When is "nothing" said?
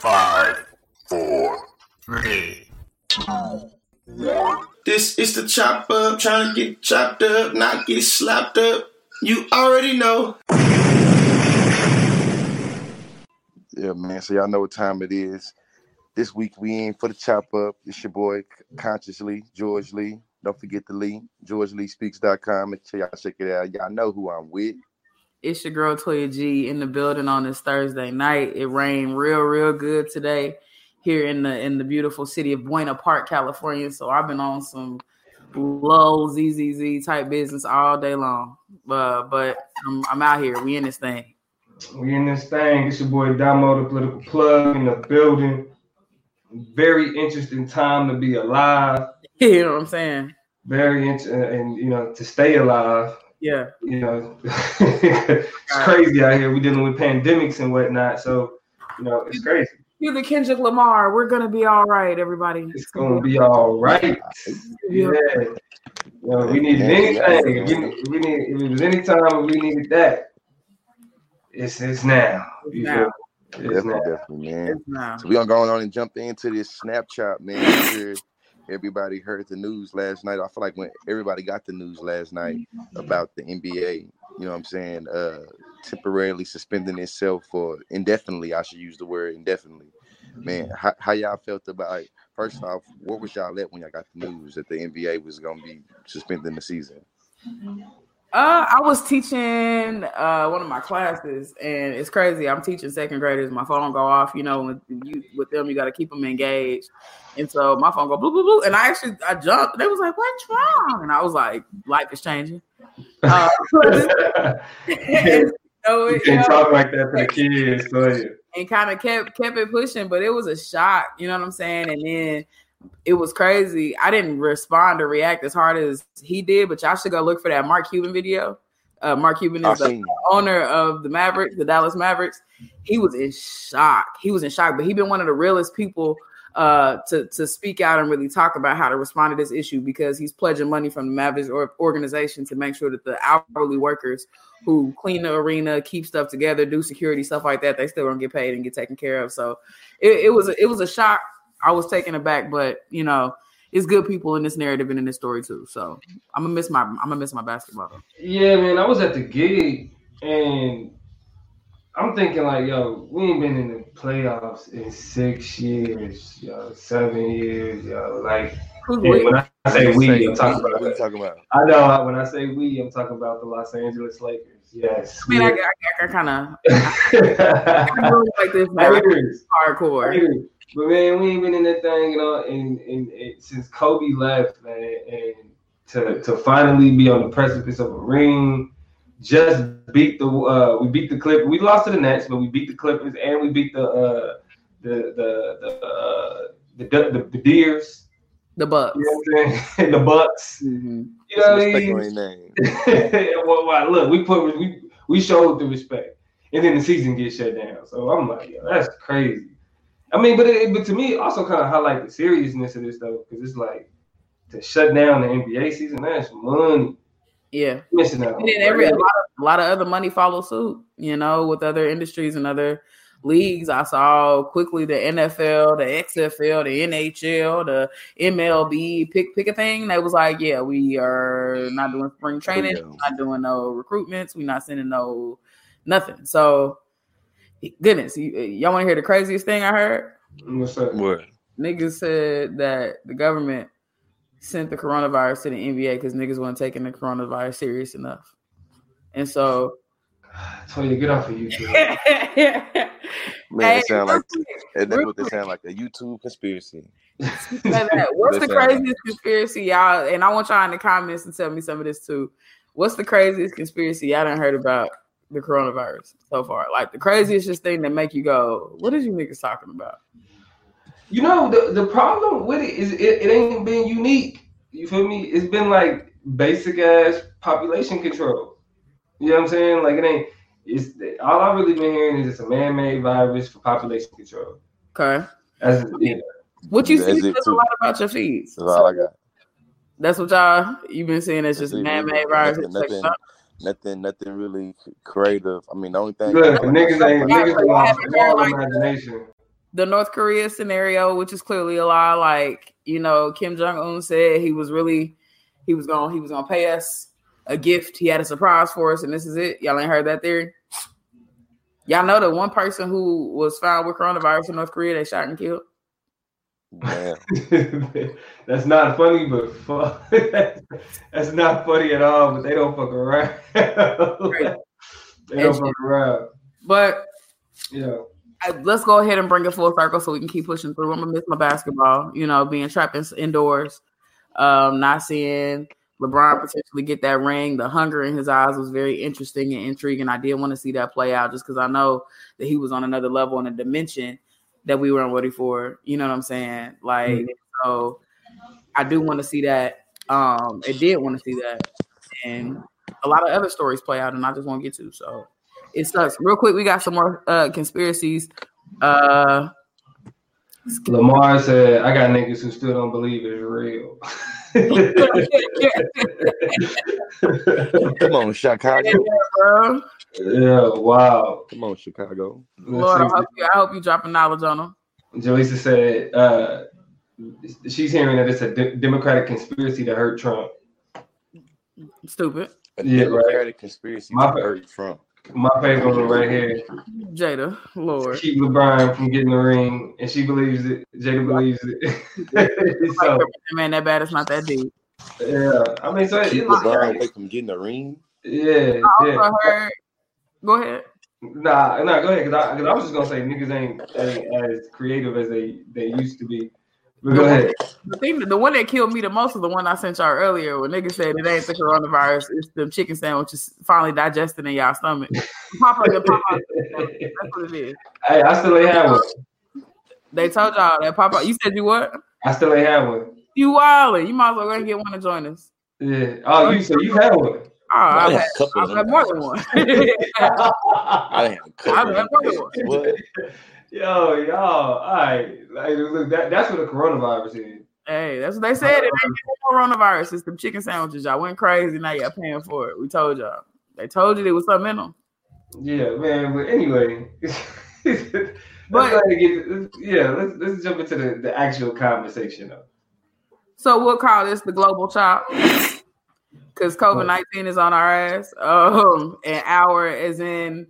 235.84-236.24, 292.68-293.00, 293.00-293.10, 293.60-294.02, 294.02-294.32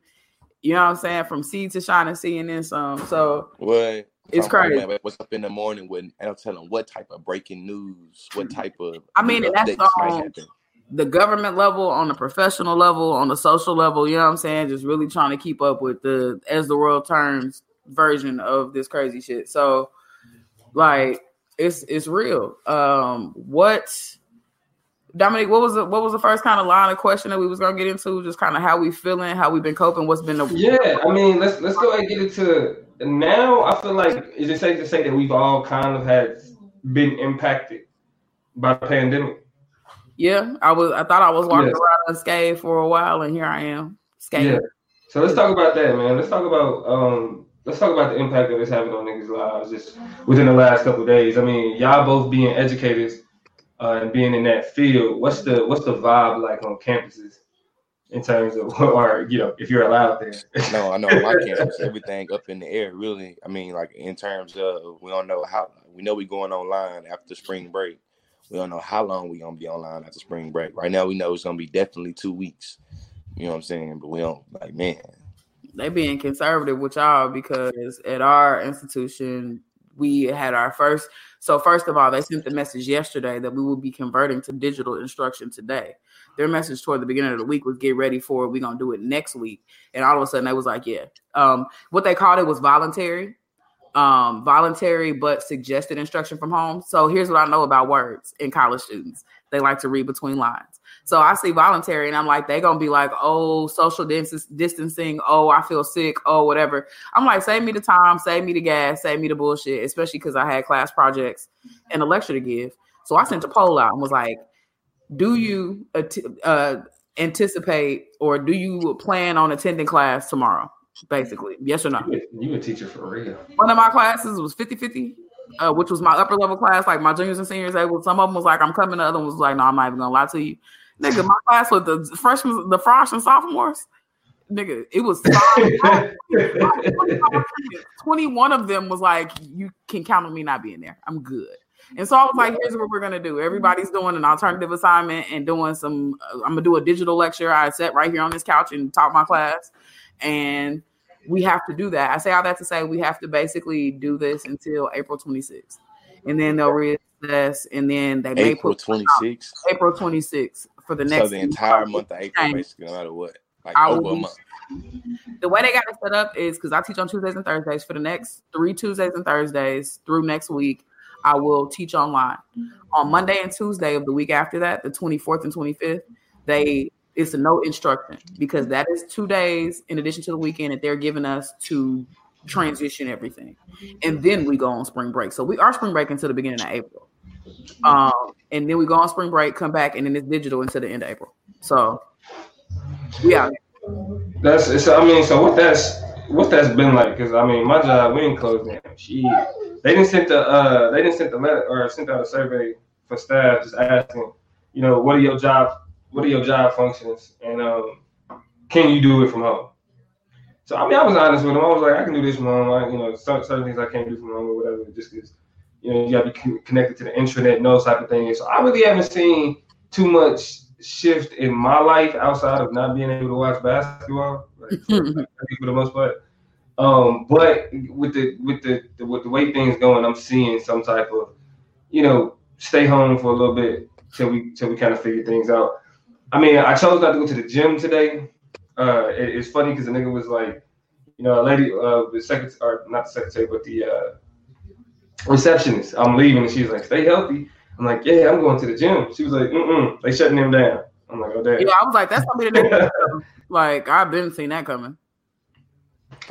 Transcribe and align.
you 0.69 0.75
know 0.75 0.85
what 0.85 0.91
I'm 0.91 0.97
saying, 0.97 1.25
from 1.25 1.43
sea 1.43 1.67
to 1.69 1.81
shining 1.81 2.15
sea 2.15 2.37
and 2.37 2.51
then 2.51 2.63
some. 2.63 2.99
So 3.07 3.53
What? 3.57 4.11
It's 4.31 4.47
crazy. 4.47 4.85
What's 5.01 5.19
up 5.19 5.33
in 5.33 5.41
the 5.41 5.49
morning 5.49 5.89
when 5.89 6.13
I 6.21 6.27
don't 6.27 6.39
tell 6.39 6.53
them 6.53 6.69
what 6.69 6.87
type 6.87 7.07
of 7.11 7.25
breaking 7.25 7.67
news, 7.67 8.29
what 8.35 8.51
type 8.51 8.75
of 8.79 8.97
I 9.17 9.23
mean, 9.23 9.45
and 9.45 9.55
that's 9.55 9.75
might 9.97 10.37
the 10.91 11.07
government 11.07 11.57
level, 11.57 11.89
on 11.89 12.09
the 12.09 12.15
professional 12.15 12.77
level, 12.77 13.13
on 13.13 13.29
the 13.29 13.37
social 13.37 13.75
level, 13.75 14.07
you 14.07 14.17
know 14.17 14.25
what 14.25 14.31
I'm 14.31 14.37
saying? 14.37 14.69
Just 14.69 14.85
really 14.85 15.07
trying 15.07 15.31
to 15.31 15.43
keep 15.43 15.63
up 15.63 15.81
with 15.81 16.03
the 16.03 16.39
as 16.51 16.69
the 16.69 16.77
world 16.77 17.07
turns 17.07 17.63
version 17.87 18.39
of 18.39 18.75
this 18.75 18.89
crazy 18.89 19.23
shit. 19.23 19.49
So 19.49 19.89
like 20.75 21.23
it's 21.57 21.83
it's 21.85 22.07
real. 22.07 22.57
Um 22.67 23.33
what 23.37 23.91
Dominic, 25.17 25.49
what 25.49 25.61
was 25.61 25.75
the 25.75 25.85
what 25.85 26.03
was 26.03 26.13
the 26.13 26.19
first 26.19 26.43
kind 26.43 26.61
of 26.61 26.67
line 26.67 26.91
of 26.91 26.99
question 26.99 27.31
that 27.31 27.39
we 27.39 27.47
was 27.47 27.59
gonna 27.59 27.77
get 27.77 27.87
into? 27.87 28.23
Just 28.23 28.39
kind 28.39 28.57
of 28.57 28.63
how 28.63 28.79
we 28.79 28.91
feeling, 28.91 29.35
how 29.37 29.51
we've 29.51 29.63
been 29.63 29.75
coping, 29.75 30.07
what's 30.07 30.23
been 30.23 30.39
the 30.39 30.47
Yeah, 30.55 30.99
I 31.05 31.13
mean, 31.13 31.39
let's 31.41 31.61
let's 31.61 31.77
go 31.77 31.91
ahead 31.91 32.01
and 32.01 32.09
get 32.09 32.19
into 32.19 32.77
now. 33.01 33.65
I 33.65 33.81
feel 33.81 33.95
like 33.95 34.33
is 34.37 34.51
it 34.51 34.61
safe 34.61 34.79
to 34.79 34.87
say 34.87 35.03
that 35.05 35.13
we've 35.15 35.33
all 35.33 35.65
kind 35.65 35.97
of 35.97 36.05
had 36.05 36.43
been 36.93 37.19
impacted 37.19 37.83
by 38.57 38.75
the 38.75 38.87
pandemic? 38.87 39.45
yeah. 40.17 40.57
I 40.61 40.73
was 40.73 40.93
I 40.93 41.05
thought 41.05 41.23
I 41.23 41.31
was 41.31 41.47
walking 41.47 41.69
Yes. 41.69 41.77
around 41.77 41.99
unscathed 42.09 42.61
for 42.61 42.81
a 42.81 42.89
while 42.89 43.23
and 43.23 43.35
here 43.35 43.47
I 43.47 43.63
am. 43.63 43.99
Scathed. 44.19 44.53
Yeah. 44.53 44.59
So 45.09 45.23
let's 45.23 45.35
talk 45.35 45.51
about 45.51 45.75
that, 45.75 45.97
man. 45.97 46.17
Let's 46.17 46.29
talk 46.29 46.45
about 46.45 46.87
um 46.87 47.47
let's 47.65 47.79
talk 47.79 47.93
about 47.93 48.13
the 48.13 48.19
impact 48.19 48.51
that 48.51 48.61
it's 48.61 48.71
having 48.71 48.93
on 48.93 49.07
niggas' 49.07 49.29
lives 49.31 49.71
just 49.71 49.97
within 50.27 50.47
the 50.47 50.53
last 50.53 50.85
couple 50.85 51.01
of 51.03 51.07
days. 51.07 51.39
I 51.39 51.43
mean, 51.45 51.77
y'all 51.79 52.05
both 52.05 52.31
being 52.31 52.55
educators 52.55 53.23
uh, 53.81 54.01
and 54.03 54.13
being 54.13 54.35
in 54.35 54.45
that 54.45 54.75
field, 54.75 55.21
what's 55.21 55.43
the 55.43 55.65
what's 55.67 55.85
the 55.85 55.95
vibe 55.95 56.43
like 56.43 56.65
on 56.65 56.79
campuses 56.79 57.41
in 58.11 58.23
terms 58.23 58.57
of 58.57 58.73
or 58.81 59.27
you 59.31 59.39
know, 59.39 59.55
if 59.59 59.71
you're 59.71 59.83
allowed 59.83 60.21
there? 60.21 60.35
No, 60.73 60.93
I 60.93 60.97
know 60.97 61.09
my 61.21 61.35
campus, 61.45 61.81
everything 61.81 62.29
up 62.33 62.49
in 62.49 62.59
the 62.59 62.67
air. 62.67 62.95
Really, 62.95 63.37
I 63.45 63.49
mean, 63.49 63.73
like 63.73 63.95
in 63.95 64.17
terms 64.17 64.57
of 64.57 65.01
we 65.01 65.11
don't 65.11 65.27
know 65.27 65.45
how 65.45 65.71
we 65.93 66.03
know 66.03 66.15
we 66.15 66.25
going 66.25 66.53
online 66.53 67.07
after 67.07 67.35
spring 67.35 67.71
break. 67.71 67.99
We 68.51 68.57
don't 68.57 68.71
know 68.71 68.81
how 68.81 69.05
long 69.05 69.29
we 69.29 69.39
gonna 69.39 69.57
be 69.57 69.69
online 69.69 70.05
after 70.05 70.19
spring 70.19 70.51
break. 70.51 70.77
Right 70.77 70.91
now, 70.91 71.07
we 71.07 71.17
know 71.17 71.35
it's 71.35 71.45
gonna 71.45 71.59
be 71.59 71.67
definitely 71.67 72.15
two 72.15 72.33
weeks. 72.33 72.79
You 73.37 73.45
know 73.45 73.51
what 73.51 73.57
I'm 73.57 73.63
saying? 73.63 73.99
But 74.01 74.09
we 74.09 74.21
don't 74.21 74.43
like, 74.61 74.75
man. 74.75 74.97
they 75.75 75.89
being 75.91 76.19
conservative 76.19 76.79
with 76.79 76.97
y'all 76.97 77.29
because 77.29 78.01
at 78.05 78.23
our 78.23 78.63
institution 78.63 79.63
we 79.99 80.25
had 80.25 80.55
our 80.55 80.73
first 80.73 81.09
so 81.41 81.59
first 81.59 81.89
of 81.89 81.97
all 81.97 82.11
they 82.11 82.21
sent 82.21 82.45
the 82.45 82.51
message 82.51 82.89
yesterday 82.89 83.39
that 83.39 83.55
we 83.55 83.63
will 83.63 83.77
be 83.77 83.91
converting 83.91 84.41
to 84.43 84.53
digital 84.53 84.97
instruction 85.01 85.51
today. 85.51 85.95
Their 86.37 86.49
message 86.49 86.83
toward 86.83 87.03
the 87.03 87.07
beginning 87.07 87.33
of 87.33 87.39
the 87.39 87.45
week 87.45 87.65
was 87.65 87.79
get 87.79 87.97
ready 87.97 88.21
for 88.21 88.45
it. 88.45 88.49
We're 88.49 88.61
going 88.61 88.79
to 88.79 88.85
do 88.85 88.93
it 88.93 89.01
next 89.01 89.35
week. 89.35 89.65
And 89.93 90.05
all 90.05 90.17
of 90.17 90.23
a 90.23 90.27
sudden 90.27 90.45
they 90.45 90.53
was 90.53 90.67
like 90.67 90.87
yeah. 90.87 91.07
Um, 91.35 91.67
what 91.91 92.05
they 92.05 92.15
called 92.15 92.39
it 92.39 92.47
was 92.47 92.61
voluntary 92.61 93.37
um, 93.95 94.45
voluntary 94.45 95.13
but 95.13 95.43
suggested 95.43 95.99
instruction 95.99 96.39
from 96.39 96.51
home. 96.51 96.83
So 96.87 97.09
here's 97.09 97.29
what 97.29 97.39
i 97.39 97.51
know 97.51 97.63
about 97.63 97.89
words 97.89 98.35
in 98.39 98.51
college 98.51 98.81
students. 98.81 99.25
They 99.51 99.61
like 99.61 99.79
to 99.81 99.89
read 99.89 100.07
between 100.07 100.37
lines 100.37 100.78
so 101.09 101.19
I 101.21 101.33
see 101.35 101.53
voluntary 101.53 102.07
and 102.09 102.15
I'm 102.17 102.27
like, 102.27 102.47
they 102.47 102.61
gonna 102.61 102.79
be 102.79 102.91
like, 102.91 103.11
oh, 103.19 103.67
social 103.67 104.05
distancing. 104.05 105.21
Oh, 105.27 105.49
I 105.49 105.63
feel 105.63 105.83
sick. 105.83 106.17
Oh, 106.27 106.45
whatever. 106.45 106.87
I'm 107.15 107.25
like, 107.25 107.43
save 107.43 107.63
me 107.63 107.73
the 107.73 107.81
time, 107.81 108.19
save 108.19 108.45
me 108.45 108.53
the 108.53 108.61
gas, 108.61 109.01
save 109.01 109.19
me 109.19 109.29
the 109.29 109.35
bullshit, 109.35 109.83
especially 109.85 110.19
because 110.19 110.37
I 110.37 110.45
had 110.45 110.67
class 110.67 110.91
projects 110.91 111.49
and 111.91 112.03
a 112.03 112.05
lecture 112.05 112.35
to 112.35 112.41
give. 112.41 112.73
So 113.07 113.17
I 113.17 113.25
sent 113.25 113.43
a 113.45 113.49
poll 113.49 113.79
out 113.79 113.93
and 113.93 114.03
was 114.03 114.11
like, 114.11 114.39
do 115.17 115.37
you 115.37 115.87
uh, 116.45 116.77
anticipate 117.17 118.09
or 118.21 118.39
do 118.39 118.53
you 118.53 118.95
plan 119.01 119.39
on 119.39 119.51
attending 119.53 119.87
class 119.87 120.29
tomorrow? 120.29 120.71
Basically, 121.09 121.55
yes 121.63 121.87
or 121.87 121.91
no? 121.91 122.03
You 122.11 122.21
a- 122.21 122.45
you 122.45 122.55
a 122.55 122.59
teacher 122.59 122.87
for 122.87 123.09
real. 123.09 123.35
One 123.57 123.71
of 123.71 123.79
my 123.79 123.89
classes 123.89 124.39
was 124.39 124.53
50 124.53 124.77
50, 124.77 125.15
uh, 125.61 125.73
which 125.73 125.91
was 125.91 126.03
my 126.03 126.11
upper 126.13 126.35
level 126.37 126.57
class. 126.59 126.87
Like 126.87 127.01
my 127.01 127.15
juniors 127.15 127.39
and 127.39 127.47
seniors, 127.47 127.75
Able, 127.77 128.03
some 128.03 128.21
of 128.21 128.29
them 128.29 128.35
was 128.35 128.45
like, 128.45 128.61
I'm 128.61 128.75
coming. 128.75 128.99
The 128.99 129.05
other 129.05 129.19
one 129.19 129.27
was 129.27 129.37
like, 129.37 129.57
no, 129.57 129.63
I'm 129.63 129.77
not 129.77 129.87
even 129.87 130.01
gonna 130.01 130.13
lie 130.13 130.27
to 130.27 130.39
you. 130.43 130.57
Nigga, 131.01 131.25
my 131.25 131.35
class 131.47 131.71
with 131.71 131.87
the 131.87 132.05
freshmen, 132.17 132.69
the 132.69 132.79
freshmen, 132.79 133.21
sophomores, 133.21 133.87
nigga, 134.51 134.85
it 134.91 135.01
was 135.01 135.23
21 138.03 138.53
of 138.53 138.67
them 138.67 138.89
was 138.89 139.01
like, 139.01 139.31
you 139.43 139.71
can 139.87 140.05
count 140.05 140.27
on 140.27 140.35
me 140.35 140.43
not 140.43 140.63
being 140.63 140.81
there. 140.81 140.99
I'm 141.07 141.23
good. 141.23 141.57
And 141.97 142.07
so 142.07 142.17
I 142.17 142.25
was 142.25 142.35
like, 142.37 142.55
here's 142.61 142.77
what 142.77 142.91
we're 142.91 143.01
gonna 143.01 143.21
do. 143.21 143.41
Everybody's 143.41 143.91
doing 143.91 144.17
an 144.17 144.25
alternative 144.25 144.73
assignment 144.73 145.31
and 145.33 145.47
doing 145.47 145.75
some. 145.75 146.19
Uh, 146.21 146.41
I'm 146.45 146.51
gonna 146.51 146.63
do 146.63 146.77
a 146.77 146.85
digital 146.85 147.17
lecture. 147.17 147.53
I 147.53 147.71
sat 147.71 147.95
right 147.95 148.11
here 148.11 148.21
on 148.21 148.31
this 148.31 148.43
couch 148.43 148.73
and 148.73 148.93
taught 148.93 149.13
my 149.13 149.25
class, 149.25 149.71
and 150.21 150.83
we 151.29 151.43
have 151.43 151.65
to 151.67 151.75
do 151.75 151.89
that. 151.91 152.11
I 152.11 152.19
say 152.19 152.33
all 152.33 152.43
that 152.43 152.59
to 152.59 152.65
say 152.65 152.83
we 152.83 152.99
have 152.99 153.19
to 153.21 153.29
basically 153.29 153.91
do 153.91 154.19
this 154.19 154.45
until 154.45 154.91
April 154.95 155.17
26th, 155.17 155.79
and 156.27 156.39
then 156.39 156.57
they'll 156.57 156.71
reassess, 156.71 157.67
and 157.73 157.91
then 157.91 158.21
they 158.21 158.35
may 158.35 158.51
April 158.51 158.75
put 158.75 158.85
26th. 158.85 159.51
April 159.71 159.93
26th 159.93 160.67
for 160.89 160.95
the 160.95 161.05
next 161.05 161.25
So 161.25 161.29
the 161.29 161.41
entire 161.41 161.87
month 161.87 162.11
of 162.11 162.19
April, 162.19 162.53
basically, 162.55 162.87
no 162.87 162.93
matter 162.93 163.13
what. 163.13 163.37
Like 163.65 163.77
I 163.77 163.91
over 163.91 164.11
a 164.11 164.17
month. 164.17 164.35
the 165.41 165.49
way 165.49 165.61
they 165.61 165.73
got 165.73 165.85
it 165.87 165.97
set 166.03 166.15
up 166.15 166.35
is 166.37 166.57
because 166.57 166.73
I 166.73 166.81
teach 166.81 166.99
on 166.99 167.07
Tuesdays 167.07 167.37
and 167.37 167.45
Thursdays. 167.45 167.85
For 167.85 167.93
the 167.93 168.01
next 168.01 168.43
three 168.53 168.73
Tuesdays 168.73 169.13
and 169.15 169.25
Thursdays 169.25 170.01
through 170.07 170.23
next 170.23 170.49
week, 170.49 170.87
I 171.25 171.37
will 171.37 171.67
teach 171.67 171.95
online. 171.95 172.39
On 172.95 173.11
Monday 173.11 173.39
and 173.43 173.53
Tuesday 173.53 173.95
of 173.97 174.07
the 174.07 174.13
week 174.13 174.31
after 174.31 174.59
that, 174.61 174.83
the 174.83 174.91
24th 174.91 175.45
and 175.45 175.55
25th, 175.55 176.01
they 176.47 176.91
it's 177.15 177.35
a 177.35 177.37
no 177.37 177.61
instruction 177.61 178.17
because 178.39 178.69
that 178.69 178.87
is 178.91 179.05
two 179.11 179.27
days 179.27 179.83
in 179.89 179.99
addition 179.99 180.23
to 180.23 180.31
the 180.31 180.39
weekend 180.39 180.73
that 180.73 180.81
they're 180.81 180.97
giving 180.97 181.27
us 181.27 181.53
to 181.65 182.07
transition 182.47 183.09
everything. 183.09 183.57
And 184.03 184.23
then 184.23 184.47
we 184.47 184.57
go 184.57 184.69
on 184.71 184.85
spring 184.87 185.13
break. 185.13 185.33
So 185.33 185.45
we 185.45 185.59
are 185.59 185.73
spring 185.75 185.93
break 185.93 186.11
until 186.11 186.29
the 186.29 186.35
beginning 186.35 186.61
of 186.61 186.69
April. 186.69 187.09
Um, 187.85 188.33
and 188.51 188.69
then 188.69 188.79
we 188.79 188.87
go 188.87 188.95
on 188.95 189.09
spring 189.09 189.31
break, 189.31 189.55
come 189.55 189.73
back, 189.73 189.97
and 189.97 190.07
then 190.07 190.17
it's 190.17 190.27
digital 190.27 190.63
until 190.63 190.81
the 190.81 190.89
end 190.89 191.03
of 191.03 191.11
April. 191.11 191.35
So 191.61 192.03
yeah. 193.23 193.51
That's 194.43 194.69
it's. 194.69 194.89
I 194.89 195.05
mean, 195.05 195.25
so 195.25 195.43
what 195.43 195.57
that's 195.57 196.01
what 196.29 196.51
that's 196.51 196.69
been 196.69 196.95
like? 196.95 197.17
Because 197.17 197.35
I 197.35 197.45
mean, 197.47 197.67
my 197.67 197.81
job 197.83 198.15
we 198.15 198.23
ain't 198.23 198.39
closed 198.39 198.71
down. 198.71 198.81
She 198.97 199.29
they 199.83 199.95
didn't 199.95 200.07
send 200.07 200.29
the 200.29 200.47
uh 200.47 200.91
they 200.91 201.03
didn't 201.03 201.17
send 201.17 201.33
the 201.33 201.39
letter 201.39 201.65
or 201.69 201.89
sent 201.89 202.11
out 202.11 202.21
a 202.21 202.27
survey 202.27 202.75
for 203.07 203.17
staff 203.17 203.63
just 203.63 203.75
asking, 203.75 204.33
you 204.73 204.83
know, 204.83 205.01
what 205.01 205.17
are 205.17 205.21
your 205.21 205.39
job 205.39 205.79
what 206.11 206.25
are 206.25 206.29
your 206.29 206.45
job 206.45 206.75
functions 206.75 207.35
and 207.45 207.61
um 207.61 207.99
can 208.69 208.91
you 208.91 209.01
do 209.01 209.25
it 209.25 209.31
from 209.31 209.43
home? 209.43 209.69
So 210.65 210.77
I 210.77 210.87
mean, 210.87 210.99
I 210.99 211.05
was 211.05 211.17
honest 211.17 211.45
with 211.45 211.55
them. 211.55 211.65
I 211.65 211.69
was 211.69 211.81
like, 211.81 211.95
I 211.95 212.05
can 212.05 212.13
do 212.13 212.23
this 212.23 212.37
from 212.37 212.45
home. 212.45 212.71
I, 212.71 212.89
you 212.91 212.99
know, 212.99 213.17
some 213.17 213.43
certain 213.43 213.65
things 213.65 213.79
I 213.79 213.87
can't 213.87 214.09
do 214.09 214.17
from 214.17 214.29
home 214.29 214.49
or 214.49 214.57
whatever, 214.57 214.85
just 214.95 215.11
because 215.11 215.33
you 215.89 215.95
know 215.95 216.07
you 216.07 216.13
got 216.13 216.25
to 216.25 216.31
be 216.33 216.39
con- 216.39 216.61
connected 216.65 216.97
to 216.99 217.05
the 217.05 217.11
intranet 217.13 217.57
and 217.57 217.67
those 217.67 217.85
type 217.85 218.01
of 218.03 218.09
things. 218.11 218.39
So 218.39 218.47
I 218.47 218.63
really 218.63 218.85
haven't 218.85 219.11
seen 219.11 219.63
too 219.91 220.11
much 220.11 220.61
shift 220.81 221.33
in 221.35 221.53
my 221.55 221.81
life 221.81 222.15
outside 222.15 222.61
of 222.61 222.73
not 222.73 222.95
being 222.97 223.11
able 223.11 223.29
to 223.29 223.35
watch 223.35 223.63
basketball, 223.63 224.49
like, 224.61 224.81
for, 224.87 225.57
for 225.61 225.67
the 225.67 225.73
most 225.73 225.93
part. 225.95 226.25
Um, 226.79 227.27
but 227.29 227.71
with 227.89 228.15
the 228.15 228.37
with 228.45 228.63
the, 228.63 228.83
the 228.99 229.07
with 229.07 229.23
the 229.25 229.31
way 229.31 229.53
things 229.53 229.79
going, 229.79 230.05
I'm 230.05 230.15
seeing 230.15 230.61
some 230.61 230.83
type 230.83 231.11
of, 231.13 231.31
you 231.91 232.03
know, 232.03 232.37
stay 232.59 232.87
home 232.87 233.19
for 233.19 233.33
a 233.33 233.37
little 233.37 233.55
bit 233.55 233.89
till 234.15 234.29
we 234.31 234.53
till 234.53 234.69
we 234.69 234.77
kind 234.77 234.93
of 234.93 235.01
figure 235.01 235.25
things 235.25 235.51
out. 235.51 235.81
I 236.33 236.39
mean, 236.39 236.59
I 236.59 236.75
chose 236.75 237.01
not 237.01 237.13
to 237.13 237.19
go 237.21 237.27
to 237.27 237.35
the 237.35 237.49
gym 237.49 237.79
today. 237.79 238.31
Uh, 238.79 239.09
it- 239.09 239.35
it's 239.37 239.51
funny 239.51 239.71
because 239.73 239.87
the 239.87 239.93
nigga 239.93 240.13
was 240.13 240.27
like, 240.29 240.63
you 241.17 241.25
know, 241.25 241.41
a 241.41 241.43
lady, 241.43 241.73
uh, 241.73 242.03
the 242.13 242.21
secretary, 242.21 242.59
or 242.61 242.85
not 242.89 243.07
the 243.07 243.11
secretary, 243.11 243.47
but 243.47 243.65
the 243.65 243.85
uh, 243.85 244.09
receptionist. 245.27 245.95
I'm 245.99 246.17
leaving, 246.17 246.43
and 246.45 246.51
she 246.51 246.63
was 246.63 246.73
like, 246.73 246.85
"Stay 246.85 247.05
healthy." 247.05 247.49
I'm 247.79 247.85
like, 247.85 248.03
"Yeah, 248.05 248.31
I'm 248.31 248.41
going 248.41 248.59
to 248.61 248.67
the 248.67 248.77
gym." 248.77 249.13
She 249.15 249.25
was 249.25 249.33
like, 249.33 249.51
"Mm-mm, 249.51 250.01
they 250.03 250.13
shutting 250.13 250.39
him 250.39 250.51
down." 250.51 250.81
I'm 251.11 251.21
like, 251.21 251.33
"Oh 251.35 251.43
damn." 251.43 251.61
Yeah, 251.61 251.73
I 251.81 251.85
was 251.85 251.95
like, 251.95 252.11
that's 252.11 252.25
gonna 252.25 252.51
be 252.51 252.61
the 252.61 252.69
next. 252.69 252.91
like 253.49 253.89
I've 253.89 254.11
been 254.11 254.33
seeing 254.33 254.51
that 254.51 254.67
coming. 254.67 254.97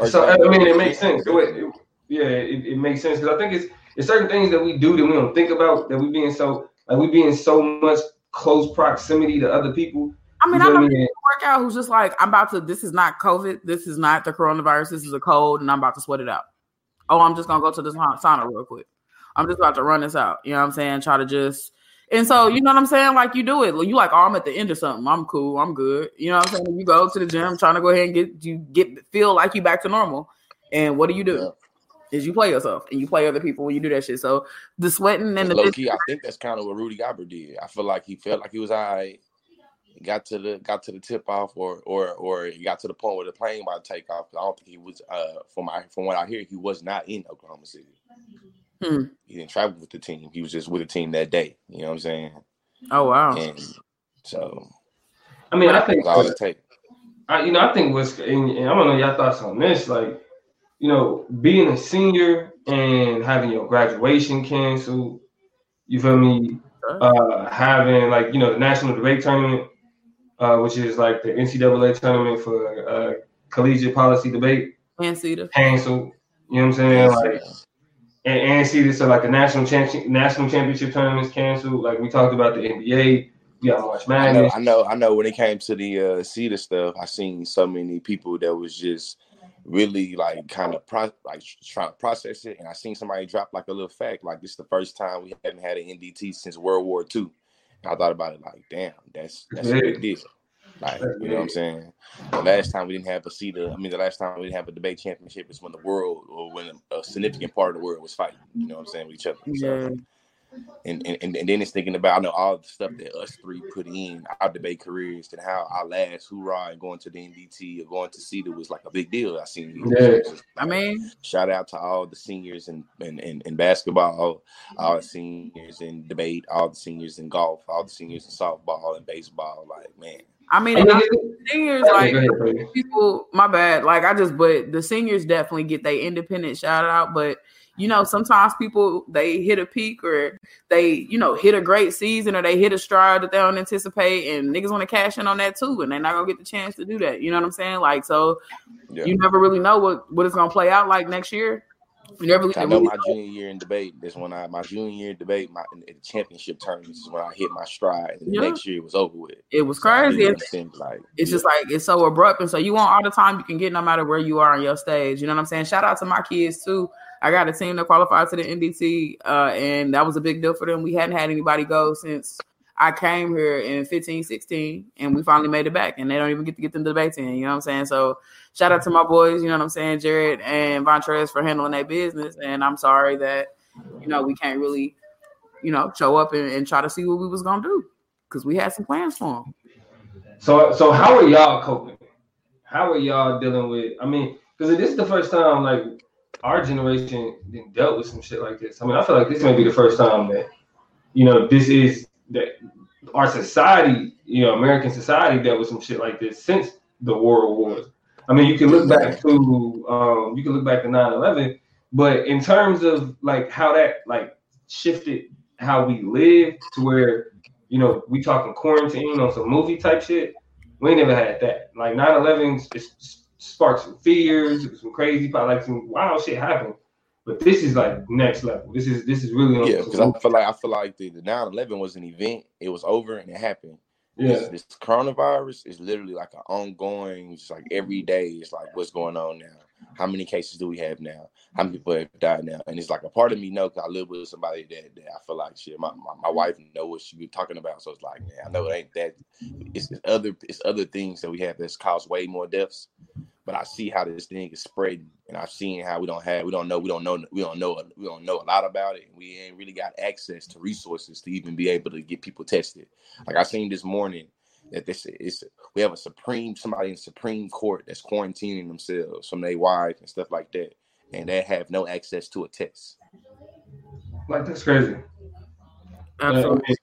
So 0.07 0.27
I 0.29 0.37
mean, 0.49 0.61
it 0.67 0.77
makes 0.77 0.99
sense. 0.99 1.23
It, 1.25 1.31
it- 1.33 1.73
yeah, 2.09 2.23
it, 2.23 2.65
it 2.65 2.77
makes 2.77 3.01
sense 3.01 3.19
because 3.19 3.35
I 3.35 3.37
think 3.37 3.51
it's 3.53 3.65
it's 3.97 4.07
certain 4.07 4.29
things 4.29 4.49
that 4.51 4.63
we 4.63 4.77
do 4.77 4.95
that 4.95 5.03
we 5.05 5.11
don't 5.11 5.35
think 5.35 5.49
about 5.51 5.89
that 5.89 5.97
we 5.97 6.09
being 6.09 6.31
so 6.31 6.69
like 6.87 6.97
we 6.97 7.07
be 7.07 7.23
in 7.23 7.35
so 7.35 7.61
much 7.61 7.99
close 8.31 8.73
proximity 8.73 9.41
to 9.41 9.51
other 9.51 9.73
people. 9.73 10.13
I 10.41 10.47
mean, 10.49 10.61
You 10.61 10.67
I 10.67 10.69
know 10.69 10.73
know 10.75 10.81
what 10.83 10.85
I 10.85 10.93
mean? 10.93 11.07
workout 11.41 11.59
who's 11.61 11.73
just 11.73 11.89
like, 11.89 12.13
I'm 12.21 12.29
about 12.29 12.49
to. 12.51 12.61
This 12.61 12.85
is 12.85 12.93
not 12.93 13.19
COVID. 13.19 13.59
This 13.65 13.87
is 13.87 13.97
not 13.97 14.23
the 14.23 14.31
coronavirus. 14.31 14.91
This 14.91 15.03
is 15.03 15.11
a 15.11 15.19
cold, 15.19 15.59
and 15.59 15.69
I'm 15.69 15.79
about 15.79 15.95
to 15.95 16.01
sweat 16.01 16.21
it 16.21 16.29
out. 16.29 16.43
Oh, 17.09 17.19
I'm 17.21 17.35
just 17.35 17.47
gonna 17.47 17.61
go 17.61 17.71
to 17.71 17.81
this 17.81 17.95
sauna 17.95 18.47
real 18.47 18.65
quick. 18.65 18.87
I'm 19.35 19.47
just 19.47 19.59
about 19.59 19.75
to 19.75 19.83
run 19.83 20.01
this 20.01 20.15
out. 20.15 20.39
You 20.43 20.51
know 20.51 20.59
what 20.59 20.65
I'm 20.65 20.71
saying? 20.71 21.01
Try 21.01 21.17
to 21.17 21.25
just. 21.25 21.71
And 22.11 22.25
so, 22.25 22.47
you 22.47 22.61
know 22.61 22.71
what 22.71 22.77
I'm 22.77 22.85
saying? 22.85 23.15
Like 23.15 23.35
you 23.35 23.43
do 23.43 23.63
it. 23.63 23.75
You 23.87 23.95
like, 23.95 24.11
oh, 24.13 24.25
I'm 24.25 24.35
at 24.35 24.45
the 24.45 24.51
end 24.51 24.71
of 24.71 24.77
something. 24.77 25.05
I'm 25.05 25.25
cool. 25.25 25.59
I'm 25.59 25.73
good. 25.73 26.09
You 26.17 26.31
know 26.31 26.37
what 26.37 26.47
I'm 26.47 26.65
saying? 26.65 26.79
You 26.79 26.85
go 26.85 27.09
to 27.09 27.19
the 27.19 27.25
gym, 27.25 27.57
trying 27.57 27.75
to 27.75 27.81
go 27.81 27.89
ahead 27.89 28.05
and 28.05 28.13
get 28.13 28.45
you 28.45 28.57
get 28.71 29.05
feel 29.11 29.35
like 29.35 29.55
you 29.55 29.61
back 29.61 29.81
to 29.83 29.89
normal. 29.89 30.29
And 30.71 30.97
what 30.97 31.09
do 31.09 31.15
you 31.15 31.23
do? 31.23 31.51
Is 32.11 32.25
you 32.25 32.33
play 32.33 32.49
yourself 32.49 32.85
and 32.89 33.01
you 33.01 33.07
play 33.07 33.27
other 33.27 33.41
people 33.41 33.65
when 33.65 33.75
you 33.75 33.81
do 33.81 33.89
that 33.89 34.05
shit. 34.05 34.19
So 34.19 34.47
the 34.77 34.89
sweating 34.89 35.37
and 35.37 35.49
the 35.51 35.55
low 35.55 35.69
key, 35.71 35.89
I 35.89 35.97
think 36.07 36.21
that's 36.23 36.37
kind 36.37 36.57
of 36.57 36.65
what 36.65 36.77
Rudy 36.77 36.95
Gobert 36.95 37.27
did. 37.27 37.57
I 37.61 37.67
feel 37.67 37.83
like 37.83 38.05
he 38.05 38.15
felt 38.15 38.39
like 38.39 38.51
he 38.51 38.59
was 38.59 38.71
all 38.71 38.95
right. 38.95 39.19
Got 40.03 40.25
to 40.27 40.37
the 40.37 40.59
got 40.59 40.83
to 40.83 40.91
the 40.91 40.99
tip 40.99 41.27
off, 41.27 41.53
or 41.55 41.81
or 41.85 42.13
or 42.13 42.45
he 42.45 42.63
got 42.63 42.79
to 42.81 42.87
the 42.87 42.93
point 42.93 43.17
where 43.17 43.25
the 43.25 43.31
plane 43.31 43.63
about 43.63 43.83
to 43.83 43.93
take 43.93 44.09
off. 44.09 44.27
I 44.37 44.41
don't 44.41 44.57
think 44.57 44.69
he 44.69 44.77
was. 44.77 45.01
Uh, 45.09 45.39
from 45.53 45.65
my 45.65 45.83
from 45.93 46.05
what 46.05 46.17
I 46.17 46.27
hear, 46.27 46.43
he 46.47 46.55
was 46.55 46.83
not 46.83 47.07
in 47.09 47.25
Oklahoma 47.29 47.65
City. 47.65 47.99
Hmm. 48.83 49.05
He 49.25 49.37
didn't 49.37 49.49
travel 49.49 49.79
with 49.79 49.89
the 49.89 49.97
team. 49.97 50.29
He 50.31 50.41
was 50.41 50.51
just 50.51 50.67
with 50.67 50.81
the 50.81 50.87
team 50.87 51.11
that 51.11 51.31
day. 51.31 51.57
You 51.67 51.79
know 51.79 51.87
what 51.87 51.93
I'm 51.93 51.99
saying? 51.99 52.31
Oh 52.91 53.05
wow. 53.05 53.35
And 53.35 53.59
so 54.23 54.69
I 55.51 55.55
mean, 55.55 55.69
I 55.69 55.81
think 55.81 56.03
that's 56.03 56.17
all 56.17 56.27
it 56.27 56.37
takes. 56.37 56.61
I, 57.29 57.43
you 57.43 57.51
know, 57.51 57.59
I 57.59 57.73
think 57.73 57.93
what's 57.93 58.19
and, 58.19 58.51
and 58.51 58.69
I 58.69 58.75
don't 58.75 58.87
know 58.87 58.97
your 58.97 59.15
thoughts 59.15 59.41
on 59.41 59.59
this, 59.59 59.87
like, 59.87 60.21
you 60.79 60.87
know, 60.87 61.25
being 61.41 61.69
a 61.69 61.77
senior 61.77 62.53
and 62.67 63.23
having 63.23 63.51
your 63.51 63.67
graduation 63.67 64.45
canceled, 64.45 65.19
you 65.87 65.99
feel 65.99 66.17
me? 66.17 66.59
Uh, 67.01 67.49
having 67.49 68.09
like 68.09 68.27
you 68.33 68.39
know 68.39 68.53
the 68.53 68.59
national 68.59 68.95
debate 68.95 69.21
tournament, 69.21 69.67
uh, 70.39 70.57
which 70.57 70.77
is 70.77 70.97
like 70.97 71.23
the 71.23 71.29
NCAA 71.29 71.99
tournament 71.99 72.41
for 72.41 72.89
uh, 72.89 73.13
collegiate 73.49 73.95
policy 73.95 74.31
debate, 74.31 74.75
And 74.99 75.15
CEDA. 75.15 75.51
canceled. 75.51 76.11
You 76.49 76.61
know 76.61 76.67
what 76.67 76.67
I'm 76.67 76.73
saying? 76.73 77.11
Like, 77.11 77.41
and, 78.25 78.39
and 78.39 78.67
see 78.67 78.83
this, 78.83 78.97
so 78.97 79.07
like 79.07 79.23
the 79.23 79.29
national 79.29 79.65
champion, 79.65 80.11
national 80.11 80.49
championship 80.49 80.93
tournaments 80.93 81.31
canceled. 81.31 81.81
Like 81.81 81.99
we 81.99 82.09
talked 82.09 82.33
about 82.33 82.55
the 82.55 82.61
NBA, 82.61 83.29
we 83.61 83.69
got 83.69 83.81
March 83.81 84.03
I 84.07 84.31
know, 84.31 84.33
Madness. 84.33 84.53
I 84.55 84.59
know, 84.59 84.85
I 84.85 84.95
know. 84.95 85.15
When 85.15 85.25
it 85.25 85.35
came 85.35 85.57
to 85.59 85.75
the 85.75 85.99
uh, 85.99 86.03
CEDA 86.19 86.59
stuff, 86.59 86.95
I 87.01 87.05
seen 87.05 87.45
so 87.45 87.65
many 87.65 87.99
people 87.99 88.37
that 88.39 88.53
was 88.53 88.77
just 88.77 89.17
really 89.65 90.15
like 90.15 90.47
kind 90.47 90.75
of 90.75 90.85
pro- 90.85 91.11
like 91.25 91.41
trying 91.63 91.89
to 91.89 91.93
process 91.93 92.45
it, 92.45 92.57
and 92.59 92.67
I 92.67 92.73
seen 92.73 92.95
somebody 92.95 93.25
drop 93.25 93.49
like 93.53 93.67
a 93.67 93.73
little 93.73 93.89
fact, 93.89 94.23
like 94.23 94.41
this 94.41 94.51
is 94.51 94.57
the 94.57 94.63
first 94.65 94.95
time 94.97 95.23
we 95.23 95.33
haven't 95.43 95.61
had 95.61 95.77
an 95.77 95.87
NDT 95.87 96.35
since 96.35 96.57
World 96.57 96.85
War 96.85 97.05
II. 97.15 97.29
And 97.83 97.93
I 97.93 97.95
thought 97.95 98.11
about 98.11 98.33
it 98.33 98.41
like, 98.41 98.63
damn, 98.69 98.93
that's 99.13 99.47
that's 99.51 99.69
a 99.69 99.81
big 99.81 100.01
deal. 100.01 100.19
Like, 100.79 101.01
you 101.01 101.29
know 101.29 101.35
what 101.35 101.41
I'm 101.43 101.49
saying? 101.49 101.93
The 102.31 102.41
last 102.41 102.71
time 102.71 102.87
we 102.87 102.93
didn't 102.93 103.07
have 103.07 103.25
a 103.25 103.29
CEDA, 103.29 103.73
I 103.73 103.77
mean, 103.77 103.91
the 103.91 103.97
last 103.97 104.17
time 104.17 104.37
we 104.37 104.45
didn't 104.45 104.57
have 104.57 104.67
a 104.67 104.71
debate 104.71 104.99
championship 104.99 105.49
is 105.49 105.61
when 105.61 105.71
the 105.71 105.79
world 105.79 106.25
or 106.29 106.53
when 106.53 106.69
a 106.91 107.03
significant 107.03 107.55
part 107.55 107.69
of 107.75 107.81
the 107.81 107.85
world 107.85 108.01
was 108.01 108.13
fighting. 108.13 108.37
You 108.53 108.67
know 108.67 108.75
what 108.75 108.81
I'm 108.81 108.87
saying 108.87 109.07
with 109.07 109.15
each 109.15 109.27
other. 109.27 109.39
So, 109.55 109.75
Yeah. 109.75 109.89
And, 110.85 111.05
and 111.05 111.17
and 111.21 111.35
and 111.35 111.49
then 111.49 111.61
it's 111.61 111.71
thinking 111.71 111.95
about 111.95 112.17
I 112.17 112.21
know 112.21 112.29
all 112.31 112.57
the 112.57 112.67
stuff 112.67 112.91
that 112.97 113.13
us 113.15 113.35
three 113.35 113.61
put 113.73 113.85
in 113.87 114.25
our 114.39 114.49
debate 114.51 114.79
careers 114.79 115.29
and 115.33 115.41
how 115.41 115.67
our 115.69 115.85
last 115.85 116.27
hoorah 116.29 116.69
and 116.71 116.79
going 116.79 116.99
to 116.99 117.09
the 117.09 117.19
NDT 117.19 117.81
or 117.81 117.85
going 117.89 118.09
to 118.11 118.19
CEDA 118.19 118.55
was 118.55 118.69
like 118.69 118.81
a 118.85 118.89
big 118.91 119.11
deal. 119.11 119.37
I 119.37 119.45
seen 119.45 119.83
Yeah. 119.87 120.07
it. 120.07 120.41
I 120.57 120.65
mean, 120.65 121.11
Shout 121.21 121.49
out 121.49 121.67
to 121.69 121.77
all 121.77 122.07
the 122.07 122.15
seniors 122.15 122.69
in, 122.69 122.83
in, 123.01 123.19
in, 123.19 123.41
in 123.45 123.55
basketball, 123.55 124.41
all 124.77 124.95
the 124.95 125.01
seniors 125.03 125.81
in 125.81 126.07
debate, 126.07 126.45
all 126.49 126.69
the 126.69 126.75
seniors 126.75 127.19
in 127.19 127.27
golf, 127.27 127.63
all 127.67 127.83
the 127.83 127.89
seniors 127.89 128.25
in 128.25 128.31
softball 128.31 128.95
and 128.95 129.05
baseball. 129.05 129.65
Like, 129.69 129.87
man, 129.99 130.21
I 130.49 130.61
mean, 130.61 130.77
I 130.77 130.81
and 130.81 130.89
mean, 130.89 130.97
I- 130.97 131.51
seniors 131.51 131.83
like 131.91 132.15
people. 132.73 133.27
My 133.33 133.47
bad. 133.47 133.83
Like 133.83 134.05
I 134.05 134.13
just, 134.13 134.37
but 134.37 134.71
the 134.71 134.81
seniors 134.81 135.25
definitely 135.25 135.65
get 135.65 135.83
their 135.83 135.99
independent 135.99 136.57
shout 136.57 136.85
out. 136.85 137.13
But 137.13 137.39
you 137.77 137.87
know, 137.87 138.03
sometimes 138.03 138.53
people 138.59 139.05
they 139.07 139.41
hit 139.41 139.59
a 139.59 139.65
peak 139.65 140.03
or 140.03 140.39
they, 140.69 140.91
you 140.91 141.17
know, 141.17 141.35
hit 141.35 141.53
a 141.53 141.61
great 141.61 141.93
season 141.93 142.35
or 142.35 142.41
they 142.41 142.57
hit 142.57 142.73
a 142.73 142.77
stride 142.77 143.21
that 143.23 143.31
they 143.31 143.37
don't 143.37 143.57
anticipate, 143.57 144.35
and 144.35 144.53
niggas 144.53 144.71
want 144.71 144.81
to 144.81 144.87
cash 144.87 145.17
in 145.17 145.27
on 145.27 145.37
that 145.37 145.55
too, 145.55 145.81
and 145.81 145.91
they're 145.91 145.99
not 145.99 146.13
gonna 146.13 146.27
get 146.27 146.39
the 146.39 146.45
chance 146.45 146.75
to 146.75 146.85
do 146.85 146.97
that. 146.99 147.21
You 147.21 147.31
know 147.31 147.37
what 147.37 147.45
I'm 147.45 147.51
saying? 147.51 147.79
Like, 147.79 148.03
so 148.03 148.39
yeah. 148.91 149.05
you 149.05 149.17
never 149.17 149.39
really 149.39 149.59
know 149.59 149.77
what 149.77 150.11
what 150.13 150.25
it's 150.25 150.35
gonna 150.35 150.51
play 150.51 150.69
out 150.69 150.87
like 150.87 151.07
next 151.07 151.31
year. 151.31 151.63
You 152.21 152.27
never 152.27 152.45
I 152.45 152.63
really 152.63 152.67
know 152.67 152.79
know. 152.79 152.83
my 152.85 152.97
junior 153.05 153.25
year 153.25 153.49
in 153.49 153.59
debate. 153.59 153.95
That's 154.01 154.15
when 154.15 154.33
I 154.33 154.47
my 154.47 154.61
junior 154.61 154.89
year 154.89 155.13
debate, 155.13 155.51
my 155.51 155.63
in 155.73 155.81
the 155.85 156.01
championship 156.01 156.59
tournaments 156.59 156.99
is 156.99 157.09
when 157.11 157.21
I 157.21 157.31
hit 157.35 157.51
my 157.51 157.65
stride, 157.65 158.17
and 158.21 158.33
the 158.33 158.39
next 158.39 158.65
year 158.65 158.77
it 158.77 158.83
was 158.83 158.95
over 158.95 159.15
with. 159.15 159.35
It 159.51 159.61
was 159.61 159.77
So 159.77 159.81
crazy. 159.81 160.23
It's- 160.23 160.53
like 160.79 161.01
it's 161.17 161.29
yeah. 161.29 161.35
just 161.35 161.45
like 161.45 161.69
it's 161.69 161.85
so 161.85 162.05
abrupt 162.05 162.41
and 162.41 162.49
so 162.49 162.57
you 162.57 162.73
want 162.73 162.89
all 162.89 163.03
the 163.03 163.11
time 163.11 163.37
you 163.37 163.43
can 163.43 163.57
get 163.57 163.71
no 163.73 163.81
matter 163.81 164.05
where 164.05 164.17
you 164.17 164.39
are 164.39 164.53
on 164.53 164.61
your 164.61 164.77
stage 164.77 165.21
you 165.21 165.27
know 165.27 165.33
what 165.33 165.39
i'm 165.39 165.45
saying 165.45 165.65
shout 165.65 165.83
out 165.83 165.97
to 165.97 166.05
my 166.05 166.21
kids 166.21 166.63
too 166.63 166.89
i 167.21 167.31
got 167.31 167.47
a 167.47 167.53
team 167.53 167.75
that 167.75 167.85
qualified 167.85 168.29
to 168.29 168.35
the 168.35 168.43
ndt 168.43 169.17
uh, 169.25 169.51
and 169.53 169.93
that 169.93 170.05
was 170.05 170.15
a 170.15 170.21
big 170.21 170.41
deal 170.41 170.53
for 170.53 170.65
them 170.67 170.81
we 170.81 170.93
hadn't 170.93 171.15
had 171.15 171.29
anybody 171.29 171.63
go 171.63 171.93
since 171.93 172.39
I 172.79 172.91
came 172.91 173.35
here 173.35 173.59
in 173.59 173.85
15, 173.85 174.23
16, 174.23 174.85
and 174.97 175.15
we 175.15 175.23
finally 175.23 175.49
made 175.49 175.65
it 175.65 175.73
back, 175.73 175.97
and 175.97 176.09
they 176.11 176.17
don't 176.17 176.29
even 176.29 176.43
get 176.43 176.55
to 176.57 176.61
get 176.61 176.73
them 176.73 176.83
to 176.83 176.89
the 176.89 176.93
debates 176.93 177.17
in. 177.17 177.35
You 177.35 177.41
know 177.41 177.47
what 177.47 177.55
I'm 177.55 177.61
saying? 177.61 177.85
So 177.87 178.19
shout 178.53 178.71
out 178.71 178.83
to 178.83 178.91
my 178.91 179.03
boys. 179.03 179.41
You 179.41 179.47
know 179.47 179.55
what 179.55 179.63
I'm 179.63 179.69
saying, 179.69 179.99
Jared 179.99 180.41
and 180.41 180.85
Vontrez 180.85 181.31
for 181.31 181.41
handling 181.41 181.71
their 181.71 181.85
business, 181.85 182.37
and 182.37 182.63
I'm 182.63 182.77
sorry 182.77 183.17
that 183.17 183.47
you 183.99 184.07
know 184.07 184.21
we 184.21 184.35
can't 184.35 184.59
really, 184.59 184.95
you 185.63 185.71
know, 185.71 185.91
show 185.97 186.17
up 186.17 186.33
and, 186.33 186.51
and 186.51 186.67
try 186.67 186.81
to 186.81 186.89
see 186.89 187.05
what 187.05 187.17
we 187.17 187.27
was 187.27 187.41
gonna 187.41 187.63
do 187.63 187.83
because 188.29 188.45
we 188.45 188.55
had 188.55 188.73
some 188.73 188.85
plans 188.85 189.17
for 189.17 189.43
them. 189.43 189.53
So, 190.37 190.71
so 190.71 190.91
how 190.91 191.17
are 191.17 191.27
y'all 191.27 191.63
coping? 191.63 191.97
How 192.63 192.91
are 192.91 192.97
y'all 192.97 193.39
dealing 193.39 193.69
with? 193.69 193.93
I 193.99 194.05
mean, 194.05 194.37
because 194.55 194.77
this 194.77 194.91
is 194.91 194.97
the 194.97 195.05
first 195.05 195.31
time 195.31 195.63
like 195.63 196.03
our 196.47 196.63
generation 196.63 197.35
dealt 197.73 197.97
with 197.97 198.07
some 198.07 198.21
shit 198.21 198.41
like 198.41 198.57
this. 198.57 198.81
I 198.81 198.85
mean, 198.85 198.95
I 198.95 199.03
feel 199.03 199.17
like 199.17 199.27
this 199.27 199.43
may 199.43 199.53
be 199.53 199.65
the 199.65 199.73
first 199.73 199.97
time 199.97 200.29
that 200.29 200.47
you 201.13 201.25
know 201.25 201.45
this 201.45 201.67
is 201.67 202.07
that 202.29 202.47
our 203.13 203.27
society, 203.27 204.13
you 204.23 204.43
know, 204.43 204.53
American 204.53 204.89
society 204.89 205.43
dealt 205.43 205.59
with 205.59 205.67
some 205.67 205.81
shit 205.81 205.99
like 205.99 206.21
this 206.21 206.41
since 206.41 206.69
the 207.01 207.15
world 207.15 207.57
wars. 207.57 207.87
I 208.29 208.33
mean, 208.33 208.47
you 208.47 208.57
can 208.57 208.69
look 208.69 208.87
back 208.87 209.19
to 209.21 209.85
um, 209.89 210.37
you 210.37 210.43
can 210.43 210.53
look 210.53 210.63
back 210.63 210.83
to 210.83 210.87
9-11, 210.87 211.59
but 211.91 212.25
in 212.27 212.41
terms 212.41 212.81
of 212.81 213.17
like 213.21 213.51
how 213.51 213.73
that 213.73 213.97
like 214.07 214.37
shifted 214.69 215.25
how 215.57 215.85
we 215.85 216.01
live 216.01 216.53
to 216.75 216.81
where 216.81 217.31
you 217.67 217.77
know 217.77 218.03
we 218.07 218.23
talking 218.23 218.53
quarantine 218.53 219.19
on 219.19 219.33
some 219.33 219.49
movie 219.49 219.75
type 219.75 220.01
shit, 220.01 220.33
we 220.79 220.95
never 220.95 221.13
had 221.13 221.41
that. 221.41 221.71
Like 221.75 221.93
9-11 221.95 223.26
sparked 223.47 223.83
some 223.83 223.97
fears, 223.97 224.63
some 224.79 224.93
crazy, 224.93 225.29
probably 225.29 225.55
like 225.55 225.63
some 225.63 225.89
wild 225.89 226.23
shit 226.23 226.37
happened. 226.37 226.75
But 227.25 227.41
this 227.41 227.61
is 227.61 227.75
like 227.75 228.09
next 228.09 228.43
level. 228.43 228.71
This 228.71 228.87
is 228.87 229.05
this 229.05 229.23
is 229.23 229.33
really 229.33 229.71
yeah. 229.71 229.79
Because 229.79 229.99
I 229.99 230.19
feel 230.19 230.31
like 230.31 230.47
I 230.47 230.53
feel 230.53 230.71
like 230.71 230.97
the, 230.97 231.09
the 231.09 231.21
9-11 231.21 231.77
was 231.77 231.97
an 231.97 232.05
event. 232.05 232.45
It 232.59 232.69
was 232.69 232.83
over 232.85 233.17
and 233.17 233.29
it 233.29 233.37
happened. 233.37 233.77
Yeah. 234.15 234.29
This, 234.29 234.47
this 234.47 234.65
coronavirus 234.81 235.67
is 235.67 235.79
literally 235.79 236.13
like 236.13 236.33
an 236.33 236.41
ongoing. 236.47 237.33
It's 237.33 237.49
like 237.49 237.65
every 237.69 238.01
day. 238.01 238.27
It's 238.27 238.53
like 238.53 238.75
what's 238.75 238.91
going 238.91 239.17
on 239.17 239.39
now. 239.39 239.59
How 239.95 240.07
many 240.07 240.25
cases 240.25 240.57
do 240.57 240.67
we 240.67 240.77
have 240.79 240.99
now? 240.99 241.29
How 241.55 241.63
many 241.63 241.77
people 241.79 241.95
have 241.95 242.09
died 242.19 242.45
now? 242.45 242.61
And 242.67 242.79
it's 242.79 242.89
like 242.89 243.03
a 243.03 243.09
part 243.09 243.31
of 243.31 243.39
me 243.39 243.49
know 243.49 243.69
because 243.69 243.83
I 243.85 243.89
live 243.91 244.09
with 244.09 244.27
somebody 244.27 244.65
that, 244.69 244.95
that 244.95 245.05
I 245.07 245.19
feel 245.25 245.37
like 245.37 245.57
shit. 245.57 245.79
My, 245.79 245.91
my, 245.95 246.13
my 246.21 246.29
wife 246.29 246.57
know 246.75 246.87
what 246.87 247.01
she 247.01 247.17
be 247.17 247.27
talking 247.27 247.57
about, 247.57 247.81
so 247.81 247.91
it's 247.91 248.01
like 248.03 248.21
man, 248.21 248.37
I 248.45 248.49
know 248.49 248.67
it 248.67 248.75
ain't 248.75 248.93
that. 248.95 249.15
It's, 249.73 249.91
it's 249.91 250.01
other 250.05 250.35
it's 250.43 250.61
other 250.65 250.85
things 250.85 251.21
that 251.21 251.31
we 251.31 251.39
have 251.41 251.57
that's 251.57 251.77
caused 251.77 252.09
way 252.09 252.27
more 252.27 252.47
deaths 252.47 252.85
but 253.45 253.55
I 253.55 253.63
see 253.63 253.89
how 253.89 254.05
this 254.05 254.27
thing 254.27 254.51
is 254.51 254.61
spreading, 254.61 255.09
and 255.27 255.35
I've 255.35 255.49
seen 255.49 255.83
how 255.83 255.99
we 255.99 256.05
don't 256.05 256.23
have, 256.23 256.45
we 256.45 256.51
don't 256.51 256.67
know, 256.67 256.77
we 256.77 256.89
don't 256.89 257.03
know, 257.03 257.23
we 257.31 257.41
don't 257.41 257.57
know, 257.57 257.81
we 257.97 258.05
don't 258.05 258.23
know 258.23 258.39
a 258.39 258.45
lot 258.45 258.65
about 258.65 258.97
it. 258.97 259.09
We 259.15 259.39
ain't 259.39 259.57
really 259.57 259.71
got 259.71 259.93
access 259.99 260.45
to 260.47 260.59
resources 260.59 261.21
to 261.21 261.31
even 261.31 261.55
be 261.55 261.69
able 261.69 261.89
to 261.91 262.01
get 262.01 262.21
people 262.21 262.45
tested. 262.45 262.87
Like 263.25 263.37
I 263.37 263.43
seen 263.43 263.69
this 263.69 263.83
morning 263.83 264.27
that 264.71 264.85
this 264.85 265.05
is 265.05 265.43
we 265.75 265.81
have 265.81 265.93
a 265.93 265.97
supreme 265.97 266.55
somebody 266.55 266.89
in 266.89 266.97
Supreme 266.97 267.49
Court 267.49 267.83
that's 267.87 268.01
quarantining 268.01 268.67
themselves 268.67 269.27
from 269.27 269.41
their 269.41 269.57
wife 269.57 269.97
and 269.99 270.09
stuff 270.09 270.31
like 270.31 270.51
that, 270.53 270.73
and 271.13 271.29
they 271.29 271.41
have 271.41 271.69
no 271.69 271.87
access 271.87 272.27
to 272.29 272.43
a 272.43 272.49
test. 272.49 272.97
Like 274.29 274.45
that's 274.45 274.63
crazy. 274.63 274.95
Absolutely. 276.19 276.75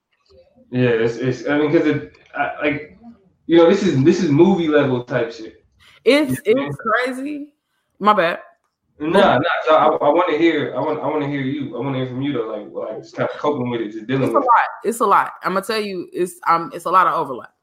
yeah, 0.71 0.89
it's, 0.89 1.17
it's 1.17 1.49
I 1.49 1.59
mean 1.59 1.73
because 1.73 1.87
it 1.87 2.17
I, 2.35 2.55
like 2.63 2.99
you 3.47 3.59
know 3.59 3.69
this 3.69 3.83
is 3.83 4.03
this 4.05 4.23
is 4.23 4.31
movie 4.31 4.69
level 4.69 5.05
type 5.05 5.33
shit. 5.33 5.65
It's 6.05 6.41
it's 6.45 6.77
crazy. 6.77 7.55
My 7.99 8.13
bad. 8.13 8.41
No, 9.01 9.09
nah, 9.09 9.39
no, 9.39 9.45
nah, 9.69 9.77
I, 9.77 9.87
I 9.87 10.09
want 10.09 10.31
to 10.31 10.39
hear. 10.39 10.73
I 10.77 10.81
want. 10.81 11.01
I 11.01 11.07
want 11.07 11.23
to 11.23 11.29
hear 11.29 11.41
you. 11.41 11.77
I 11.77 11.81
want 11.81 11.95
to 11.95 11.99
hear 11.99 12.07
from 12.07 12.23
you 12.23 12.33
though. 12.33 12.47
Like, 12.47 12.71
like 12.71 13.03
just 13.03 13.17
kind 13.17 13.29
of 13.29 13.37
coping 13.37 13.69
with 13.69 13.81
it, 13.81 13.91
just 13.91 14.07
dealing 14.07 14.23
it's 14.23 14.33
with 14.33 14.45
a 14.45 14.47
lot. 14.47 14.69
It's 14.85 15.01
a 15.01 15.07
lot. 15.07 15.33
I'm 15.43 15.55
gonna 15.55 15.67
tell 15.67 15.81
you. 15.81 16.09
It's 16.13 16.35
um. 16.47 16.71
It's 16.73 16.85
a 16.85 16.91
lot 16.91 17.09
of 17.09 17.15
overlap. 17.15 17.54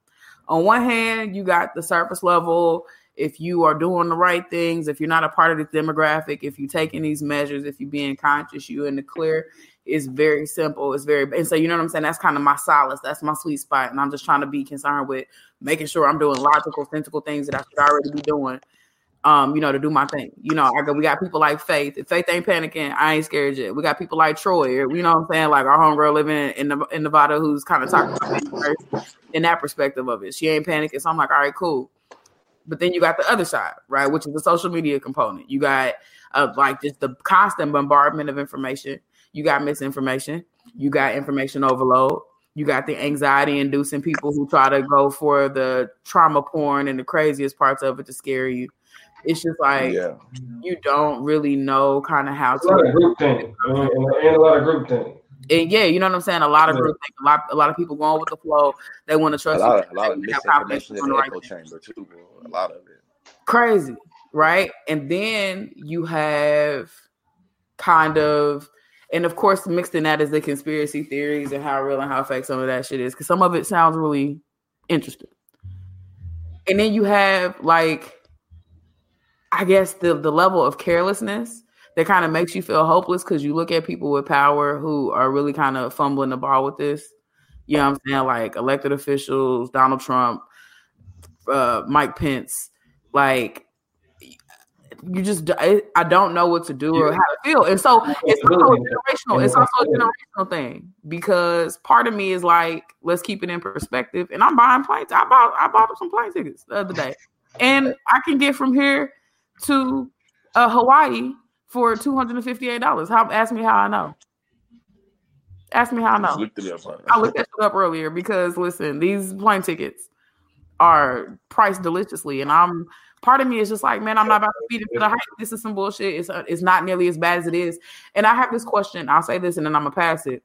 On 0.48 0.64
one 0.64 0.84
hand, 0.84 1.36
you 1.36 1.44
got 1.44 1.74
the 1.76 1.84
surface 1.84 2.24
level. 2.24 2.86
If 3.16 3.40
you 3.40 3.64
are 3.64 3.74
doing 3.74 4.10
the 4.10 4.16
right 4.16 4.50
things, 4.50 4.88
if 4.88 5.00
you're 5.00 5.10
not 5.10 5.24
a 5.24 5.30
part 5.30 5.52
of 5.52 5.58
the 5.58 5.78
demographic, 5.78 6.40
if 6.42 6.58
you're 6.58 6.70
taking 6.70 7.02
these 7.02 7.22
measures, 7.22 7.66
if 7.66 7.80
you're 7.80 7.90
being 7.90 8.16
conscious, 8.16 8.70
you 8.70 8.86
in 8.86 8.96
the 8.96 9.04
clear. 9.04 9.48
It's 9.86 10.06
very 10.06 10.46
simple. 10.46 10.94
It's 10.94 11.06
very 11.06 11.24
and 11.38 11.46
so 11.46 11.56
you 11.56 11.68
know 11.68 11.76
what 11.76 11.84
I'm 11.84 11.90
saying. 11.90 12.04
That's 12.04 12.18
kind 12.18 12.38
of 12.38 12.44
my 12.44 12.56
solace. 12.56 13.00
That's 13.04 13.22
my 13.22 13.34
sweet 13.34 13.58
spot, 13.58 13.92
and 13.92 14.00
I'm 14.00 14.12
just 14.12 14.24
trying 14.24 14.42
to 14.42 14.48
be 14.48 14.64
concerned 14.64 15.08
with 15.08 15.26
making 15.60 15.88
sure 15.88 16.08
I'm 16.08 16.20
doing 16.20 16.40
logical, 16.40 16.86
sensible 16.92 17.22
things 17.22 17.48
that 17.48 17.56
I 17.56 17.64
should 17.70 17.80
already 17.80 18.12
be 18.12 18.22
doing. 18.22 18.60
Um, 19.24 19.54
you 19.54 19.62
know, 19.62 19.72
to 19.72 19.78
do 19.78 19.92
my 19.92 20.08
thing. 20.08 20.32
You 20.42 20.56
know, 20.56 20.72
I 20.76 20.82
go, 20.82 20.94
we 20.94 21.04
got 21.04 21.20
people 21.20 21.40
like 21.40 21.62
Faith. 21.62 21.96
If 21.96 22.08
Faith 22.08 22.26
ain't 22.28 22.44
panicking, 22.44 22.92
I 22.98 23.14
ain't 23.14 23.26
scared 23.26 23.56
yet. 23.56 23.76
We 23.76 23.84
got 23.84 24.00
people 24.00 24.18
like 24.18 24.36
Troy, 24.36 24.70
you 24.70 24.88
know 25.04 25.14
what 25.14 25.22
I'm 25.22 25.28
saying? 25.32 25.50
Like 25.50 25.68
our 25.68 25.78
homegirl 25.78 26.14
living 26.16 26.50
in 26.54 26.84
in 26.92 27.04
Nevada 27.04 27.38
who's 27.38 27.64
kind 27.64 27.84
of 27.84 27.92
talking 27.92 28.18
in 29.34 29.44
that 29.44 29.60
perspective 29.60 30.08
of 30.08 30.24
it. 30.24 30.34
She 30.34 30.48
ain't 30.48 30.66
panicking. 30.66 31.00
So 31.00 31.12
I'm 31.12 31.18
like, 31.18 31.30
all 31.30 31.40
right, 31.40 31.54
cool. 31.54 31.92
But 32.66 32.80
then 32.80 32.94
you 32.94 33.00
got 33.00 33.18
the 33.18 33.32
other 33.32 33.46
side, 33.46 33.74
right? 33.88 34.08
Which 34.08 34.26
is 34.26 34.34
the 34.34 34.40
social 34.40 34.72
media 34.72 35.00
component. 35.00 35.52
You 35.52 35.60
got 35.60 35.94
uh, 36.34 36.52
like 36.58 36.82
just 36.82 37.00
the 37.00 37.10
constant 37.24 37.72
bombardment 37.72 38.28
of 38.28 38.40
information 38.40 39.00
you 39.34 39.44
got 39.44 39.64
misinformation, 39.64 40.44
you 40.76 40.90
got 40.90 41.16
information 41.16 41.64
overload, 41.64 42.22
you 42.54 42.66
got 42.66 42.86
the 42.86 42.98
anxiety 42.98 43.60
inducing 43.60 44.02
people 44.02 44.34
who 44.34 44.48
try 44.48 44.70
to 44.70 44.82
go 44.82 45.10
for 45.10 45.48
the 45.48 45.90
trauma 46.04 46.42
porn 46.42 46.88
and 46.88 47.00
the 47.00 47.04
craziest 47.04 47.58
parts 47.58 47.82
of 47.82 48.00
it 48.00 48.06
to 48.06 48.14
scare 48.14 48.50
you. 48.50 48.68
It's 49.24 49.42
just 49.42 49.60
like 49.60 49.94
yeah. 49.94 50.16
you 50.62 50.78
don't 50.84 51.24
really 51.24 51.56
know 51.56 52.02
kind 52.02 52.30
of 52.30 52.36
how 52.36 52.58
to. 52.58 52.68
A 52.68 52.70
lot 52.70 52.88
of 52.88 52.94
group 52.94 53.18
thing, 53.18 53.56
and, 53.68 53.78
and 53.78 54.36
a 54.36 54.40
lot 54.40 54.58
of 54.58 54.64
group 54.64 54.88
thing. 54.88 55.18
And 55.50 55.72
yeah, 55.72 55.86
you 55.86 56.00
know 56.00 56.08
what 56.08 56.16
I'm 56.16 56.22
saying. 56.22 56.42
A 56.42 56.48
lot 56.48 56.70
of 56.70 56.78
group 56.78 56.98
things, 57.02 57.16
a 57.22 57.26
lot, 57.26 57.42
a 57.52 57.56
lot 57.56 57.70
of 57.70 57.76
people 57.76 57.96
going 57.96 58.20
with 58.20 58.30
the 58.30 58.38
flow. 58.38 58.74
They 59.08 59.16
want 59.16 59.34
to 59.34 59.40
trust. 59.40 59.62
A 59.62 59.68
lot, 59.68 59.86
of, 59.86 59.92
a 59.92 59.96
lot 59.96 60.12
of 60.12 60.20
misinformation 60.20 60.98
in 60.98 61.08
the 61.08 61.16
echo 61.16 61.40
chamber 61.40 61.80
too, 61.80 62.08
bro. 62.10 62.20
A 62.46 62.50
lot 62.50 62.72
of 62.72 62.78
it. 62.78 63.00
Crazy, 63.46 63.96
right? 64.34 64.72
And 64.88 65.10
then 65.10 65.72
you 65.76 66.06
have 66.06 66.92
kind 67.78 68.18
of 68.18 68.70
and 69.12 69.26
of 69.26 69.36
course, 69.36 69.68
mixed 69.68 69.94
in 69.94 70.04
that 70.04 70.22
is 70.22 70.32
the 70.32 70.40
conspiracy 70.40 71.04
theories 71.04 71.52
and 71.52 71.64
how 71.64 71.82
real 71.82 72.00
and 72.00 72.10
how 72.10 72.24
fake 72.24 72.46
some 72.46 72.60
of 72.60 72.68
that 72.68 72.86
shit 72.86 73.02
is. 73.02 73.14
Because 73.14 73.28
some 73.28 73.42
of 73.42 73.56
it 73.56 73.68
sounds 73.68 73.98
really 73.98 74.40
interesting. 74.88 75.30
And 76.70 76.80
then 76.80 76.94
you 76.94 77.04
have 77.04 77.60
like, 77.60 78.21
I 79.52 79.66
guess 79.66 79.94
the 79.94 80.16
the 80.16 80.32
level 80.32 80.64
of 80.64 80.78
carelessness 80.78 81.64
that 81.96 82.06
kind 82.06 82.24
of 82.24 82.32
makes 82.32 82.56
you 82.56 82.62
feel 82.62 82.86
hopeless 82.86 83.24
because 83.24 83.44
you 83.44 83.54
look 83.54 83.72
at 83.72 83.86
people 83.86 84.12
with 84.12 84.26
power 84.26 84.80
who 84.80 85.12
are 85.12 85.30
really 85.30 85.54
kind 85.54 85.78
of 85.78 85.94
fumbling 85.94 86.30
the 86.30 86.38
ball 86.38 86.64
with 86.64 86.78
this. 86.78 87.12
You 87.66 87.78
know 87.78 87.92
what 87.92 88.02
I'm 88.06 88.12
saying? 88.12 88.26
Like 88.26 88.56
elected 88.56 88.92
officials, 88.92 89.70
Donald 89.72 90.00
Trump, 90.00 90.42
uh, 91.52 91.84
Mike 91.88 92.16
Pence, 92.16 92.70
like 93.14 93.66
you 95.04 95.22
just 95.22 95.50
I 95.58 96.04
don't 96.04 96.34
know 96.34 96.48
what 96.48 96.66
to 96.66 96.74
do 96.74 96.96
or 96.96 97.12
how 97.12 97.18
to 97.18 97.38
feel. 97.44 97.64
And 97.64 97.80
so 97.80 98.04
it's 98.24 98.42
also 98.44 98.76
generational. 98.76 99.44
It's 99.44 99.56
also 99.56 99.68
a 99.82 99.86
generational 99.86 100.50
thing 100.50 100.94
because 101.08 101.78
part 101.78 102.08
of 102.08 102.14
me 102.14 102.32
is 102.32 102.44
like, 102.44 102.84
let's 103.02 103.22
keep 103.22 103.44
it 103.44 103.50
in 103.50 103.60
perspective. 103.60 104.30
And 104.32 104.44
I'm 104.44 104.56
buying 104.56 104.84
planes. 104.84 105.12
I 105.12 105.26
bought 105.26 105.54
I 105.58 105.68
bought 105.68 105.90
some 105.98 106.10
plane 106.10 106.32
tickets 106.32 106.64
the 106.68 106.76
other 106.76 106.94
day, 106.94 107.16
and 107.60 107.96
I 108.08 108.20
can 108.26 108.38
get 108.38 108.56
from 108.56 108.74
here 108.74 109.12
to 109.64 110.12
uh, 110.56 110.70
Hawaii 110.70 111.32
for 111.68 111.96
two 111.96 112.16
hundred 112.16 112.36
and 112.36 112.46
fifty 112.46 112.70
eight 112.70 112.82
dollars. 112.82 113.10
How? 113.10 113.30
Ask 113.32 113.54
me 113.54 113.64
how 113.64 113.76
I 113.76 113.88
know. 113.88 114.16
Ask 115.72 115.94
me 115.94 116.02
how 116.02 116.16
I 116.16 116.18
know. 116.18 116.36
Looked 116.36 116.60
I 117.10 117.20
looked 117.20 117.38
that 117.38 117.48
up 117.62 117.74
earlier 117.74 118.10
because 118.10 118.58
listen, 118.58 119.00
these 119.00 119.34
plane 119.34 119.62
tickets 119.62 120.10
are 120.80 121.40
priced 121.50 121.82
deliciously, 121.82 122.42
and 122.42 122.52
I'm 122.52 122.88
part 123.22 123.40
of 123.40 123.48
me 123.48 123.60
is 123.60 123.70
just 123.70 123.84
like, 123.84 124.02
man, 124.02 124.18
I'm 124.18 124.28
not 124.28 124.38
about 124.38 124.48
to 124.48 124.68
feed 124.70 124.82
into 124.82 125.00
the 125.00 125.08
hype. 125.08 125.20
This 125.40 125.54
is 125.54 125.62
some 125.62 125.76
bullshit. 125.76 126.16
It's 126.16 126.30
uh, 126.30 126.44
it's 126.48 126.62
not 126.62 126.84
nearly 126.84 127.08
as 127.08 127.18
bad 127.18 127.40
as 127.40 127.48
it 127.48 127.54
is. 127.54 127.80
And 128.16 128.26
I 128.26 128.36
have 128.36 128.52
this 128.52 128.66
question. 128.66 129.08
I'll 129.08 129.22
say 129.22 129.38
this, 129.38 129.58
and 129.58 129.66
then 129.66 129.76
I'm 129.76 129.84
gonna 129.84 129.96
pass 129.96 130.28
it. 130.28 130.44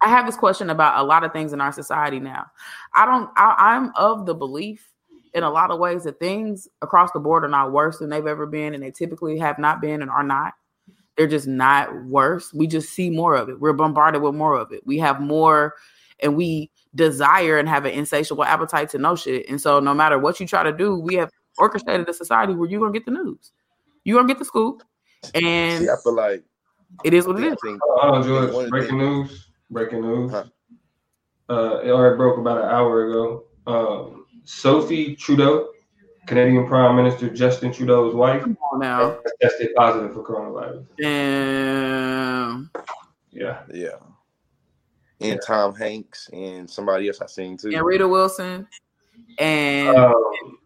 I 0.00 0.08
have 0.08 0.26
this 0.26 0.36
question 0.36 0.70
about 0.70 1.02
a 1.02 1.02
lot 1.02 1.24
of 1.24 1.32
things 1.32 1.52
in 1.52 1.60
our 1.60 1.72
society 1.72 2.20
now. 2.20 2.46
I 2.94 3.06
don't. 3.06 3.30
I, 3.36 3.54
I'm 3.58 3.90
of 3.96 4.26
the 4.26 4.34
belief 4.34 4.93
in 5.34 5.42
a 5.42 5.50
lot 5.50 5.70
of 5.70 5.80
ways 5.80 6.04
that 6.04 6.20
things 6.20 6.68
across 6.80 7.10
the 7.12 7.18
board 7.18 7.44
are 7.44 7.48
not 7.48 7.72
worse 7.72 7.98
than 7.98 8.08
they've 8.08 8.26
ever 8.26 8.46
been, 8.46 8.72
and 8.72 8.82
they 8.82 8.90
typically 8.90 9.38
have 9.38 9.58
not 9.58 9.80
been 9.80 10.00
and 10.00 10.10
are 10.10 10.22
not. 10.22 10.54
They're 11.16 11.26
just 11.26 11.46
not 11.46 12.04
worse. 12.06 12.52
We 12.54 12.66
just 12.66 12.90
see 12.90 13.10
more 13.10 13.34
of 13.34 13.48
it. 13.48 13.60
We're 13.60 13.72
bombarded 13.72 14.22
with 14.22 14.34
more 14.34 14.56
of 14.56 14.72
it. 14.72 14.86
We 14.86 14.98
have 14.98 15.20
more, 15.20 15.74
and 16.20 16.36
we 16.36 16.70
desire 16.94 17.58
and 17.58 17.68
have 17.68 17.84
an 17.84 17.92
insatiable 17.92 18.44
appetite 18.44 18.90
to 18.90 18.98
know 18.98 19.16
shit. 19.16 19.48
And 19.48 19.60
so, 19.60 19.80
no 19.80 19.92
matter 19.92 20.18
what 20.18 20.38
you 20.40 20.46
try 20.46 20.62
to 20.62 20.72
do, 20.72 20.98
we 20.98 21.16
have 21.16 21.30
orchestrated 21.58 22.08
a 22.08 22.14
society 22.14 22.54
where 22.54 22.68
you're 22.68 22.80
gonna 22.80 22.92
get 22.92 23.04
the 23.04 23.10
news. 23.10 23.52
You're 24.04 24.18
gonna 24.18 24.28
get 24.28 24.38
the 24.38 24.44
scoop. 24.44 24.82
And 25.34 25.84
See, 25.84 25.90
I 25.90 25.96
feel 26.02 26.14
like 26.14 26.44
it 27.04 27.14
is 27.14 27.26
what 27.26 27.40
it 27.40 27.52
is. 27.52 27.56
Oh, 27.82 28.22
George, 28.22 28.70
breaking 28.70 28.98
news. 28.98 29.48
Breaking 29.70 30.02
news. 30.02 30.30
Huh. 30.30 30.44
Uh, 31.48 31.80
it 31.82 31.90
already 31.90 32.16
broke 32.16 32.38
about 32.38 32.58
an 32.58 32.64
hour 32.64 33.08
ago. 33.08 33.44
Um, 33.66 34.23
Sophie 34.44 35.16
Trudeau, 35.16 35.68
Canadian 36.26 36.66
Prime 36.66 36.96
Minister 36.96 37.28
Justin 37.30 37.72
Trudeau's 37.72 38.14
wife, 38.14 38.42
Come 38.42 38.56
on 38.72 38.78
now. 38.80 39.18
tested 39.40 39.70
positive 39.76 40.12
for 40.14 40.22
coronavirus. 40.22 40.86
Damn. 40.98 42.70
Yeah. 43.30 43.62
Yeah. 43.72 43.96
and 45.20 45.40
Tom 45.46 45.74
Hanks 45.74 46.28
and 46.32 46.68
somebody 46.68 47.08
else 47.08 47.20
I 47.20 47.26
seen 47.26 47.56
too. 47.56 47.70
and 47.74 47.84
Rita 47.84 48.06
Wilson, 48.06 48.66
and 49.38 49.96
Um, 49.96 50.58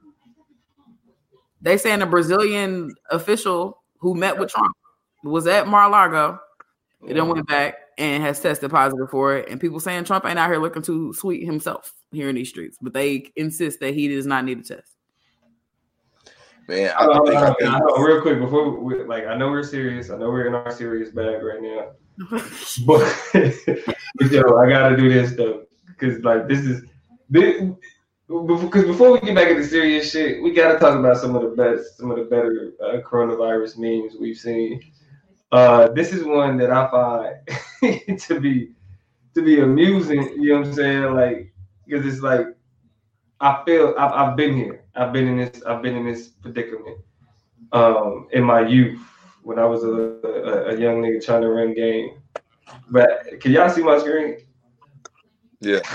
they 1.61 1.77
saying 1.77 2.03
a 2.03 2.07
Brazilian 2.07 2.95
official 3.11 3.83
who 3.99 4.15
met 4.15 4.39
with 4.39 4.51
Trump 4.51 4.77
was 5.25 5.47
at 5.47 5.67
Mar-a-Lago. 5.69 6.39
It 7.07 7.15
then 7.15 7.29
went 7.29 7.47
back 7.47 7.75
and 7.99 8.23
has 8.23 8.41
tested 8.41 8.71
positive 8.71 9.11
for 9.11 9.37
it. 9.37 9.49
And 9.51 9.61
people 9.61 9.81
saying 9.81 10.05
Trump 10.05 10.25
ain't 10.25 10.39
out 10.39 10.49
here 10.49 10.61
looking 10.61 10.83
too 10.83 11.13
sweet 11.13 11.45
himself 11.45 11.93
here 12.13 12.29
in 12.29 12.37
these 12.37 12.49
streets, 12.49 12.79
but 12.81 12.95
they 12.95 13.31
insist 13.37 13.81
that 13.81 13.95
he 13.95 14.09
does 14.09 14.25
not 14.25 14.45
need 14.45 14.61
a 14.61 14.63
test. 14.63 14.95
Man, 16.69 16.93
I, 16.99 17.05
I, 17.05 17.19
I 17.19 17.25
think, 17.25 17.37
I 17.37 17.41
I, 17.41 17.55
think 17.55 17.71
I 17.71 17.79
know, 17.79 17.97
real 17.97 18.23
quick 18.23 18.39
before 18.39 18.79
we, 18.79 19.03
like 19.05 19.27
I 19.27 19.37
know 19.37 19.51
we're 19.51 19.63
serious. 19.63 20.11
I 20.11 20.19
know 20.19 20.29
we're 20.29 20.47
in 20.47 20.55
our 20.55 20.71
serious 20.71 21.11
bag 21.11 21.43
right 21.43 21.61
now. 21.61 21.89
But, 22.85 23.01
but 23.33 24.31
yo, 24.33 24.57
I 24.57 24.69
gotta 24.69 24.97
do 24.97 25.09
this 25.09 25.35
though, 25.37 25.65
because 25.87 26.23
like 26.25 26.49
this 26.49 26.61
is 26.61 26.83
this 27.31 27.63
because 28.29 28.85
before 28.85 29.13
we 29.13 29.21
get 29.21 29.35
back 29.35 29.49
into 29.49 29.65
serious 29.65 30.11
shit, 30.11 30.43
we 30.43 30.53
gotta 30.53 30.79
talk 30.79 30.99
about 30.99 31.17
some 31.17 31.35
of 31.35 31.43
the 31.43 31.57
best, 31.57 31.97
some 31.97 32.11
of 32.11 32.19
the 32.19 32.25
better 32.25 32.73
uh, 32.85 33.01
coronavirus 33.01 33.79
memes 33.79 34.17
we've 34.21 34.37
seen. 34.37 34.83
Uh, 35.51 35.89
this 35.89 36.13
is 36.13 36.25
one 36.25 36.57
that 36.59 36.71
I 36.71 36.91
find 36.91 38.19
to 38.21 38.41
be 38.41 38.73
to 39.35 39.43
be 39.43 39.61
amusing. 39.61 40.23
You 40.41 40.55
know 40.55 40.61
what 40.61 40.69
I'm 40.69 40.75
saying? 40.75 41.15
Like 41.15 41.53
because 41.87 42.07
it's 42.07 42.23
like 42.23 42.47
I 43.41 43.63
feel 43.65 43.95
I've, 43.99 44.13
I've 44.13 44.37
been 44.37 44.55
here. 44.55 44.85
I've 44.95 45.13
been 45.13 45.27
in 45.29 45.39
this. 45.39 45.63
I've 45.65 45.83
been 45.83 45.97
in 45.97 46.05
this 46.05 46.29
predicament 46.29 46.99
um, 47.73 48.29
in 48.33 48.43
my 48.43 48.61
youth 48.67 49.01
when 49.43 49.59
I 49.59 49.65
was 49.65 49.85
a, 49.85 49.89
a, 49.89 50.75
a 50.75 50.79
young 50.79 51.03
nigga 51.03 51.25
trying 51.25 51.43
to 51.43 51.49
run 51.49 51.73
game. 51.75 52.21
But 52.91 53.41
can 53.41 53.53
y'all 53.53 53.71
see 53.71 53.83
my 53.83 53.99
screen? 53.99 54.39
yeah. 55.61 55.81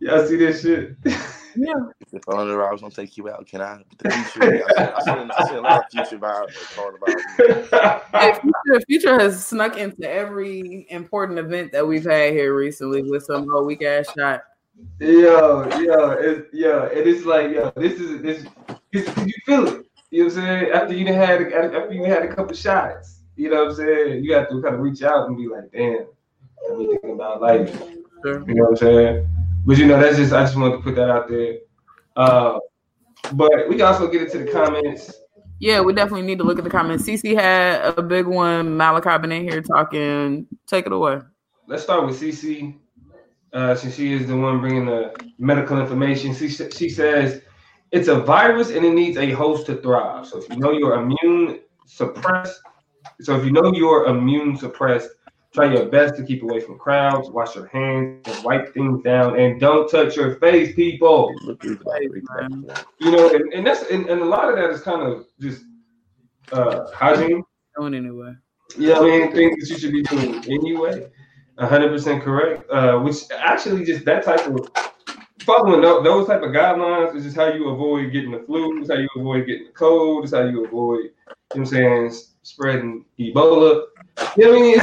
Y'all 0.00 0.26
see 0.26 0.36
this 0.36 0.62
shit? 0.62 0.96
Yeah. 1.56 1.74
If 2.12 2.22
I 2.28 2.44
knew 2.44 2.60
I 2.60 2.70
was 2.72 2.80
gonna 2.80 2.94
take 2.94 3.16
you 3.16 3.28
out, 3.28 3.46
can 3.46 3.60
I? 3.60 3.78
The 3.98 4.10
future, 4.10 4.64
I 4.78 5.02
seen, 5.02 5.14
I 5.14 5.14
seen, 5.14 5.30
I 5.30 5.46
seen 5.46 5.56
a 5.56 5.60
lot 5.60 5.84
of 5.84 5.90
future 5.90 6.18
vibes 6.18 6.74
talking 6.74 6.98
about. 7.00 8.02
Hey, 8.12 8.40
future, 8.40 8.84
future 8.86 9.18
has 9.20 9.46
snuck 9.46 9.76
into 9.76 10.08
every 10.08 10.86
important 10.90 11.38
event 11.38 11.72
that 11.72 11.86
we've 11.86 12.04
had 12.04 12.32
here 12.32 12.54
recently 12.54 13.02
with 13.02 13.24
some 13.24 13.52
old 13.52 13.66
weak 13.66 13.82
ass 13.82 14.12
shot. 14.16 14.42
Yo, 14.98 15.64
yeah, 15.78 16.14
it, 16.18 16.48
yo, 16.52 16.84
it 16.84 17.06
is 17.06 17.26
like, 17.26 17.52
yo, 17.52 17.70
this 17.76 18.00
is 18.00 18.22
this. 18.22 18.44
Cause, 18.92 19.04
'cause 19.04 19.26
you 19.26 19.34
feel 19.44 19.68
it. 19.68 19.86
You 20.10 20.28
know 20.28 20.34
what 20.34 20.38
I'm 20.38 20.44
saying? 20.44 20.72
After 20.72 20.94
you 20.94 21.06
had 21.06 21.42
after 21.52 21.92
you 21.92 22.04
had 22.04 22.22
a 22.22 22.34
couple 22.34 22.54
shots, 22.54 23.20
you 23.36 23.50
know 23.50 23.64
what 23.64 23.70
I'm 23.70 23.76
saying? 23.76 24.24
You 24.24 24.34
have 24.34 24.48
to 24.48 24.60
kind 24.62 24.74
of 24.74 24.80
reach 24.80 25.02
out 25.02 25.28
and 25.28 25.36
be 25.36 25.48
like, 25.48 25.70
damn, 25.72 26.06
I 26.70 26.76
be 26.76 26.86
thinking 26.86 27.12
about 27.12 27.40
life. 27.40 27.70
Sure. 28.24 28.44
You 28.46 28.54
know 28.54 28.64
what 28.64 28.70
I'm 28.70 28.76
saying? 28.76 29.28
But 29.64 29.78
you 29.78 29.86
know, 29.86 30.00
that's 30.00 30.16
just 30.16 30.32
I 30.32 30.42
just 30.42 30.56
wanted 30.56 30.76
to 30.76 30.82
put 30.82 30.96
that 30.96 31.08
out 31.08 31.28
there. 31.28 31.58
Uh, 32.16 32.58
but 33.34 33.68
we 33.68 33.76
can 33.76 33.86
also 33.86 34.08
get 34.08 34.22
into 34.22 34.38
the 34.38 34.50
comments. 34.50 35.12
Yeah, 35.60 35.80
we 35.80 35.92
definitely 35.92 36.26
need 36.26 36.38
to 36.38 36.44
look 36.44 36.58
at 36.58 36.64
the 36.64 36.70
comments. 36.70 37.04
CC 37.04 37.34
had 37.34 37.96
a 37.96 38.02
big 38.02 38.26
one. 38.26 38.76
Malachi 38.76 39.16
been 39.22 39.30
in 39.30 39.42
here 39.48 39.62
talking. 39.62 40.46
Take 40.66 40.86
it 40.86 40.92
away. 40.92 41.20
Let's 41.68 41.84
start 41.84 42.04
with 42.04 42.20
CC, 42.20 42.76
uh, 43.52 43.76
since 43.76 43.94
she 43.94 44.12
is 44.12 44.26
the 44.26 44.36
one 44.36 44.60
bringing 44.60 44.86
the 44.86 45.14
medical 45.38 45.78
information. 45.78 46.34
She, 46.34 46.48
she 46.48 46.90
says 46.90 47.42
it's 47.92 48.08
a 48.08 48.16
virus 48.16 48.70
and 48.70 48.84
it 48.84 48.92
needs 48.92 49.16
a 49.16 49.30
host 49.30 49.66
to 49.66 49.76
thrive. 49.76 50.26
So 50.26 50.38
if 50.38 50.48
you 50.48 50.56
know 50.56 50.72
you're 50.72 50.94
immune 50.94 51.60
suppressed, 51.86 52.60
so 53.20 53.36
if 53.36 53.44
you 53.44 53.52
know 53.52 53.72
you're 53.72 54.06
immune 54.06 54.56
suppressed, 54.56 55.10
try 55.52 55.72
your 55.72 55.86
best 55.86 56.16
to 56.16 56.24
keep 56.24 56.42
away 56.42 56.60
from 56.60 56.78
crowds, 56.78 57.30
wash 57.30 57.54
your 57.54 57.66
hands, 57.66 58.26
and 58.26 58.44
wipe 58.44 58.72
things 58.72 59.02
down, 59.02 59.38
and 59.38 59.60
don't 59.60 59.88
touch 59.90 60.16
your 60.16 60.36
face, 60.36 60.74
people. 60.74 61.34
Look 61.42 61.64
at 61.64 61.78
that. 61.78 62.86
You 62.98 63.10
know, 63.10 63.30
and, 63.30 63.52
and 63.52 63.66
that's 63.66 63.82
and, 63.90 64.06
and 64.08 64.20
a 64.20 64.24
lot 64.24 64.48
of 64.48 64.56
that 64.56 64.70
is 64.70 64.80
kind 64.80 65.02
of 65.02 65.26
just 65.40 65.64
uh 66.52 66.90
hygiene. 66.92 67.42
Doing 67.76 67.94
anyway. 67.94 68.34
Yeah, 68.78 68.98
I 68.98 69.00
mean, 69.02 69.32
things 69.32 69.56
that 69.56 69.68
you 69.68 69.78
should 69.78 69.92
be 69.92 70.02
doing 70.02 70.44
anyway. 70.50 71.10
hundred 71.58 71.90
percent 71.90 72.22
correct. 72.22 72.68
Uh, 72.70 72.98
which 73.00 73.16
actually 73.36 73.84
just 73.84 74.04
that 74.06 74.24
type 74.24 74.46
of 74.46 74.70
following 75.40 75.80
tho- 75.80 76.02
those 76.02 76.26
type 76.26 76.42
of 76.42 76.50
guidelines 76.50 77.14
is 77.14 77.24
just 77.24 77.36
how 77.36 77.48
you 77.48 77.68
avoid 77.68 78.12
getting 78.12 78.30
the 78.30 78.40
flu. 78.40 78.80
It's 78.80 78.90
how 78.90 78.96
you 78.96 79.08
avoid 79.16 79.46
getting 79.46 79.66
the 79.66 79.72
cold. 79.72 80.24
It's 80.24 80.32
how 80.32 80.42
you 80.44 80.64
avoid, 80.64 80.98
you 80.98 81.04
know 81.04 81.34
what 81.48 81.58
I'm 81.58 81.66
saying, 81.66 82.12
spreading 82.42 83.04
Ebola. 83.18 83.84
You 84.36 84.44
know 84.44 84.52
what 84.52 84.58
I 84.58 84.62
mean? 84.62 84.80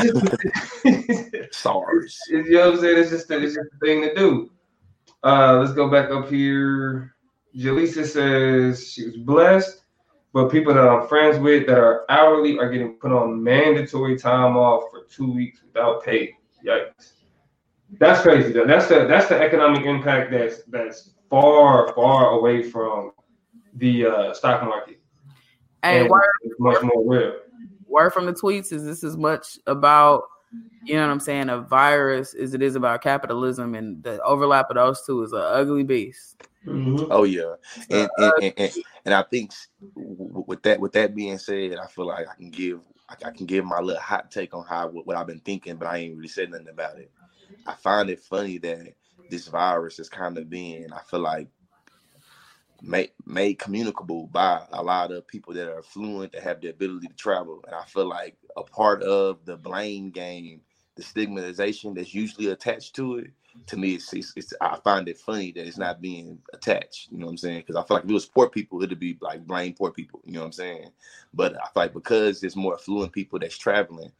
It's 0.85 1.23
just, 1.51 1.53
SARS. 1.61 2.19
you 2.29 2.49
know 2.51 2.65
what 2.67 2.75
I'm 2.75 2.81
saying? 2.81 2.97
It's 2.99 3.09
just, 3.11 3.29
a, 3.31 3.41
it's 3.41 3.55
just 3.55 3.67
a 3.73 3.85
thing 3.85 4.01
to 4.01 4.13
do. 4.15 4.51
Uh, 5.23 5.57
let's 5.59 5.73
go 5.73 5.89
back 5.89 6.09
up 6.11 6.29
here. 6.29 7.15
Jaleesa 7.55 8.05
says 8.05 8.91
she 8.91 9.05
was 9.05 9.17
blessed, 9.17 9.81
but 10.33 10.49
people 10.49 10.73
that 10.73 10.87
I'm 10.87 11.07
friends 11.07 11.39
with 11.39 11.67
that 11.67 11.77
are 11.77 12.05
hourly 12.09 12.57
are 12.59 12.69
getting 12.69 12.95
put 12.95 13.11
on 13.11 13.43
mandatory 13.43 14.17
time 14.17 14.55
off 14.55 14.89
for 14.91 15.03
two 15.09 15.31
weeks 15.31 15.61
without 15.63 16.03
pay. 16.03 16.35
Yikes. 16.65 17.13
That's 17.97 18.21
crazy. 18.21 18.53
though. 18.53 18.65
That's 18.65 18.87
the 18.87 19.05
that's 19.07 19.27
the 19.27 19.41
economic 19.41 19.85
impact 19.85 20.31
that's 20.31 20.63
that's 20.67 21.11
far 21.29 21.93
far 21.95 22.31
away 22.31 22.63
from 22.63 23.11
the 23.75 24.05
uh, 24.05 24.33
stock 24.33 24.63
market. 24.63 24.99
Hey, 25.83 26.01
And 26.01 26.09
word, 26.09 26.23
it's 26.43 26.59
much 26.59 26.83
more 26.83 27.03
real. 27.03 27.33
Word 27.89 28.11
from 28.11 28.25
the 28.25 28.33
tweets 28.33 28.71
is 28.71 28.85
this 28.85 29.03
as 29.03 29.17
much 29.17 29.57
about 29.67 30.23
you 30.85 30.95
know 30.95 31.01
what 31.05 31.11
I'm 31.11 31.19
saying 31.19 31.49
a 31.49 31.59
virus 31.59 32.33
as 32.33 32.53
it 32.53 32.61
is 32.61 32.75
about 32.75 33.01
capitalism, 33.01 33.75
and 33.75 34.01
the 34.03 34.21
overlap 34.23 34.69
of 34.69 34.75
those 34.75 35.03
two 35.05 35.21
is 35.23 35.33
an 35.33 35.41
ugly 35.41 35.83
beast. 35.83 36.47
Mm-hmm. 36.65 37.11
Oh 37.11 37.23
yeah, 37.23 37.55
and 37.89 38.09
and, 38.17 38.31
uh, 38.31 38.31
and, 38.41 38.53
and, 38.57 38.71
and 39.05 39.13
I 39.13 39.23
think 39.23 39.51
s- 39.51 39.67
w- 39.95 40.17
w- 40.17 40.45
with 40.47 40.61
that 40.63 40.79
with 40.79 40.93
that 40.93 41.15
being 41.15 41.37
said, 41.37 41.77
I 41.77 41.87
feel 41.87 42.07
like 42.07 42.27
I 42.27 42.35
can 42.35 42.49
give 42.49 42.81
I 43.09 43.15
I 43.25 43.31
can 43.31 43.45
give 43.45 43.65
my 43.65 43.79
little 43.79 44.01
hot 44.01 44.31
take 44.31 44.53
on 44.53 44.65
how 44.65 44.87
what 44.89 45.15
I've 45.15 45.27
been 45.27 45.41
thinking, 45.41 45.75
but 45.75 45.87
I 45.87 45.97
ain't 45.97 46.15
really 46.15 46.27
said 46.27 46.49
nothing 46.49 46.69
about 46.69 46.97
it. 46.97 47.11
I 47.67 47.73
find 47.73 48.09
it 48.09 48.19
funny 48.19 48.57
that 48.59 48.93
this 49.29 49.47
virus 49.47 49.99
is 49.99 50.09
kind 50.09 50.37
of 50.37 50.49
being 50.49 50.91
I 50.91 51.01
feel 51.01 51.19
like 51.19 51.47
made 52.81 53.11
made 53.25 53.59
communicable 53.59 54.27
by 54.27 54.63
a 54.73 54.83
lot 54.83 55.11
of 55.11 55.27
people 55.27 55.53
that 55.55 55.71
are 55.71 55.83
fluent 55.83 56.33
that 56.33 56.43
have 56.43 56.61
the 56.61 56.69
ability 56.69 57.07
to 57.07 57.15
travel, 57.15 57.63
and 57.67 57.75
I 57.75 57.83
feel 57.85 58.07
like 58.07 58.37
a 58.57 58.63
part 58.63 59.03
of 59.03 59.45
the 59.45 59.57
blame 59.57 60.11
game, 60.11 60.61
the 60.95 61.03
stigmatization 61.03 61.95
that's 61.95 62.13
usually 62.15 62.47
attached 62.51 62.95
to 62.97 63.19
it 63.19 63.27
to 63.67 63.77
me, 63.77 63.95
it's, 63.95 64.13
it's, 64.13 64.33
it's 64.35 64.53
I 64.61 64.77
find 64.83 65.07
it 65.07 65.17
funny 65.19 65.51
that 65.53 65.67
it's 65.67 65.77
not 65.77 66.01
being 66.01 66.39
attached. 66.53 67.11
You 67.11 67.19
know 67.19 67.27
what 67.27 67.33
I'm 67.33 67.37
saying? 67.37 67.59
Because 67.67 67.75
I 67.75 67.83
feel 67.87 67.97
like 67.97 68.03
if 68.05 68.09
it 68.09 68.13
was 68.13 68.25
poor 68.25 68.49
people, 68.49 68.83
it'd 68.83 68.99
be 68.99 69.17
like 69.21 69.45
blame 69.47 69.73
poor 69.73 69.91
people. 69.91 70.21
You 70.25 70.33
know 70.33 70.39
what 70.41 70.47
I'm 70.47 70.51
saying? 70.53 70.89
But 71.33 71.55
I 71.55 71.65
feel 71.67 71.71
like 71.75 71.93
because 71.93 72.41
there's 72.41 72.55
more 72.55 72.75
affluent 72.75 73.13
people 73.13 73.39
that's 73.39 73.57
traveling, 73.57 74.11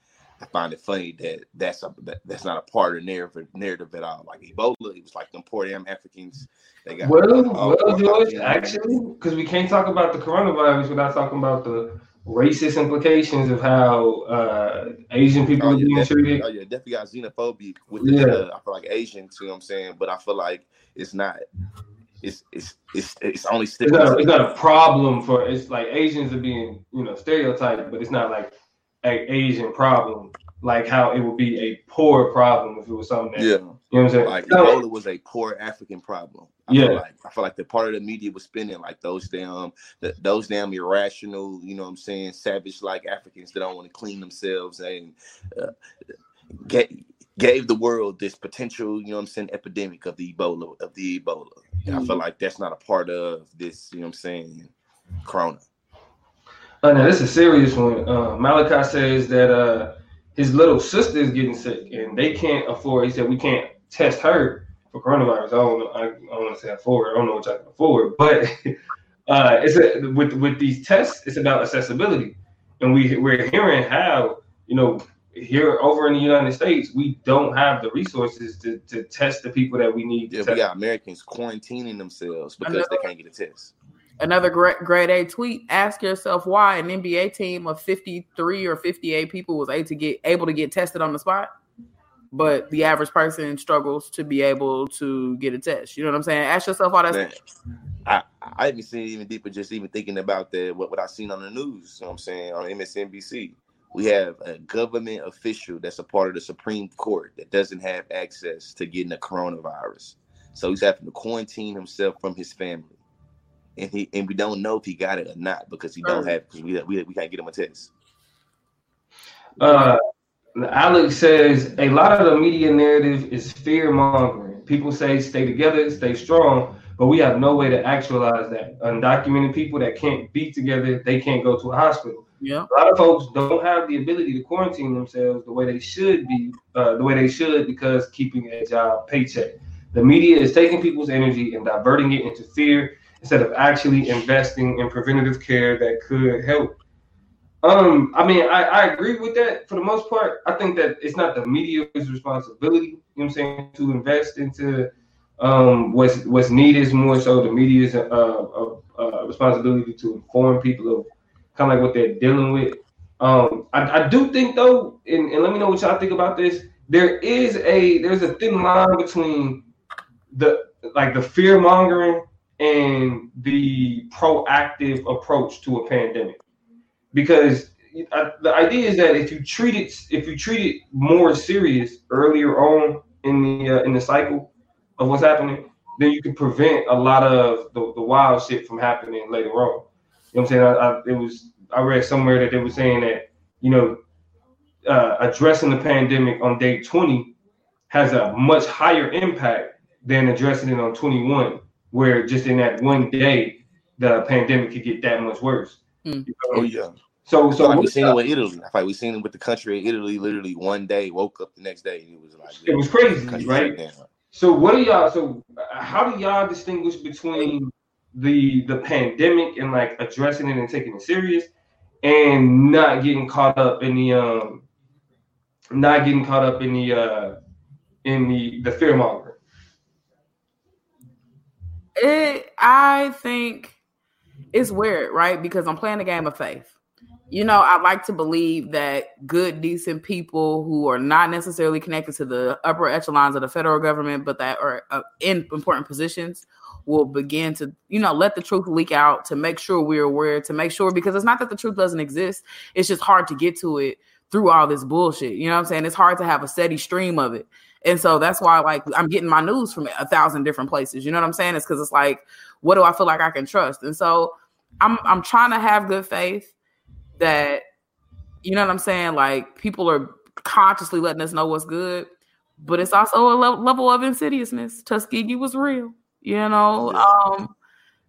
I 0.42 0.46
find 0.46 0.74
it 0.74 0.80
funny 0.80 1.12
that 1.20 1.42
that's 1.54 1.84
a, 1.84 1.94
that, 2.04 2.20
that's 2.26 2.46
not 2.46 2.58
a 2.58 2.72
part 2.72 2.98
of 2.98 3.06
the 3.06 3.12
narrative 3.12 3.48
narrative 3.54 3.94
at 3.96 4.04
all. 4.04 4.26
Like 4.28 4.42
Ebola, 4.42 4.96
it 4.96 5.04
was 5.04 5.16
like 5.16 5.32
them 5.32 5.44
poor 5.44 5.68
damn 5.68 5.86
Africans. 5.88 6.48
They 6.86 6.96
got 6.96 7.10
Well, 7.10 7.50
all 7.56 7.76
well, 7.84 7.98
George, 7.98 8.34
actually, 8.36 9.00
because 9.14 9.36
we 9.36 9.44
can't 9.46 9.70
talk 9.70 9.88
about 9.88 10.14
the 10.14 10.20
coronavirus 10.20 10.90
without 10.90 11.14
talking 11.14 11.40
about 11.40 11.64
the 11.64 12.00
racist 12.26 12.80
implications 12.80 13.50
of 13.50 13.62
how 13.62 14.22
uh, 14.24 14.90
Asian 15.12 15.46
people 15.48 15.70
Oh 15.70 15.74
are 15.74 15.78
being 15.78 16.06
treated. 16.06 16.42
oh 16.44 16.48
yeah, 16.48 16.62
definitely 16.64 16.92
got 16.94 17.08
xenophobia 17.08 17.74
with 17.90 18.06
the, 18.06 18.12
Yeah. 18.14 18.26
uh, 18.26 18.52
I 18.56 18.60
feel 18.60 18.74
like 18.74 18.88
Asians, 18.90 19.38
you 19.42 19.48
know 19.48 19.54
what 19.54 19.58
I'm 19.58 19.62
saying? 19.62 19.96
But 19.98 20.10
I 20.10 20.18
feel 20.18 20.36
like 20.36 20.68
it's 20.96 21.14
not. 21.14 21.38
It's 22.22 22.44
it's 22.52 22.76
it's 22.94 23.16
it's 23.22 23.46
only 23.46 23.64
It's 23.64 23.80
not, 23.80 24.18
it's 24.20 24.28
not 24.28 24.42
a 24.52 24.54
problem 24.54 25.22
for 25.22 25.48
it's 25.48 25.70
like 25.70 25.88
Asians 25.90 26.34
are 26.34 26.38
being 26.38 26.84
you 26.92 27.04
know 27.04 27.16
stereotyped, 27.16 27.92
but 27.92 28.02
it's 28.02 28.12
not 28.12 28.30
like 28.30 28.54
a 29.04 29.32
Asian 29.32 29.72
problem 29.74 30.32
like 30.62 30.88
how 30.88 31.12
it 31.12 31.22
would 31.22 31.38
be 31.38 31.58
a 31.60 31.76
poor 31.88 32.34
problem 32.34 32.80
if 32.80 32.88
it 32.88 32.94
was 32.94 33.08
something 33.08 33.32
that 33.32 33.42
Yeah. 33.42 33.58
you 33.58 33.60
know 33.60 33.80
what 33.92 34.02
I'm 34.02 34.10
saying. 34.10 34.26
like 34.26 34.46
Ebola 34.48 34.90
was 34.90 35.08
a 35.08 35.18
poor 35.20 35.56
African 35.60 36.02
problem. 36.02 36.48
I 36.68 36.74
Yeah. 36.74 36.88
feel 36.88 36.96
like 36.96 37.14
I 37.26 37.30
feel 37.30 37.42
like 37.44 37.56
the 37.56 37.64
part 37.64 37.88
of 37.88 37.94
the 37.94 38.06
media 38.06 38.32
was 38.32 38.44
spinning 38.44 38.80
like 38.82 39.00
those 39.00 39.30
damn 39.30 39.72
the, 40.02 40.14
those 40.22 40.48
damn 40.48 40.74
irrational, 40.74 41.62
you 41.64 41.76
know 41.76 41.84
what 41.84 41.90
I'm 41.90 41.98
saying, 41.98 42.34
savage 42.34 42.82
like 42.82 43.06
Africans 43.06 43.52
that 43.54 43.62
don't 43.62 43.76
want 43.76 43.88
to 43.88 43.94
clean 43.94 44.20
themselves 44.20 44.82
and 44.82 45.14
uh, 45.62 45.68
get 46.68 46.92
gave 47.38 47.68
the 47.68 47.76
world 47.76 48.20
this 48.20 48.36
potential, 48.36 49.00
you 49.00 49.08
know 49.08 49.16
what 49.16 49.22
I'm 49.22 49.28
saying, 49.28 49.50
epidemic 49.54 50.06
of 50.06 50.18
the 50.18 50.34
Ebola 50.34 50.78
of 50.82 50.94
the 50.94 51.22
Ebola. 51.22 51.48
And 51.86 51.96
I 51.96 52.00
feel 52.06 52.18
like 52.18 52.38
that's 52.38 52.60
not 52.60 52.74
a 52.74 52.76
part 52.76 53.10
of 53.10 53.48
this, 53.58 53.90
you 53.94 54.00
know 54.00 54.08
what 54.08 54.10
I'm 54.10 54.14
saying, 54.14 54.70
corona. 55.24 55.60
Oh, 56.82 56.94
now 56.94 57.06
this 57.06 57.16
is 57.16 57.24
a 57.24 57.28
serious 57.28 57.76
one. 57.76 58.08
Uh, 58.08 58.38
Malachi 58.38 58.90
says 58.90 59.28
that 59.28 59.52
uh, 59.54 59.96
his 60.36 60.54
little 60.54 60.80
sister 60.80 61.20
is 61.20 61.32
getting 61.32 61.56
sick 61.56 61.92
and 61.92 62.18
they 62.18 62.34
can't 62.34 62.70
afford. 62.70 63.06
He 63.06 63.12
said 63.12 63.28
we 63.28 63.38
can't 63.38 63.70
test 63.90 64.22
her 64.22 64.68
for 64.92 65.02
coronavirus. 65.02 65.48
I 65.48 65.50
don't 65.50 65.80
know. 65.80 65.88
I, 65.88 66.04
I 66.04 66.10
don't 66.10 66.46
want 66.46 66.56
to 66.56 66.62
say 66.62 66.72
afford. 66.72 67.10
I 67.10 67.18
don't 67.18 67.28
know 67.28 67.36
what 67.36 67.46
y'all 67.46 67.58
can 67.58 67.68
afford, 67.68 68.14
but 68.18 68.44
uh, 69.28 69.60
it's 69.62 69.76
a, 69.76 70.10
with 70.12 70.34
with 70.34 70.58
these 70.60 70.88
tests. 70.88 71.28
It's 71.28 71.38
about 71.38 71.62
accessibility, 71.62 72.38
and 72.80 72.94
we 72.94 73.18
we're 73.18 73.50
hearing 73.50 73.84
how 73.84 74.38
you 74.68 74.76
know 74.76 75.02
here 75.34 75.78
over 75.82 76.08
in 76.08 76.14
the 76.14 76.20
United 76.20 76.54
States, 76.54 76.92
we 76.94 77.20
don't 77.24 77.56
have 77.56 77.82
the 77.82 77.92
resources 77.92 78.58
to, 78.60 78.78
to 78.88 79.04
test 79.04 79.44
the 79.44 79.50
people 79.50 79.80
that 79.80 79.94
we 79.94 80.04
need. 80.04 80.32
Yeah, 80.32 80.44
to 80.44 80.52
we 80.52 80.58
test. 80.58 80.58
got 80.58 80.76
Americans 80.76 81.24
quarantining 81.24 81.98
themselves 81.98 82.56
because 82.56 82.86
they 82.90 82.98
can't 82.98 83.18
get 83.18 83.28
a 83.28 83.48
test. 83.48 83.74
Another 84.22 84.50
great 84.50 84.80
grade 84.80 85.10
A 85.10 85.26
tweet. 85.26 85.66
Ask 85.70 86.02
yourself 86.02 86.46
why 86.46 86.78
an 86.78 86.88
NBA 86.88 87.34
team 87.34 87.68
of 87.68 87.82
53 87.82 88.66
or 88.66 88.76
58 88.76 89.32
people 89.32 89.58
was 89.58 89.70
able 89.70 89.88
to 89.88 89.96
get 89.96 90.20
able 90.26 90.46
to 90.46 90.54
get 90.54 90.72
tested 90.74 91.02
on 91.02 91.14
the 91.14 91.20
spot, 91.20 91.52
but 92.34 92.70
the 92.70 92.84
average 92.84 93.12
person 93.12 93.58
struggles 93.58 94.10
to 94.12 94.26
be 94.26 94.42
able 94.42 94.88
to 94.88 95.38
get 95.38 95.54
a 95.54 95.60
test. 95.60 95.96
You 95.96 96.04
know 96.04 96.12
what 96.12 96.18
I'm 96.18 96.24
saying? 96.24 96.44
Ask 96.44 96.68
yourself 96.68 96.92
why 96.92 97.04
that's 97.04 97.16
Man, 97.66 97.80
I 98.06 98.24
I 98.42 98.68
even 98.70 98.84
seen 98.84 99.04
it 99.04 99.08
even 99.08 99.28
deeper, 99.28 99.50
just 99.50 99.72
even 99.72 99.88
thinking 99.88 100.18
about 100.18 100.52
that 100.52 100.76
what, 100.76 100.90
what 100.90 101.00
I 101.00 101.06
seen 101.06 101.32
on 101.32 101.42
the 101.42 101.50
news. 101.50 102.00
You 102.00 102.06
know 102.06 102.10
what 102.10 102.14
I'm 102.14 102.18
saying 102.18 102.54
on 102.54 102.66
MSNBC. 102.66 103.54
We 103.94 104.06
have 104.06 104.36
a 104.42 104.60
government 104.60 105.26
official 105.26 105.80
that's 105.80 105.98
a 105.98 106.04
part 106.04 106.28
of 106.28 106.36
the 106.36 106.42
Supreme 106.42 106.90
Court 106.90 107.34
that 107.38 107.50
doesn't 107.52 107.80
have 107.80 108.06
access 108.12 108.74
to 108.76 108.86
getting 108.86 109.10
the 109.10 109.18
coronavirus. 109.18 110.16
So 110.54 110.70
he's 110.70 110.82
having 110.82 111.06
to 111.06 111.12
quarantine 111.12 111.74
himself 111.74 112.16
from 112.20 112.36
his 112.36 112.54
family. 112.54 112.99
And 113.80 113.90
he 113.90 114.10
and 114.14 114.28
we 114.28 114.34
don't 114.34 114.62
know 114.62 114.78
if 114.78 114.86
he 114.86 114.94
got 114.94 115.20
it 115.20 115.28
or 115.28 115.36
not 115.36 115.70
because 115.70 115.96
he 115.96 116.02
don't 116.02 116.28
have 116.28 116.48
because 116.48 116.62
we, 116.62 116.82
we 116.84 117.04
we 117.04 117.14
can't 117.14 117.32
get 117.32 117.40
him 117.40 117.48
a 117.48 117.52
test. 117.52 117.92
Uh, 119.62 119.98
Alex 120.70 121.16
says 121.16 121.76
a 121.78 121.90
lot 121.90 122.12
of 122.20 122.26
the 122.26 122.38
media 122.38 122.72
narrative 122.72 123.32
is 123.32 123.52
fear 123.52 123.92
mongering. 123.92 124.62
People 124.62 124.92
say 124.92 125.20
stay 125.20 125.46
together, 125.46 125.90
stay 125.90 126.14
strong, 126.14 126.80
but 126.98 127.08
we 127.08 127.18
have 127.20 127.40
no 127.40 127.56
way 127.56 127.70
to 127.70 127.84
actualize 127.86 128.50
that. 128.52 128.80
Undocumented 128.82 129.54
people 129.54 129.80
that 129.80 129.96
can't 129.96 130.32
be 130.34 130.52
together, 130.52 131.02
they 131.06 131.20
can't 131.20 131.44
go 131.44 131.60
to 131.60 131.72
a 131.72 131.76
hospital. 131.76 132.26
yeah. 132.42 132.66
A 132.66 132.74
lot 132.80 132.92
of 132.92 132.98
folks 132.98 133.26
don't 133.34 133.64
have 133.66 133.88
the 133.88 133.98
ability 133.98 134.34
to 134.34 134.42
quarantine 134.42 134.94
themselves 134.94 135.46
the 135.46 135.52
way 135.54 135.66
they 135.66 135.80
should 135.80 136.28
be, 136.28 136.54
uh, 136.76 136.96
the 136.98 137.04
way 137.04 137.16
they 137.16 137.28
should, 137.28 137.66
because 137.68 138.10
keeping 138.10 138.52
a 138.52 138.66
job 138.66 139.08
paycheck. 139.08 139.54
The 139.94 140.04
media 140.04 140.38
is 140.38 140.54
taking 140.54 140.82
people's 140.82 141.10
energy 141.10 141.56
and 141.56 141.66
diverting 141.66 142.12
it 142.12 142.22
into 142.22 142.44
fear 142.44 142.99
instead 143.22 143.42
of 143.42 143.52
actually 143.54 144.10
investing 144.10 144.80
in 144.80 144.90
preventative 144.90 145.42
care 145.42 145.78
that 145.78 146.02
could 146.02 146.44
help. 146.46 146.78
Um, 147.64 148.14
I 148.16 148.26
mean, 148.26 148.44
I, 148.44 148.64
I 148.64 148.94
agree 148.94 149.20
with 149.20 149.36
that 149.36 149.68
for 149.68 149.76
the 149.76 149.84
most 149.84 150.10
part. 150.10 150.40
I 150.48 150.54
think 150.54 150.78
that 150.78 150.98
it's 151.02 151.18
not 151.18 151.36
the 151.36 151.46
media's 151.46 152.10
responsibility, 152.10 152.88
you 152.88 152.94
know 152.94 153.02
what 153.16 153.24
I'm 153.26 153.30
saying, 153.32 153.70
to 153.74 153.92
invest 153.92 154.38
into 154.38 154.90
um, 155.40 155.92
what's 155.92 156.26
what's 156.26 156.50
needed 156.50 156.82
is 156.82 156.94
more 156.94 157.20
so 157.20 157.44
the 157.44 157.52
media's 157.52 157.96
uh, 157.96 158.08
uh, 158.10 158.76
uh, 158.98 159.28
responsibility 159.28 159.94
to 159.94 160.16
inform 160.16 160.62
people 160.62 161.00
of 161.00 161.06
kind 161.56 161.72
of 161.72 161.78
like 161.78 161.84
what 161.84 161.94
they're 161.94 162.16
dealing 162.16 162.54
with. 162.54 162.76
Um, 163.20 163.68
I, 163.74 164.04
I 164.04 164.08
do 164.08 164.32
think 164.32 164.56
though, 164.56 165.02
and, 165.06 165.32
and 165.32 165.44
let 165.44 165.52
me 165.52 165.60
know 165.60 165.70
what 165.70 165.82
y'all 165.82 166.00
think 166.00 166.12
about 166.12 166.38
this. 166.38 166.64
There 166.88 167.18
is 167.20 167.58
a 167.58 168.02
there's 168.02 168.22
a 168.22 168.34
thin 168.36 168.62
line 168.64 168.98
between 168.98 169.64
the 170.34 170.66
like 170.96 171.14
the 171.14 171.22
fear 171.22 171.60
mongering 171.60 172.24
and 172.60 173.32
the 173.42 174.06
proactive 174.12 175.10
approach 175.12 175.62
to 175.62 175.78
a 175.78 175.90
pandemic, 175.90 176.40
because 177.14 177.72
I, 178.12 178.32
the 178.42 178.54
idea 178.54 178.90
is 178.90 178.98
that 178.98 179.16
if 179.16 179.32
you 179.32 179.44
treat 179.44 179.76
it 179.76 179.94
if 180.10 180.28
you 180.28 180.38
treat 180.38 180.76
it 180.76 180.82
more 180.92 181.36
serious 181.36 181.98
earlier 182.10 182.60
on 182.60 183.02
in 183.24 183.42
the 183.42 183.80
uh, 183.80 183.84
in 183.84 183.94
the 183.94 184.02
cycle 184.02 184.52
of 185.00 185.08
what's 185.08 185.24
happening, 185.24 185.70
then 186.00 186.12
you 186.12 186.22
can 186.22 186.36
prevent 186.36 186.86
a 186.90 186.94
lot 186.94 187.24
of 187.24 187.74
the, 187.74 187.94
the 187.96 188.02
wild 188.02 188.44
shit 188.44 188.68
from 188.68 188.80
happening 188.80 189.32
later 189.32 189.52
on. 189.52 189.86
You 190.32 190.42
know 190.42 190.42
what 190.42 190.42
I'm 190.42 190.48
saying? 190.48 190.62
I, 190.62 190.74
I, 190.74 191.02
it 191.08 191.14
was 191.14 191.52
I 191.72 191.82
read 191.82 192.04
somewhere 192.04 192.40
that 192.40 192.52
they 192.52 192.58
were 192.58 192.70
saying 192.70 193.02
that 193.02 193.32
you 193.62 193.72
know 193.72 193.98
uh, 194.88 195.18
addressing 195.20 195.70
the 195.70 195.78
pandemic 195.78 196.42
on 196.42 196.58
day 196.58 196.82
20 196.82 197.36
has 197.90 198.14
a 198.14 198.34
much 198.34 198.66
higher 198.66 199.12
impact 199.12 199.82
than 200.06 200.30
addressing 200.30 200.70
it 200.70 200.80
on 200.80 200.94
21, 200.94 201.60
where 201.92 202.26
just 202.26 202.48
in 202.48 202.58
that 202.58 202.82
one 202.82 203.10
day 203.10 203.66
the 203.98 204.22
pandemic 204.24 204.72
could 204.72 204.84
get 204.84 205.02
that 205.02 205.22
much 205.22 205.42
worse. 205.42 205.78
Hmm. 206.06 206.12
You 206.12 206.26
know? 206.28 206.50
Oh 206.56 206.62
yeah. 206.64 206.90
So 207.24 207.52
So 207.52 207.52
so 207.52 207.68
like 207.68 207.78
we 207.78 207.84
what- 207.84 207.94
seen 207.94 208.08
it 208.08 208.16
with 208.16 208.26
Italy. 208.28 208.52
I 208.52 208.56
feel 208.56 208.70
like 208.74 208.86
we 208.86 208.94
seen 208.94 209.16
it 209.16 209.22
with 209.22 209.32
the 209.32 209.38
country 209.38 209.80
of 209.80 209.86
Italy. 209.86 210.18
Literally 210.18 210.56
one 210.56 210.88
day, 210.88 211.12
woke 211.12 211.42
up 211.42 211.54
the 211.56 211.62
next 211.62 211.84
day, 211.84 212.02
and 212.02 212.14
it 212.16 212.22
was 212.22 212.36
like 212.36 212.56
it 212.66 212.76
was 212.76 212.88
crazy, 212.88 213.26
country 213.26 213.48
right? 213.48 213.92
So 214.32 214.54
what 214.54 214.74
do 214.76 214.82
y'all? 214.84 215.10
So 215.12 215.44
uh, 215.58 215.82
how 215.82 216.10
do 216.12 216.20
y'all 216.20 216.48
distinguish 216.48 216.96
between 216.98 217.72
the 218.16 218.66
the 218.66 218.78
pandemic 218.78 219.58
and 219.58 219.72
like 219.72 219.96
addressing 220.00 220.50
it 220.50 220.58
and 220.58 220.70
taking 220.70 220.96
it 220.96 221.02
serious, 221.02 221.46
and 222.04 222.72
not 222.72 223.04
getting 223.04 223.28
caught 223.28 223.58
up 223.58 223.84
in 223.84 223.96
the 223.96 224.14
um, 224.14 224.64
not 225.72 226.06
getting 226.06 226.26
caught 226.26 226.44
up 226.44 226.62
in 226.62 226.74
the 226.74 226.94
uh, 226.94 227.36
in 228.06 228.28
the 228.28 228.62
the 228.64 228.72
fear 228.72 228.96
mongering? 228.96 229.19
It, 232.02 232.52
I 232.58 233.10
think 233.22 233.76
it's 234.54 234.72
weird, 234.72 235.14
right? 235.14 235.42
Because 235.42 235.68
I'm 235.68 235.78
playing 235.78 236.00
a 236.00 236.04
game 236.04 236.28
of 236.28 236.38
faith. 236.38 236.76
You 237.32 237.44
know, 237.44 237.62
I 237.64 237.80
like 237.80 238.06
to 238.06 238.14
believe 238.14 238.72
that 238.72 239.26
good, 239.28 239.62
decent 239.62 240.02
people 240.02 240.64
who 240.64 240.88
are 240.88 240.98
not 240.98 241.30
necessarily 241.30 241.80
connected 241.80 242.14
to 242.16 242.26
the 242.26 242.60
upper 242.64 242.88
echelons 242.88 243.36
of 243.36 243.42
the 243.42 243.48
federal 243.48 243.80
government, 243.80 244.26
but 244.26 244.40
that 244.40 244.58
are 244.60 244.84
uh, 244.90 245.02
in 245.20 245.48
important 245.52 245.86
positions, 245.86 246.48
will 246.86 247.06
begin 247.06 247.54
to, 247.54 247.72
you 247.88 248.00
know, 248.00 248.14
let 248.14 248.34
the 248.34 248.42
truth 248.42 248.66
leak 248.68 248.92
out 248.92 249.26
to 249.26 249.36
make 249.36 249.60
sure 249.60 249.80
we're 249.80 250.04
aware, 250.04 250.42
to 250.42 250.54
make 250.54 250.72
sure, 250.72 250.92
because 250.92 251.14
it's 251.16 251.24
not 251.24 251.38
that 251.38 251.52
the 251.52 251.56
truth 251.56 251.76
doesn't 251.76 252.00
exist, 252.00 252.44
it's 252.74 252.88
just 252.88 253.02
hard 253.02 253.28
to 253.28 253.36
get 253.36 253.60
to 253.60 253.78
it 253.78 254.00
through 254.32 254.50
all 254.50 254.66
this 254.66 254.84
bullshit. 254.84 255.34
You 255.34 255.50
know 255.50 255.54
what 255.56 255.60
I'm 255.60 255.66
saying? 255.66 255.86
It's 255.86 255.96
hard 255.96 256.18
to 256.18 256.26
have 256.26 256.44
a 256.44 256.48
steady 256.48 256.78
stream 256.78 257.20
of 257.20 257.36
it. 257.36 257.48
And 257.86 258.00
so 258.00 258.20
that's 258.20 258.42
why 258.42 258.60
like 258.60 258.84
I'm 258.96 259.08
getting 259.08 259.30
my 259.30 259.42
news 259.42 259.74
from 259.74 259.88
a 260.00 260.06
thousand 260.06 260.44
different 260.44 260.70
places. 260.70 261.06
You 261.06 261.12
know 261.12 261.18
what 261.20 261.26
I'm 261.26 261.34
saying? 261.34 261.56
It's 261.56 261.66
because 261.66 261.82
it's 261.82 261.92
like, 261.92 262.22
what 262.62 262.76
do 262.76 262.84
I 262.84 262.92
feel 262.92 263.06
like 263.06 263.22
I 263.22 263.32
can 263.32 263.46
trust? 263.46 263.84
And 263.84 263.96
so 263.96 264.34
I'm 264.82 264.98
I'm 265.04 265.22
trying 265.22 265.52
to 265.52 265.60
have 265.60 265.88
good 265.88 266.06
faith 266.06 266.54
that 267.20 267.64
you 268.44 268.56
know 268.56 268.62
what 268.62 268.70
I'm 268.70 268.80
saying? 268.80 269.14
Like 269.16 269.58
people 269.58 269.90
are 269.90 270.10
consciously 270.36 271.00
letting 271.00 271.22
us 271.22 271.34
know 271.34 271.48
what's 271.48 271.66
good, 271.66 272.08
but 272.60 272.80
it's 272.80 272.94
also 272.94 273.32
a 273.32 273.36
le- 273.36 273.62
level 273.62 273.90
of 273.90 274.04
insidiousness. 274.04 274.84
Tuskegee 274.84 275.36
was 275.36 275.56
real, 275.56 275.92
you 276.22 276.36
know. 276.36 276.94
Um, 276.94 277.56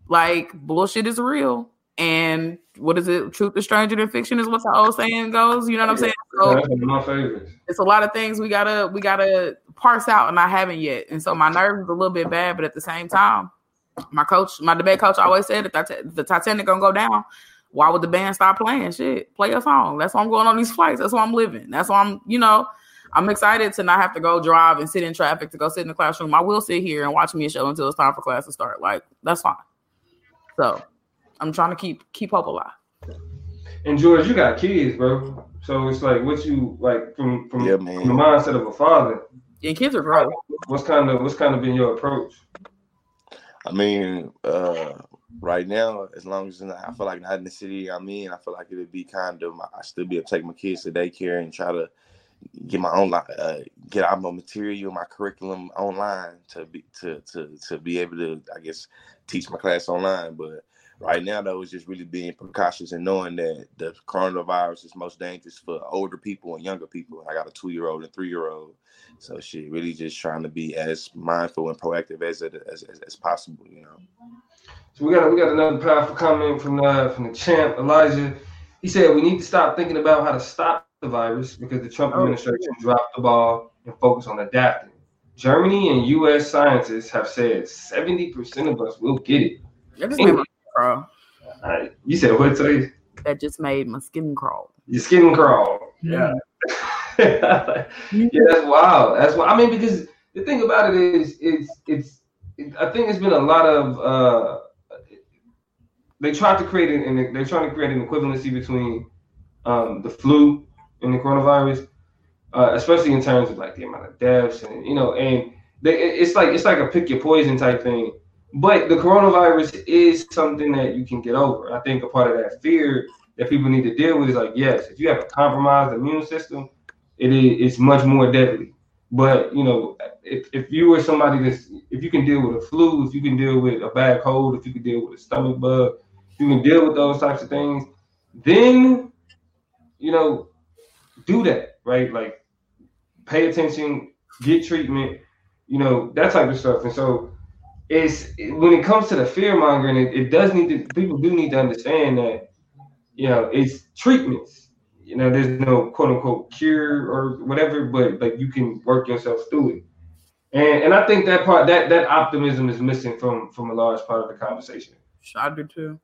like 0.09 0.53
bullshit 0.53 1.07
is 1.07 1.19
real, 1.19 1.69
and 1.99 2.59
what 2.81 2.99
is 2.99 3.09
it? 3.09 3.33
Truth 3.33 3.57
is 3.57 3.65
stranger 3.65 3.95
than 3.95 4.09
fiction 4.09 4.41
is 4.41 4.49
what 4.49 4.63
the 4.63 4.73
old 4.75 4.95
saying 4.95 5.31
goes. 5.31 5.69
You 5.69 5.77
know 5.77 5.85
what 5.87 5.93
I'm 5.93 5.97
saying? 5.99 6.13
So 6.39 6.55
That's 6.55 6.69
my 6.71 7.03
favorites. 7.03 7.51
it's 7.69 7.79
a 7.79 7.83
lot 7.83 8.03
of 8.03 8.13
things 8.13 8.41
we 8.41 8.49
gotta 8.49 8.87
we 8.87 9.01
gotta 9.01 9.57
parse 9.77 10.09
out, 10.09 10.29
and 10.29 10.39
I 10.39 10.49
haven't 10.49 10.81
yet. 10.81 11.07
And 11.11 11.23
so 11.23 11.35
my 11.35 11.51
nerves 11.51 11.83
is 11.83 11.89
a 11.89 11.93
little 11.93 12.13
bit 12.13 12.31
bad, 12.31 12.57
but 12.57 12.65
at 12.65 12.75
the 12.75 12.81
same 12.81 13.09
time, 13.09 13.51
my 14.11 14.25
coach, 14.25 14.61
my 14.61 14.75
debate 14.75 15.01
coach, 15.01 15.19
always 15.19 15.47
said 15.47 15.71
that 15.73 16.15
the 16.15 16.25
Titanic 16.25 16.67
gonna 16.67 16.81
go 16.81 16.93
down. 16.93 17.25
Why 17.73 17.89
would 17.89 18.03
the 18.03 18.09
band 18.09 18.35
stop 18.35 18.59
playing? 18.59 18.93
Shit, 18.93 19.35
play 19.37 19.53
a 19.53 19.61
song. 19.61 19.99
That's 19.99 20.15
why 20.15 20.23
I'm 20.23 20.31
going 20.31 20.47
on 20.47 20.57
these 20.57 20.73
flights. 20.73 21.01
That's 21.01 21.13
why 21.13 21.23
I'm 21.23 21.33
living. 21.33 21.71
That's 21.71 21.89
why 21.89 22.03
I'm, 22.03 22.21
you 22.27 22.39
know, 22.39 22.67
I'm 23.13 23.29
excited 23.29 23.73
to 23.75 23.83
not 23.83 24.01
have 24.01 24.13
to 24.15 24.21
go 24.21 24.43
drive 24.43 24.79
and 24.79 24.91
sit 24.91 25.03
in 25.03 25.15
traffic 25.15 25.51
to 25.51 25.57
go 25.57 25.69
sit 25.69 25.83
in 25.83 25.89
the 25.89 25.95
classroom. 25.95 26.35
I 26.35 26.41
will 26.41 26.61
sit 26.61 26.83
here 26.83 27.05
and 27.05 27.13
watch 27.13 27.33
me 27.35 27.45
a 27.45 27.51
show 27.51 27.69
until 27.69 27.87
it's 27.89 27.97
time 27.97 28.13
for 28.15 28.23
class 28.23 28.47
to 28.47 28.53
start. 28.53 28.81
Like 28.81 29.05
that's 29.23 29.43
fine. 29.43 29.55
So 30.57 30.83
I'm 31.41 31.53
trying 31.53 31.71
to 31.71 31.77
keep 31.77 32.05
keep 32.13 32.31
hope 32.31 32.47
alive. 32.47 32.73
And 33.85 33.99
George, 33.99 34.27
you 34.27 34.35
got 34.35 34.59
kids, 34.59 34.97
bro. 34.97 35.47
So 35.63 35.89
it's 35.89 36.03
like 36.03 36.23
what 36.23 36.45
you 36.45 36.77
like 36.81 37.17
from 37.17 37.49
from, 37.49 37.67
Yeah, 37.67 37.77
from 37.77 37.87
the 37.87 38.15
mindset 38.15 38.61
of 38.61 38.67
a 38.67 38.73
father. 38.73 39.23
And 39.63 39.77
kids 39.77 39.95
are 39.95 40.03
grown. 40.03 40.31
What's 40.67 40.85
kind 40.85 41.09
of 41.11 41.23
what's 41.23 41.35
kind 41.35 41.55
of 41.55 41.63
been 41.63 41.75
your 41.75 41.95
approach? 41.95 42.35
I 43.67 43.73
mean, 43.73 44.33
uh, 44.43 44.95
right 45.41 45.67
now, 45.67 46.09
as 46.17 46.25
long 46.25 46.49
as 46.49 46.63
not, 46.63 46.89
I 46.89 46.93
feel 46.93 47.07
like 47.07 47.21
not 47.21 47.39
in 47.39 47.45
the 47.45 47.51
city 47.51 47.91
I'm 47.91 48.09
in, 48.09 48.33
I 48.33 48.39
feel 48.39 48.55
like 48.55 48.69
it'd 48.71 48.91
be 48.91 49.05
kind 49.05 49.43
of 49.43 49.61
I 49.61 49.83
still 49.83 50.07
be 50.07 50.17
able 50.17 50.27
to 50.27 50.35
take 50.35 50.45
my 50.45 50.55
kids 50.55 50.83
to 50.85 50.93
daycare 50.93 51.41
and 51.43 51.53
try 51.53 51.73
to 51.73 51.91
get 52.67 52.81
my 52.81 52.93
own 52.93 53.11
li- 53.11 53.35
uh, 53.39 53.59
get 53.91 54.05
out 54.05 54.23
my 54.23 54.31
material, 54.31 54.93
my 54.93 55.05
curriculum 55.05 55.71
online 55.77 56.39
to 56.49 56.65
be 56.65 56.85
to 57.01 57.21
to 57.33 57.57
to 57.69 57.79
be 57.79 57.99
able 57.99 58.17
to 58.17 58.43
I 58.55 58.61
guess 58.61 58.87
teach 59.27 59.51
my 59.51 59.59
class 59.59 59.89
online. 59.89 60.35
But 60.35 60.65
right 61.01 61.25
now, 61.25 61.43
though, 61.43 61.63
it's 61.63 61.71
just 61.71 61.89
really 61.89 62.05
being 62.05 62.35
precautious 62.35 62.93
and 62.93 63.05
knowing 63.05 63.37
that 63.37 63.67
the 63.79 63.95
coronavirus 64.07 64.85
is 64.85 64.95
most 64.95 65.19
dangerous 65.19 65.59
for 65.59 65.81
older 65.89 66.17
people 66.17 66.55
and 66.55 66.65
younger 66.65 66.87
people. 66.87 67.27
I 67.29 67.35
got 67.35 67.49
a 67.49 67.51
two 67.51 67.71
year 67.71 67.89
old 67.89 68.05
and 68.05 68.13
three 68.13 68.29
year 68.29 68.49
old, 68.49 68.75
so 69.19 69.41
shit, 69.41 69.71
really 69.71 69.93
just 69.93 70.19
trying 70.19 70.43
to 70.43 70.49
be 70.49 70.77
as 70.77 71.11
mindful 71.15 71.69
and 71.71 71.81
proactive 71.81 72.23
as 72.23 72.43
it 72.43 72.55
as, 72.71 72.83
as, 72.85 73.01
as 73.01 73.17
possible, 73.17 73.67
you 73.69 73.83
know. 73.83 73.97
So 74.93 75.07
we 75.07 75.15
got 75.15 75.31
we 75.31 75.39
got 75.39 75.53
another 75.53 75.79
powerful 75.79 76.15
comment 76.15 76.61
from 76.61 76.77
the 76.77 77.13
from 77.15 77.29
the 77.29 77.35
champ 77.35 77.79
Elijah. 77.79 78.35
He 78.83 78.89
said 78.89 79.15
we 79.15 79.23
need 79.23 79.39
to 79.39 79.45
stop 79.45 79.77
thinking 79.77 79.97
about 79.97 80.25
how 80.25 80.33
to 80.33 80.41
stop 80.41 80.87
the 81.01 81.09
virus 81.09 81.57
because 81.57 81.83
the 81.83 81.89
Trump 81.89 82.15
Oh, 82.15 82.21
administration 82.21 82.75
dropped 82.81 83.17
the 83.17 83.23
ball 83.23 83.75
and 83.87 83.95
focus 83.99 84.27
on 84.27 84.41
adapting. 84.41 84.91
Germany 85.37 85.89
and 85.89 86.07
U.S. 86.09 86.51
scientists 86.51 87.09
have 87.09 87.27
said 87.27 87.63
70% 87.65 88.71
of 88.71 88.81
us 88.87 88.99
will 89.01 89.17
get 89.17 89.41
it. 89.41 89.61
That 89.97 90.11
just 90.83 91.03
made 91.03 91.21
my 91.21 91.41
crawl. 91.41 91.63
All 91.63 91.71
right. 91.71 91.93
You 92.07 92.17
said 92.17 92.39
what 92.39 92.57
today? 92.57 92.93
That 93.25 93.41
just 93.41 93.61
made 93.61 93.87
my 93.87 93.99
skin 93.99 94.35
crawl. 94.35 94.73
Your 94.87 95.01
skin 95.01 95.35
crawl. 95.35 95.95
Yeah. 96.03 96.33
yeah, 97.19 97.87
that's 98.13 98.67
wild. 98.67 99.19
That's 99.19 99.37
why 99.37 99.47
I 99.47 99.57
mean 99.57 99.71
because 99.71 100.07
the 100.35 100.43
thing 100.43 100.63
about 100.63 100.95
it 100.95 101.01
is 101.01 101.39
it's 101.41 101.71
it's 101.87 102.21
it, 102.57 102.75
I 102.79 102.91
think 102.91 103.09
it's 103.09 103.19
been 103.19 103.33
a 103.33 103.39
lot 103.39 103.67
of 103.67 103.99
uh 104.01 104.61
they 106.21 106.33
tried 106.33 106.59
to 106.59 106.65
create 106.65 106.91
an 106.91 107.03
and 107.05 107.35
they're 107.35 107.45
trying 107.45 107.69
to 107.69 107.75
create 107.75 107.91
an 107.91 108.07
equivalency 108.07 108.53
between 108.53 109.07
um 109.67 110.03
the 110.03 110.11
flu 110.11 110.67
and 111.03 111.15
the 111.15 111.19
coronavirus, 111.19 111.89
uh, 112.53 112.71
especially 112.75 113.13
in 113.13 113.23
terms 113.23 113.51
of 113.51 113.59
like 113.59 113.75
the 113.77 113.85
amount 113.85 114.07
of 114.07 114.19
deaths 114.19 114.63
and 114.63 114.87
you 114.87 114.95
know 114.95 115.15
and 115.15 115.53
they, 115.83 115.95
it's 115.95 116.35
like 116.35 116.49
it's 116.49 116.65
like 116.65 116.79
a 116.79 116.89
pick 116.89 117.09
your 117.09 117.21
poison 117.21 117.57
type 117.57 117.83
thing. 117.83 118.13
But 118.55 118.89
the 118.89 118.97
coronavirus 118.97 119.85
is 119.87 120.27
something 120.33 120.73
that 120.73 120.95
you 120.97 121.07
can 121.07 121.21
get 121.21 121.35
over. 121.35 121.73
I 121.73 121.81
think 121.81 122.03
a 122.03 122.09
part 122.09 122.31
of 122.31 122.39
that 122.39 122.61
fear 122.61 123.07
that 123.37 123.49
people 123.49 123.71
need 123.71 123.85
to 123.85 123.95
deal 123.95 124.19
with 124.19 124.31
is 124.31 124.37
like, 124.37 124.53
yes, 124.57 124.89
if 124.89 124.99
you 124.99 125.09
have 125.09 125.19
a 125.19 125.27
compromised 125.27 125.95
immune 125.95 126.27
system, 126.27 126.69
it 127.19 127.33
is 127.33 127.73
it's 127.75 127.79
much 127.79 128.05
more 128.05 128.33
deadly. 128.33 128.73
But 129.13 129.55
you 129.55 129.65
know, 129.65 129.97
if, 130.23 130.49
if 130.53 130.71
you 130.71 130.89
were 130.89 131.03
somebody 131.03 131.43
that's 131.43 131.67
if 131.91 132.03
you 132.03 132.11
can 132.11 132.25
deal 132.25 132.47
with 132.47 132.63
a 132.63 132.67
flu, 132.67 133.07
if 133.07 133.15
you 133.15 133.23
can 133.23 133.37
deal 133.37 133.61
with 133.61 133.83
a 133.83 133.89
bad 133.89 134.23
cold, 134.23 134.57
if 134.57 134.67
you 134.67 134.73
can 134.73 134.83
deal 134.83 135.07
with 135.07 135.19
a 135.19 135.23
stomach 135.23 135.59
bug, 135.61 135.95
if 136.33 136.41
you 136.41 136.49
can 136.49 136.63
deal 136.63 136.87
with 136.87 136.97
those 136.97 137.21
types 137.21 137.43
of 137.43 137.49
things, 137.49 137.85
then 138.35 139.13
you 139.99 140.11
know, 140.11 140.49
do 141.27 141.45
that, 141.45 141.79
right? 141.85 142.13
Like 142.13 142.45
pay 143.27 143.49
attention, 143.49 144.13
get 144.43 144.67
treatment, 144.67 145.21
you 145.67 145.79
know, 145.79 146.11
that 146.15 146.33
type 146.33 146.49
of 146.49 146.59
stuff. 146.59 146.85
And 146.85 146.93
so 146.93 147.31
it's 147.91 148.29
when 148.39 148.73
it 148.73 148.85
comes 148.85 149.09
to 149.09 149.17
the 149.17 149.27
fear 149.27 149.59
mongering, 149.59 149.97
it, 149.97 150.15
it 150.15 150.31
does 150.31 150.55
need 150.55 150.69
to 150.69 150.95
people 150.95 151.19
do 151.19 151.35
need 151.35 151.51
to 151.51 151.61
understand 151.61 152.17
that, 152.19 152.51
you 153.15 153.29
know, 153.29 153.51
it's 153.53 153.89
treatments 153.97 154.71
you 155.11 155.17
know, 155.17 155.29
there's 155.29 155.49
no 155.59 155.91
quote 155.91 156.11
unquote 156.11 156.53
cure 156.53 157.11
or 157.11 157.45
whatever, 157.45 157.87
but 157.87 158.21
like 158.21 158.39
you 158.39 158.47
can 158.49 158.81
work 158.85 159.09
yourself 159.09 159.41
through 159.51 159.71
it. 159.71 159.85
And 160.53 160.85
and 160.85 160.95
I 160.95 161.05
think 161.05 161.27
that 161.27 161.45
part 161.45 161.67
that 161.67 161.89
that 161.89 162.09
optimism 162.09 162.69
is 162.69 162.81
missing 162.81 163.19
from 163.19 163.51
from 163.51 163.71
a 163.71 163.75
large 163.75 164.01
part 164.07 164.23
of 164.23 164.29
the 164.29 164.35
conversation. 164.47 164.95
I 165.35 165.51
do 165.51 165.65
too. 165.65 165.99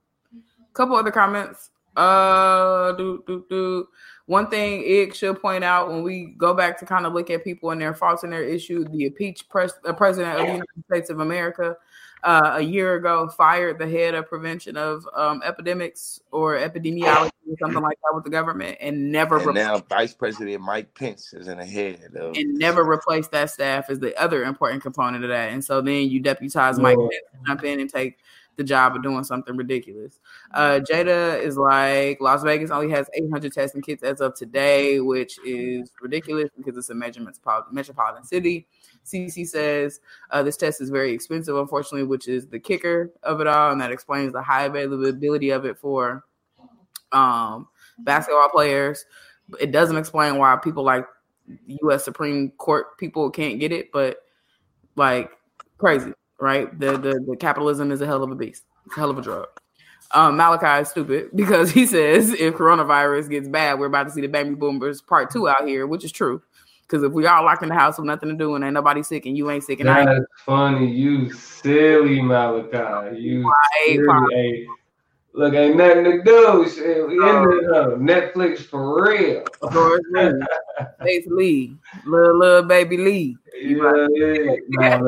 Couple 0.72 0.96
other 0.96 1.12
comments. 1.12 1.70
Uh, 1.96 2.92
do 2.92 3.22
do 3.28 3.44
do. 3.48 3.86
One 4.26 4.48
thing 4.48 4.82
Ig 4.82 5.14
should 5.14 5.40
point 5.40 5.62
out 5.62 5.88
when 5.88 6.02
we 6.02 6.34
go 6.36 6.52
back 6.52 6.78
to 6.80 6.86
kind 6.86 7.06
of 7.06 7.12
look 7.12 7.30
at 7.30 7.44
people 7.44 7.70
and 7.70 7.80
their 7.80 7.94
faults 7.94 8.24
and 8.24 8.32
their 8.32 8.42
issues, 8.42 8.86
the 8.90 9.06
impeached 9.06 9.48
pres- 9.48 9.78
the 9.84 9.94
president 9.94 10.34
of 10.34 10.46
the 10.46 10.52
United 10.52 10.84
States 10.88 11.10
of 11.10 11.20
America 11.20 11.76
uh, 12.24 12.54
a 12.56 12.60
year 12.60 12.96
ago 12.96 13.28
fired 13.28 13.78
the 13.78 13.88
head 13.88 14.14
of 14.14 14.28
prevention 14.28 14.76
of 14.76 15.06
um, 15.14 15.40
epidemics 15.44 16.20
or 16.32 16.58
epidemiology 16.58 17.30
or 17.48 17.56
something 17.60 17.82
like 17.82 17.98
that 18.02 18.14
with 18.14 18.24
the 18.24 18.30
government 18.30 18.76
and 18.80 19.12
never 19.12 19.38
and 19.38 19.54
now 19.54 19.78
Vice 19.78 20.12
President 20.12 20.60
Mike 20.60 20.92
Pence 20.94 21.32
is 21.32 21.46
in 21.46 21.58
the 21.58 21.64
head 21.64 22.00
of 22.16 22.36
and 22.36 22.54
never 22.54 22.84
replaced 22.84 23.30
that 23.30 23.50
staff 23.50 23.90
is 23.90 24.00
the 24.00 24.16
other 24.20 24.44
important 24.44 24.82
component 24.82 25.22
of 25.22 25.30
that. 25.30 25.52
And 25.52 25.64
so 25.64 25.80
then 25.80 26.10
you 26.10 26.18
deputize 26.18 26.80
Mike 26.80 26.98
Pence 26.98 27.14
to 27.32 27.46
jump 27.46 27.64
in 27.64 27.78
and 27.78 27.88
take 27.88 28.18
the 28.56 28.64
job 28.64 28.96
of 28.96 29.02
doing 29.02 29.22
something 29.22 29.56
ridiculous. 29.56 30.18
Uh, 30.52 30.80
Jada 30.80 31.40
is 31.40 31.56
like 31.56 32.20
Las 32.20 32.42
Vegas 32.42 32.70
only 32.70 32.90
has 32.90 33.08
800 33.14 33.52
testing 33.52 33.82
kits 33.82 34.02
as 34.02 34.20
of 34.20 34.34
today, 34.34 35.00
which 35.00 35.38
is 35.44 35.90
ridiculous 36.00 36.50
because 36.56 36.76
it's 36.76 36.90
a 36.90 36.94
metropolitan 36.94 38.24
city. 38.24 38.66
CC 39.04 39.46
says 39.46 40.00
uh, 40.30 40.42
this 40.42 40.56
test 40.56 40.80
is 40.80 40.90
very 40.90 41.12
expensive, 41.12 41.56
unfortunately, 41.56 42.06
which 42.06 42.28
is 42.28 42.46
the 42.46 42.58
kicker 42.58 43.12
of 43.22 43.40
it 43.40 43.46
all, 43.46 43.72
and 43.72 43.80
that 43.80 43.92
explains 43.92 44.32
the 44.32 44.42
high 44.42 44.64
availability 44.64 45.50
of 45.50 45.64
it 45.64 45.78
for 45.78 46.24
um, 47.12 47.68
basketball 47.98 48.48
players. 48.48 49.04
It 49.60 49.70
doesn't 49.70 49.96
explain 49.96 50.38
why 50.38 50.56
people 50.56 50.82
like 50.82 51.06
U.S. 51.82 52.04
Supreme 52.04 52.50
Court 52.52 52.98
people 52.98 53.30
can't 53.30 53.60
get 53.60 53.70
it, 53.70 53.92
but 53.92 54.18
like 54.96 55.30
crazy, 55.78 56.12
right? 56.40 56.78
The 56.78 56.92
the, 56.92 57.24
the 57.28 57.36
capitalism 57.38 57.90
is 57.92 58.00
a 58.00 58.06
hell 58.06 58.22
of 58.22 58.30
a 58.30 58.34
beast. 58.34 58.64
It's 58.86 58.96
a 58.96 59.00
hell 59.00 59.10
of 59.10 59.18
a 59.18 59.22
drug. 59.22 59.48
Um, 60.12 60.36
Malachi 60.36 60.82
is 60.82 60.88
stupid 60.88 61.30
because 61.34 61.70
he 61.70 61.86
says 61.86 62.32
if 62.32 62.54
coronavirus 62.54 63.30
gets 63.30 63.48
bad, 63.48 63.78
we're 63.78 63.86
about 63.86 64.04
to 64.04 64.10
see 64.10 64.20
the 64.20 64.28
baby 64.28 64.54
boomers 64.54 65.00
part 65.00 65.30
two 65.30 65.48
out 65.48 65.66
here, 65.66 65.86
which 65.86 66.04
is 66.04 66.12
true. 66.12 66.42
Because 66.82 67.02
if 67.02 67.12
we 67.12 67.26
all 67.26 67.44
locked 67.44 67.64
in 67.64 67.68
the 67.68 67.74
house 67.74 67.98
with 67.98 68.06
nothing 68.06 68.28
to 68.28 68.36
do 68.36 68.54
and 68.54 68.64
ain't 68.64 68.74
nobody 68.74 69.02
sick 69.02 69.26
and 69.26 69.36
you 69.36 69.50
ain't 69.50 69.64
sick 69.64 69.80
and 69.80 69.88
That's 69.88 70.08
I 70.08 70.14
ain't 70.14 70.26
funny. 70.44 70.88
You 70.88 71.32
silly 71.32 72.22
Malachi. 72.22 73.18
You 73.18 73.52
silly. 73.88 74.68
Look, 75.36 75.52
ain't 75.52 75.76
nothing 75.76 76.04
to 76.04 76.22
do. 76.22 76.66
Shit. 76.66 77.02
Uh, 77.02 77.06
we 77.06 77.14
in 77.14 77.20
oh. 77.20 77.98
Netflix 77.98 78.60
for 78.60 79.04
real. 79.04 79.44
Face 81.02 81.26
Lee. 81.30 81.76
Little 82.06 82.38
little 82.38 82.62
baby 82.62 82.96
Lee. 82.96 83.36
Yeah, 83.60 84.06
yeah. 84.14 84.54
Nah, 84.70 84.98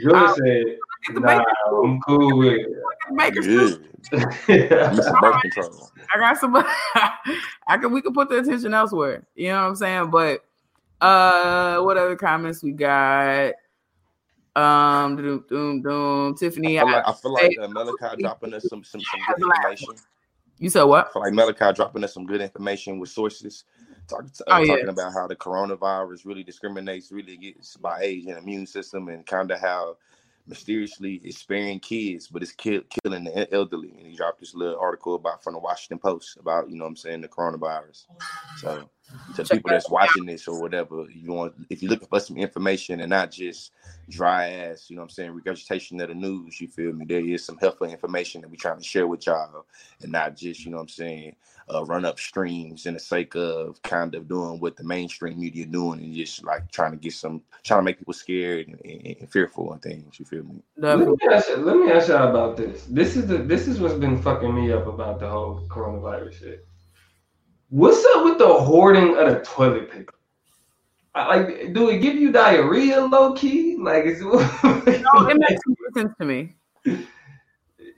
Julie 0.00 0.14
uh, 0.14 0.34
said, 0.34 0.64
nah, 1.12 1.44
I'm 1.82 2.00
cool 2.00 2.38
with 2.38 2.54
it. 2.54 2.66
Make 3.10 3.34
it 3.36 3.80
I 6.14 6.18
got 6.18 6.38
some. 6.38 6.56
I 7.66 7.76
can. 7.76 7.92
We 7.92 8.00
can 8.00 8.14
put 8.14 8.30
the 8.30 8.38
attention 8.38 8.72
elsewhere. 8.72 9.26
You 9.34 9.48
know 9.48 9.64
what 9.64 9.68
I'm 9.68 9.76
saying? 9.76 10.10
But 10.10 10.44
uh, 11.02 11.80
what 11.80 11.98
other 11.98 12.16
comments 12.16 12.62
we 12.62 12.72
got? 12.72 13.52
Um, 14.56 15.16
doom, 15.16 15.44
doom, 15.48 15.82
doom. 15.82 16.34
Tiffany, 16.34 16.78
I 16.78 16.82
feel 16.82 16.92
like, 16.92 17.08
I 17.08 17.12
feel 17.12 17.32
like 17.32 17.56
uh, 17.60 17.68
Malachi 17.68 18.22
dropping 18.22 18.54
us 18.54 18.66
some 18.68 18.82
some, 18.82 19.00
some 19.00 19.20
good 19.36 19.46
information. 19.46 19.94
You 20.58 20.70
said 20.70 20.82
what? 20.84 21.08
I 21.08 21.12
feel 21.12 21.22
like 21.22 21.34
Malachi 21.34 21.72
dropping 21.74 22.04
us 22.04 22.14
some 22.14 22.26
good 22.26 22.40
information 22.40 22.98
with 22.98 23.10
sources. 23.10 23.64
Talk, 24.08 24.24
uh, 24.24 24.24
oh, 24.48 24.66
talking 24.66 24.68
yes. 24.68 24.88
about 24.88 25.12
how 25.12 25.26
the 25.26 25.36
coronavirus 25.36 26.24
really 26.24 26.42
discriminates, 26.42 27.12
really 27.12 27.36
gets 27.36 27.76
by 27.76 28.00
age 28.02 28.26
and 28.26 28.38
immune 28.38 28.66
system, 28.66 29.08
and 29.08 29.24
kind 29.26 29.50
of 29.50 29.60
how 29.60 29.96
mysteriously 30.46 31.16
is 31.16 31.36
sparing 31.36 31.78
kids, 31.78 32.26
but 32.26 32.42
it's 32.42 32.52
kill, 32.52 32.80
killing 33.04 33.24
the 33.24 33.54
elderly. 33.54 33.90
And 33.98 34.06
he 34.06 34.16
dropped 34.16 34.40
this 34.40 34.54
little 34.54 34.80
article 34.80 35.14
about 35.14 35.44
from 35.44 35.52
the 35.52 35.60
Washington 35.60 35.98
Post 35.98 36.38
about, 36.38 36.70
you 36.70 36.76
know 36.76 36.84
what 36.84 36.90
I'm 36.90 36.96
saying, 36.96 37.20
the 37.20 37.28
coronavirus. 37.28 38.06
So 38.56 38.88
to 39.34 39.44
Check 39.44 39.58
people 39.58 39.70
that's 39.70 39.90
watching 39.90 40.26
this 40.26 40.48
or 40.48 40.60
whatever, 40.60 41.06
you 41.10 41.32
want 41.32 41.54
if 41.70 41.82
you're 41.82 41.90
looking 41.90 42.08
for 42.08 42.20
some 42.20 42.36
information 42.36 43.00
and 43.00 43.10
not 43.10 43.30
just 43.30 43.72
dry 44.08 44.50
ass, 44.50 44.88
you 44.88 44.96
know 44.96 45.02
what 45.02 45.06
I'm 45.06 45.10
saying, 45.10 45.30
regurgitation 45.32 46.00
of 46.00 46.08
the 46.08 46.14
news, 46.14 46.60
you 46.60 46.68
feel 46.68 46.92
me? 46.92 47.04
There 47.04 47.20
is 47.20 47.44
some 47.44 47.58
helpful 47.58 47.86
information 47.86 48.40
that 48.40 48.50
we're 48.50 48.56
trying 48.56 48.78
to 48.78 48.84
share 48.84 49.06
with 49.06 49.26
y'all 49.26 49.66
and 50.02 50.12
not 50.12 50.36
just, 50.36 50.64
you 50.64 50.70
know 50.70 50.78
what 50.78 50.84
I'm 50.84 50.88
saying, 50.88 51.36
uh, 51.72 51.84
run 51.84 52.04
up 52.04 52.18
streams 52.18 52.86
in 52.86 52.94
the 52.94 53.00
sake 53.00 53.34
of 53.34 53.80
kind 53.82 54.14
of 54.14 54.28
doing 54.28 54.60
what 54.60 54.76
the 54.76 54.84
mainstream 54.84 55.38
media 55.38 55.66
doing 55.66 56.00
and 56.00 56.14
just 56.14 56.44
like 56.44 56.70
trying 56.70 56.92
to 56.92 56.96
get 56.96 57.12
some 57.12 57.42
trying 57.64 57.80
to 57.80 57.84
make 57.84 57.98
people 57.98 58.14
scared 58.14 58.68
and, 58.68 58.80
and, 58.84 59.16
and 59.20 59.30
fearful 59.30 59.72
and 59.72 59.82
things. 59.82 60.18
You 60.18 60.24
feel 60.24 60.44
me? 60.44 60.62
Let 60.76 60.98
me, 60.98 61.14
ask, 61.30 61.48
let 61.58 61.76
me 61.76 61.90
ask 61.92 62.08
y'all 62.08 62.28
about 62.28 62.56
this. 62.56 62.84
This 62.86 63.16
is 63.16 63.26
the 63.26 63.38
this 63.38 63.68
is 63.68 63.80
what's 63.80 63.94
been 63.94 64.20
fucking 64.20 64.54
me 64.54 64.72
up 64.72 64.86
about 64.86 65.20
the 65.20 65.28
whole 65.28 65.66
coronavirus 65.68 66.38
shit. 66.38 66.67
What's 67.70 68.04
up 68.16 68.24
with 68.24 68.38
the 68.38 68.48
hoarding 68.48 69.16
of 69.16 69.28
the 69.28 69.40
toilet 69.44 69.90
paper? 69.90 70.14
Like, 71.14 71.74
do 71.74 71.90
it 71.90 71.98
give 71.98 72.14
you 72.14 72.30
diarrhea, 72.30 73.00
low 73.00 73.34
key? 73.34 73.76
Like, 73.76 74.04
it's 74.06 74.20
no, 74.22 75.28
it 75.28 75.36
makes 75.36 75.62
complete 75.62 75.94
sense 75.94 76.12
to 76.18 76.24
me. 76.24 76.54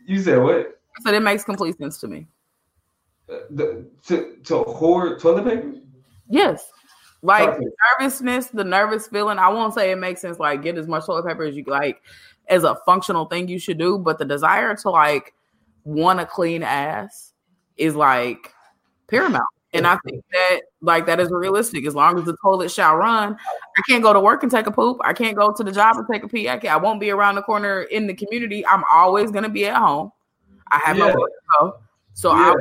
You 0.06 0.20
said 0.20 0.42
what? 0.42 0.80
I 0.98 1.02
said 1.02 1.14
it 1.14 1.20
makes 1.20 1.44
complete 1.44 1.76
sense 1.78 1.98
to 1.98 2.08
me 2.08 2.26
uh, 3.30 3.38
the, 3.50 3.86
to 4.06 4.36
to 4.44 4.62
hoard 4.64 5.20
toilet 5.20 5.44
paper? 5.44 5.72
Yes. 6.28 6.70
Like 7.22 7.58
the 7.58 7.70
nervousness, 7.98 8.46
the 8.46 8.64
nervous 8.64 9.06
feeling. 9.06 9.38
I 9.38 9.48
won't 9.50 9.74
say 9.74 9.90
it 9.90 9.96
makes 9.96 10.22
sense. 10.22 10.38
Like 10.38 10.62
get 10.62 10.78
as 10.78 10.88
much 10.88 11.04
toilet 11.04 11.26
paper 11.26 11.44
as 11.44 11.54
you 11.54 11.64
like, 11.66 12.00
as 12.48 12.64
a 12.64 12.76
functional 12.86 13.26
thing 13.26 13.46
you 13.46 13.58
should 13.58 13.78
do. 13.78 13.98
But 13.98 14.18
the 14.18 14.24
desire 14.24 14.74
to 14.76 14.90
like 14.90 15.34
want 15.84 16.20
a 16.20 16.26
clean 16.26 16.62
ass 16.62 17.34
is 17.76 17.94
like 17.94 18.54
paramount. 19.08 19.44
And 19.72 19.86
I 19.86 19.96
think 20.04 20.24
that 20.32 20.60
like 20.80 21.06
that 21.06 21.20
is 21.20 21.30
realistic. 21.30 21.86
As 21.86 21.94
long 21.94 22.18
as 22.18 22.24
the 22.24 22.36
toilet 22.42 22.70
shall 22.70 22.96
run, 22.96 23.36
I 23.78 23.82
can't 23.88 24.02
go 24.02 24.12
to 24.12 24.18
work 24.18 24.42
and 24.42 24.50
take 24.50 24.66
a 24.66 24.72
poop. 24.72 24.98
I 25.04 25.12
can't 25.12 25.36
go 25.36 25.52
to 25.52 25.62
the 25.62 25.70
job 25.70 25.96
and 25.96 26.06
take 26.10 26.24
a 26.24 26.28
pee. 26.28 26.48
I, 26.48 26.58
can't, 26.58 26.74
I 26.74 26.76
won't 26.76 26.98
be 26.98 27.10
around 27.10 27.36
the 27.36 27.42
corner 27.42 27.82
in 27.82 28.08
the 28.08 28.14
community. 28.14 28.66
I'm 28.66 28.82
always 28.92 29.30
gonna 29.30 29.48
be 29.48 29.66
at 29.66 29.76
home. 29.76 30.10
I 30.72 30.80
have 30.84 30.98
yeah. 30.98 31.06
no 31.06 31.12
to 31.12 31.28
go. 31.60 31.78
So 32.14 32.34
yeah. 32.34 32.50
I 32.50 32.54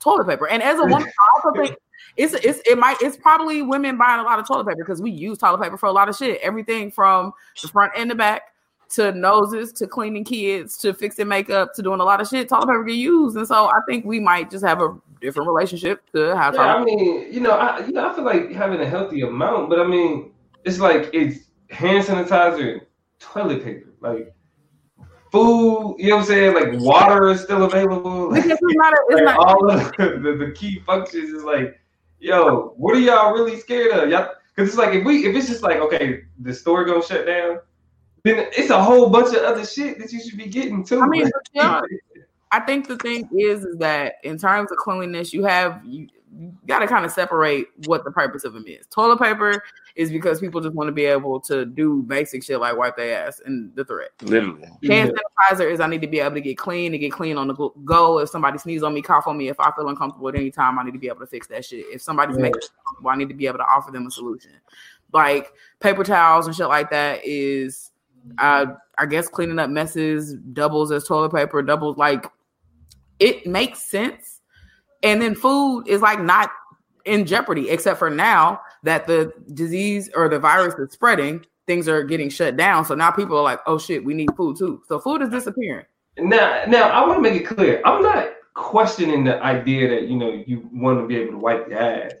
toilet 0.00 0.26
paper. 0.26 0.48
And 0.48 0.62
as 0.62 0.78
a 0.78 0.84
woman, 0.84 1.08
I 1.20 1.40
also 1.44 1.62
think 1.62 1.76
it's 2.16 2.34
it's 2.34 2.60
it 2.68 2.76
might 2.76 2.96
it's 3.00 3.16
probably 3.16 3.62
women 3.62 3.96
buying 3.96 4.20
a 4.20 4.24
lot 4.24 4.38
of 4.38 4.46
toilet 4.46 4.66
paper 4.66 4.82
because 4.82 5.00
we 5.00 5.10
use 5.10 5.38
toilet 5.38 5.62
paper 5.62 5.76
for 5.76 5.86
a 5.86 5.92
lot 5.92 6.08
of 6.08 6.16
shit. 6.16 6.40
Everything 6.42 6.90
from 6.90 7.32
the 7.62 7.68
front 7.68 7.92
and 7.96 8.10
the 8.10 8.14
back 8.14 8.42
to 8.90 9.12
noses 9.12 9.72
to 9.72 9.86
cleaning 9.86 10.24
kids 10.24 10.76
to 10.78 10.92
fixing 10.92 11.28
makeup 11.28 11.72
to 11.74 11.82
doing 11.82 12.00
a 12.00 12.04
lot 12.04 12.20
of 12.20 12.26
shit. 12.26 12.48
Toilet 12.48 12.66
paper 12.66 12.84
get 12.84 12.96
used, 12.96 13.36
and 13.36 13.46
so 13.46 13.66
I 13.66 13.80
think 13.88 14.04
we 14.04 14.18
might 14.18 14.50
just 14.50 14.64
have 14.64 14.82
a 14.82 14.96
different 15.20 15.48
relationship 15.48 16.02
to 16.12 16.36
how. 16.36 16.52
Yeah, 16.52 16.76
I 16.76 16.84
mean, 16.84 17.32
you 17.32 17.40
know, 17.40 17.52
I 17.52 17.84
you 17.86 17.92
know 17.92 18.08
I 18.08 18.14
feel 18.14 18.24
like 18.24 18.50
having 18.52 18.80
a 18.80 18.86
healthy 18.86 19.22
amount, 19.22 19.70
but 19.70 19.80
I 19.80 19.86
mean, 19.86 20.32
it's 20.64 20.78
like 20.78 21.10
it's 21.12 21.50
hand 21.70 22.04
sanitizer, 22.04 22.80
toilet 23.18 23.64
paper, 23.64 23.94
like 24.00 24.34
food, 25.30 25.96
you 25.98 26.08
know 26.08 26.16
what 26.16 26.22
I'm 26.22 26.26
saying? 26.26 26.54
Like 26.54 26.80
water 26.80 27.30
is 27.30 27.42
still 27.42 27.64
available. 27.64 28.30
Like, 28.30 28.44
it's 28.46 28.60
not, 28.62 28.92
a, 28.92 28.96
it's 29.08 29.22
like 29.22 29.36
not, 29.36 29.38
all 29.38 29.70
of 29.70 29.92
the, 29.96 30.20
the, 30.22 30.46
the, 30.46 30.52
key 30.52 30.80
functions 30.86 31.30
is 31.30 31.44
like 31.44 31.80
yo, 32.20 32.74
what 32.76 32.96
are 32.96 33.00
y'all 33.00 33.32
really 33.32 33.58
scared 33.58 33.92
of? 33.92 34.08
Y'all, 34.08 34.30
because 34.54 34.68
it's 34.68 34.78
like 34.78 34.94
if 34.94 35.04
we 35.04 35.26
if 35.26 35.34
it's 35.34 35.48
just 35.48 35.62
like 35.62 35.78
okay, 35.78 36.22
the 36.38 36.54
store 36.54 36.84
gonna 36.84 37.02
shut 37.02 37.26
down, 37.26 37.58
then 38.22 38.46
it's 38.56 38.70
a 38.70 38.82
whole 38.82 39.08
bunch 39.10 39.34
of 39.34 39.42
other 39.42 39.64
shit 39.64 39.98
that 39.98 40.12
you 40.12 40.20
should 40.22 40.38
be 40.38 40.46
getting 40.46 40.84
too. 40.84 41.00
I 41.00 41.06
mean, 41.06 41.30
yeah, 41.52 41.80
I 42.52 42.60
think 42.60 42.88
the 42.88 42.96
thing 42.96 43.28
is, 43.36 43.64
is 43.64 43.76
that 43.78 44.14
in 44.24 44.36
terms 44.38 44.72
of 44.72 44.78
cleanliness, 44.78 45.32
you 45.32 45.44
have 45.44 45.80
you, 45.84 46.08
you 46.36 46.52
got 46.66 46.80
to 46.80 46.86
kind 46.86 47.04
of 47.04 47.10
separate 47.10 47.66
what 47.86 48.04
the 48.04 48.10
purpose 48.10 48.44
of 48.44 48.52
them 48.52 48.64
is. 48.66 48.86
Toilet 48.86 49.18
paper 49.18 49.62
is 49.96 50.10
because 50.10 50.40
people 50.40 50.60
just 50.60 50.74
want 50.74 50.88
to 50.88 50.92
be 50.92 51.04
able 51.04 51.40
to 51.40 51.64
do 51.64 52.02
basic 52.02 52.44
shit 52.44 52.60
like 52.60 52.76
wipe 52.76 52.96
their 52.96 53.26
ass 53.26 53.40
and 53.44 53.74
the 53.74 53.84
threat. 53.84 54.10
Literally. 54.22 54.68
Hand 54.86 55.12
sanitizer 55.50 55.70
is 55.70 55.80
I 55.80 55.86
need 55.86 56.00
to 56.02 56.06
be 56.06 56.20
able 56.20 56.34
to 56.36 56.40
get 56.40 56.56
clean 56.56 56.92
and 56.92 57.00
get 57.00 57.12
clean 57.12 57.36
on 57.36 57.48
the 57.48 57.54
go. 57.84 58.18
If 58.18 58.30
somebody 58.30 58.58
sneezes 58.58 58.82
on 58.82 58.94
me, 58.94 59.02
cough 59.02 59.26
on 59.26 59.36
me, 59.36 59.48
if 59.48 59.58
I 59.60 59.70
feel 59.72 59.88
uncomfortable 59.88 60.28
at 60.28 60.36
any 60.36 60.50
time, 60.50 60.78
I 60.78 60.84
need 60.84 60.92
to 60.92 60.98
be 60.98 61.08
able 61.08 61.20
to 61.20 61.26
fix 61.26 61.46
that 61.48 61.64
shit. 61.64 61.86
If 61.92 62.02
somebody's 62.02 62.36
Yeah. 62.36 62.42
making 62.42 62.60
me 62.60 62.68
uncomfortable, 62.78 63.10
I 63.10 63.16
need 63.16 63.28
to 63.28 63.34
be 63.34 63.46
able 63.46 63.58
to 63.58 63.64
offer 63.64 63.90
them 63.90 64.06
a 64.06 64.10
solution. 64.10 64.52
Like 65.12 65.52
paper 65.80 66.04
towels 66.04 66.46
and 66.46 66.54
shit 66.54 66.68
like 66.68 66.90
that 66.90 67.20
is, 67.24 67.90
uh, 68.38 68.66
I 68.98 69.06
guess 69.06 69.28
cleaning 69.28 69.58
up 69.58 69.70
messes 69.70 70.34
doubles 70.34 70.92
as 70.92 71.04
toilet 71.04 71.32
paper, 71.32 71.62
doubles 71.62 71.96
like 71.96 72.26
it 73.20 73.46
makes 73.46 73.82
sense. 73.82 74.40
And 75.02 75.22
then 75.22 75.34
food 75.34 75.84
is 75.86 76.02
like 76.02 76.20
not 76.20 76.50
in 77.04 77.24
jeopardy, 77.24 77.70
except 77.70 77.98
for 77.98 78.10
now 78.10 78.60
that 78.82 79.06
the 79.06 79.32
disease 79.54 80.10
or 80.14 80.28
the 80.28 80.38
virus 80.38 80.74
is 80.74 80.92
spreading, 80.92 81.44
things 81.66 81.88
are 81.88 82.02
getting 82.02 82.28
shut 82.28 82.56
down. 82.56 82.84
So 82.84 82.94
now 82.94 83.10
people 83.10 83.36
are 83.38 83.42
like, 83.42 83.60
oh 83.66 83.78
shit, 83.78 84.04
we 84.04 84.14
need 84.14 84.34
food 84.36 84.58
too. 84.58 84.82
So 84.88 84.98
food 84.98 85.22
is 85.22 85.28
disappearing. 85.28 85.86
Now, 86.18 86.64
now 86.66 86.88
I 86.88 87.06
want 87.06 87.22
to 87.22 87.30
make 87.30 87.40
it 87.40 87.46
clear. 87.46 87.80
I'm 87.84 88.02
not 88.02 88.28
questioning 88.54 89.24
the 89.24 89.42
idea 89.42 89.88
that 89.88 90.08
you 90.08 90.16
know 90.16 90.42
you 90.46 90.68
want 90.72 90.98
to 91.00 91.06
be 91.06 91.16
able 91.16 91.32
to 91.32 91.38
wipe 91.38 91.68
your 91.68 91.78
ass. 91.78 92.12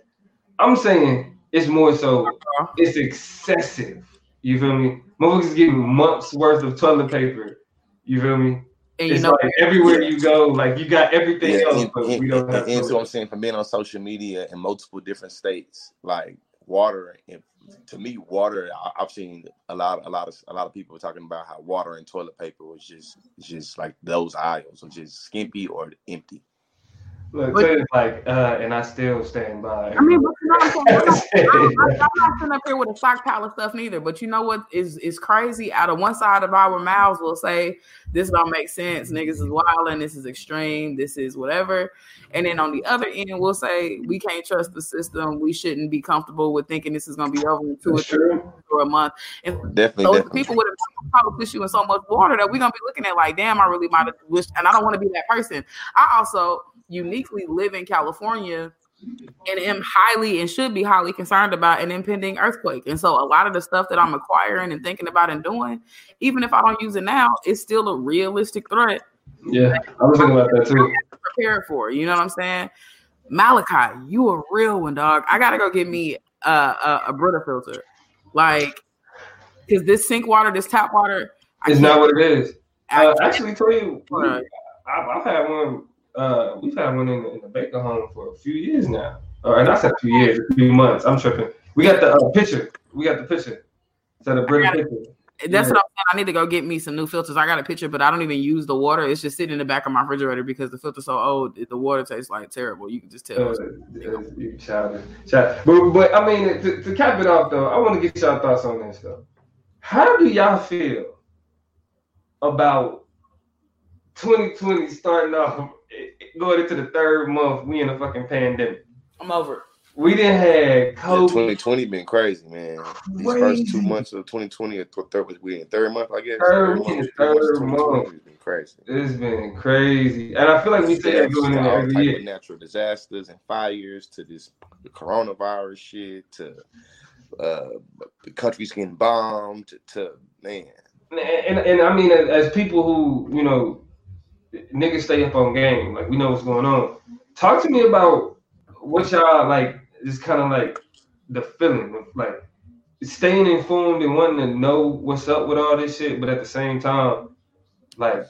I'm 0.58 0.76
saying 0.76 1.36
it's 1.52 1.66
more 1.66 1.94
so 1.94 2.28
uh-huh. 2.28 2.66
it's 2.76 2.96
excessive. 2.96 4.06
You 4.42 4.58
feel 4.58 4.74
me? 4.74 5.02
Motherfuckers 5.20 5.54
getting 5.54 5.78
months 5.78 6.32
worth 6.32 6.62
of 6.62 6.78
toilet 6.78 7.10
paper. 7.10 7.58
You 8.04 8.20
feel 8.20 8.36
me? 8.38 8.62
And 9.00 9.08
you 9.08 9.14
it's 9.14 9.24
know, 9.24 9.30
like 9.42 9.50
everywhere 9.58 10.02
you 10.02 10.20
go, 10.20 10.46
like 10.48 10.78
you 10.78 10.86
got 10.86 11.14
everything 11.14 11.54
Yeah, 11.54 11.64
else, 11.66 11.82
and, 11.82 11.90
but 11.94 12.04
and, 12.04 12.20
we 12.20 12.28
don't 12.28 12.44
and, 12.44 12.54
have. 12.54 12.68
and 12.68 12.76
so 12.84 12.90
I'm 12.90 12.90
toilet. 12.90 13.08
saying 13.08 13.28
from 13.28 13.40
being 13.40 13.54
on 13.54 13.64
social 13.64 14.00
media 14.00 14.46
in 14.52 14.58
multiple 14.58 15.00
different 15.00 15.32
states, 15.32 15.94
like 16.02 16.36
water 16.66 17.16
and 17.28 17.42
to 17.86 17.98
me, 17.98 18.18
water. 18.18 18.70
I- 18.74 19.02
I've 19.02 19.10
seen 19.10 19.44
a 19.68 19.74
lot, 19.74 20.04
a 20.04 20.10
lot 20.10 20.28
of, 20.28 20.34
a 20.48 20.52
lot 20.52 20.66
of 20.66 20.74
people 20.74 20.98
talking 20.98 21.24
about 21.24 21.46
how 21.46 21.60
water 21.60 21.94
and 21.94 22.06
toilet 22.06 22.36
paper 22.38 22.64
was 22.64 22.84
just, 22.84 23.16
just 23.38 23.78
like 23.78 23.94
those 24.02 24.34
aisles, 24.34 24.82
are 24.82 24.88
just 24.88 25.22
skimpy 25.22 25.66
or 25.66 25.92
empty. 26.08 26.42
Look, 27.32 27.54
But- 27.54 27.60
so 27.60 27.72
it's 27.74 27.84
like, 27.94 28.22
uh, 28.26 28.58
and 28.60 28.74
I 28.74 28.82
still 28.82 29.22
stand 29.24 29.62
by. 29.62 29.94
I 29.94 30.00
mean, 30.00 30.20
but 30.20 30.32
you 30.42 30.48
know 30.48 30.82
what 30.82 31.08
I'm 31.08 31.14
saying? 31.14 31.48
I'm 31.52 31.74
not- 31.74 31.92
I'm 31.92 32.08
not 32.16 32.32
sitting 32.40 32.52
up 32.52 32.62
here 32.66 32.76
with 32.76 32.90
a 32.90 32.96
stockpile 32.96 33.44
of 33.44 33.52
stuff 33.52 33.72
neither. 33.72 34.00
But 34.00 34.20
you 34.20 34.26
know 34.28 34.42
what 34.42 34.64
is 34.72 34.98
is 34.98 35.18
crazy? 35.18 35.72
Out 35.72 35.90
of 35.90 35.98
one 35.98 36.14
side 36.14 36.42
of 36.42 36.52
our 36.54 36.78
mouths, 36.80 37.20
we'll 37.22 37.36
say 37.36 37.78
this 38.12 38.30
don't 38.30 38.50
make 38.50 38.68
sense. 38.68 39.12
Niggas 39.12 39.40
is 39.40 39.48
wilding. 39.48 40.00
This 40.00 40.16
is 40.16 40.26
extreme. 40.26 40.96
This 40.96 41.16
is 41.16 41.36
whatever. 41.36 41.92
And 42.32 42.46
then 42.46 42.58
on 42.58 42.72
the 42.72 42.84
other 42.84 43.06
end, 43.06 43.38
we'll 43.38 43.54
say 43.54 44.00
we 44.00 44.18
can't 44.18 44.44
trust 44.44 44.72
the 44.72 44.82
system. 44.82 45.38
We 45.40 45.52
shouldn't 45.52 45.90
be 45.90 46.00
comfortable 46.02 46.52
with 46.52 46.66
thinking 46.66 46.92
this 46.92 47.06
is 47.06 47.16
going 47.16 47.32
to 47.32 47.40
be 47.40 47.46
over 47.46 47.62
in 47.64 47.76
two 47.76 47.92
or 47.92 48.00
three 48.00 48.38
or 48.70 48.82
a 48.82 48.86
month. 48.86 49.14
And 49.44 49.56
Definitely, 49.74 50.04
so 50.04 50.12
definitely. 50.14 50.40
people 50.40 50.56
with 50.56 50.66
a 50.66 51.10
probably 51.10 51.44
tissue 51.44 51.62
and 51.62 51.70
so 51.70 51.84
much 51.84 52.02
water 52.08 52.36
that 52.36 52.50
we're 52.50 52.58
gonna 52.58 52.70
be 52.72 52.78
looking 52.86 53.04
at 53.06 53.16
like, 53.16 53.36
damn, 53.36 53.60
I 53.60 53.66
really 53.66 53.88
might 53.88 54.06
have 54.06 54.14
wished, 54.28 54.50
and 54.56 54.66
I 54.68 54.72
don't 54.72 54.84
want 54.84 54.94
to 54.94 55.00
be 55.00 55.08
that 55.14 55.26
person. 55.28 55.64
I 55.96 56.16
also 56.18 56.62
uniquely 56.90 57.44
live 57.48 57.72
in 57.74 57.86
California 57.86 58.70
and 59.48 59.58
am 59.60 59.82
highly 59.82 60.40
and 60.40 60.50
should 60.50 60.74
be 60.74 60.82
highly 60.82 61.12
concerned 61.12 61.54
about 61.54 61.80
an 61.80 61.90
impending 61.90 62.36
earthquake. 62.36 62.82
And 62.86 63.00
so 63.00 63.14
a 63.18 63.24
lot 63.24 63.46
of 63.46 63.54
the 63.54 63.62
stuff 63.62 63.86
that 63.88 63.98
I'm 63.98 64.12
acquiring 64.12 64.72
and 64.72 64.82
thinking 64.84 65.08
about 65.08 65.30
and 65.30 65.42
doing, 65.42 65.80
even 66.20 66.42
if 66.42 66.52
I 66.52 66.60
don't 66.60 66.78
use 66.82 66.96
it 66.96 67.04
now, 67.04 67.28
it's 67.44 67.62
still 67.62 67.88
a 67.88 67.96
realistic 67.96 68.68
threat 68.68 69.00
Yeah, 69.46 69.78
I 70.00 70.04
was 70.04 70.18
thinking 70.18 70.36
about 70.36 70.50
that 70.52 70.66
too. 70.66 70.92
prepared 71.22 71.64
for. 71.66 71.90
You 71.90 72.04
know 72.04 72.12
what 72.12 72.20
I'm 72.20 72.28
saying? 72.28 72.68
Malachi, 73.30 73.96
you 74.08 74.28
a 74.28 74.42
real 74.50 74.82
one, 74.82 74.94
dog. 74.94 75.22
I 75.30 75.38
gotta 75.38 75.56
go 75.56 75.70
get 75.70 75.88
me 75.88 76.16
a 76.42 76.50
a, 76.50 77.02
a 77.08 77.12
Brita 77.12 77.38
filter, 77.46 77.84
like, 78.34 78.82
because 79.66 79.84
this 79.86 80.08
sink 80.08 80.26
water, 80.26 80.50
this 80.52 80.66
tap 80.66 80.92
water, 80.92 81.32
I 81.62 81.70
It's 81.70 81.80
can't- 81.80 82.00
what 82.00 82.18
it 82.18 82.38
is. 82.38 82.54
I 82.90 83.06
Uh, 83.06 83.14
actually, 83.22 83.54
tell 83.54 83.70
you, 83.72 84.02
I've, 84.12 84.42
I've 85.08 85.22
had 85.24 85.48
one. 85.48 85.84
Uh, 86.20 86.58
we've 86.60 86.76
had 86.76 86.94
one 86.94 87.08
in 87.08 87.22
the, 87.22 87.32
in 87.32 87.40
the 87.40 87.48
Baker 87.48 87.80
home 87.80 88.10
for 88.12 88.30
a 88.30 88.36
few 88.36 88.52
years 88.52 88.88
now. 88.90 89.20
Or 89.42 89.64
not 89.64 89.82
a 89.82 89.90
few 90.02 90.18
years, 90.18 90.38
a 90.50 90.54
few 90.54 90.70
months. 90.70 91.06
I'm 91.06 91.18
tripping. 91.18 91.48
We 91.74 91.84
got 91.84 92.02
the 92.02 92.12
uh, 92.12 92.28
picture. 92.30 92.70
We 92.92 93.06
got 93.06 93.16
the 93.16 93.24
picture. 93.24 93.64
So 94.22 94.34
the 94.34 94.42
British 94.42 94.70
picture. 94.72 94.96
That's 95.48 95.70
what 95.70 95.78
I'm 95.78 95.82
saying. 95.96 96.04
I 96.12 96.16
need 96.18 96.26
to 96.26 96.34
go 96.34 96.44
get 96.46 96.66
me 96.66 96.78
some 96.78 96.94
new 96.94 97.06
filters. 97.06 97.38
I 97.38 97.46
got 97.46 97.58
a 97.58 97.62
picture, 97.62 97.88
but 97.88 98.02
I 98.02 98.10
don't 98.10 98.20
even 98.20 98.38
use 98.38 98.66
the 98.66 98.76
water. 98.76 99.08
It's 99.08 99.22
just 99.22 99.38
sitting 99.38 99.54
in 99.54 99.58
the 99.58 99.64
back 99.64 99.86
of 99.86 99.92
my 99.92 100.02
refrigerator 100.02 100.42
because 100.42 100.70
the 100.70 100.76
filter's 100.76 101.06
so 101.06 101.18
old. 101.18 101.56
The 101.56 101.76
water 101.78 102.04
tastes 102.04 102.28
like 102.28 102.50
terrible. 102.50 102.90
You 102.90 103.00
can 103.00 103.08
just 103.08 103.24
tell. 103.24 103.40
Uh, 103.40 103.52
uh, 103.52 104.20
you. 104.36 104.58
Child- 104.58 105.02
But, 105.64 105.90
but 105.92 106.14
I 106.14 106.26
mean, 106.26 106.60
to, 106.60 106.82
to 106.82 106.94
cap 106.94 107.18
it 107.18 107.26
off 107.26 107.50
though, 107.50 107.68
I 107.68 107.78
want 107.78 107.94
to 107.94 108.00
get 108.06 108.20
y'all 108.20 108.40
thoughts 108.40 108.66
on 108.66 108.86
this 108.86 108.98
though. 108.98 109.24
How 109.78 110.18
do 110.18 110.28
y'all 110.28 110.58
feel 110.58 111.14
about 112.42 113.06
2020 114.16 114.88
starting 114.88 115.34
off, 115.34 115.70
going 116.38 116.60
into 116.60 116.74
the 116.74 116.86
third 116.86 117.28
month? 117.28 117.66
We 117.66 117.80
in 117.80 117.88
a 117.88 117.98
fucking 117.98 118.28
pandemic. 118.28 118.84
I'm 119.20 119.30
over 119.30 119.54
it. 119.54 119.60
We 119.96 120.14
didn't 120.14 120.38
have 120.38 120.54
Yeah, 120.54 120.92
COVID. 120.92 121.28
2020 121.28 121.84
been 121.86 122.06
crazy, 122.06 122.48
man. 122.48 122.78
These 123.16 123.26
first 123.26 123.68
two 123.68 123.82
months 123.82 124.12
of 124.12 124.24
2020, 124.24 124.78
or 124.78 124.84
th- 124.84 125.06
third, 125.10 125.26
we 125.42 125.60
in 125.60 125.66
third 125.66 125.92
month, 125.92 126.10
I 126.16 126.20
guess. 126.20 126.38
Third, 126.40 126.78
we 126.78 126.84
month, 126.86 126.88
in 126.90 127.10
three 127.16 127.26
months 127.28 127.48
of 127.50 127.58
third 127.58 127.68
2020 127.68 127.92
month. 127.92 128.12
has 128.12 128.20
been 128.22 128.36
crazy. 128.38 128.74
It's 128.86 129.12
been 129.14 129.56
crazy, 129.56 130.34
and 130.34 130.48
I 130.48 130.62
feel 130.62 130.72
like 130.72 130.86
we 130.86 130.94
say 131.00 131.20
that 131.20 131.32
going 131.32 131.52
to 131.52 131.58
into 131.58 131.70
every 131.70 132.04
year. 132.04 132.22
natural 132.22 132.56
disasters 132.58 133.28
and 133.28 133.38
fires 133.48 134.06
to 134.08 134.24
this 134.24 134.52
coronavirus 134.86 135.76
shit 135.78 136.32
to 136.32 136.54
uh, 137.40 137.68
the 138.24 138.30
countries 138.30 138.72
getting 138.72 138.94
bombed 138.94 139.66
to, 139.68 139.80
to 139.88 140.12
man. 140.42 140.66
And, 141.10 141.20
and, 141.20 141.58
and 141.58 141.80
I 141.82 141.92
mean, 141.94 142.12
as, 142.12 142.46
as 142.46 142.52
people 142.52 142.82
who 142.84 143.28
you 143.36 143.42
know, 143.42 143.82
niggas 144.52 145.02
stay 145.02 145.24
up 145.24 145.34
on 145.34 145.54
game, 145.54 145.94
like 145.94 146.08
we 146.08 146.16
know 146.16 146.30
what's 146.30 146.44
going 146.44 146.66
on. 146.66 146.96
Talk 147.36 147.62
to 147.62 147.70
me 147.70 147.82
about 147.82 148.36
what 148.80 149.10
y'all 149.10 149.48
like. 149.48 149.76
Just 150.04 150.22
kind 150.22 150.40
of 150.40 150.50
like 150.50 150.78
the 151.28 151.42
feeling 151.42 151.94
of 151.94 152.06
like 152.14 152.42
staying 153.02 153.46
informed 153.46 154.02
and 154.02 154.14
wanting 154.14 154.38
to 154.38 154.58
know 154.58 154.86
what's 154.86 155.28
up 155.28 155.46
with 155.46 155.58
all 155.58 155.76
this 155.76 155.98
shit, 155.98 156.20
but 156.20 156.28
at 156.28 156.40
the 156.40 156.48
same 156.48 156.80
time, 156.80 157.30
like 157.96 158.26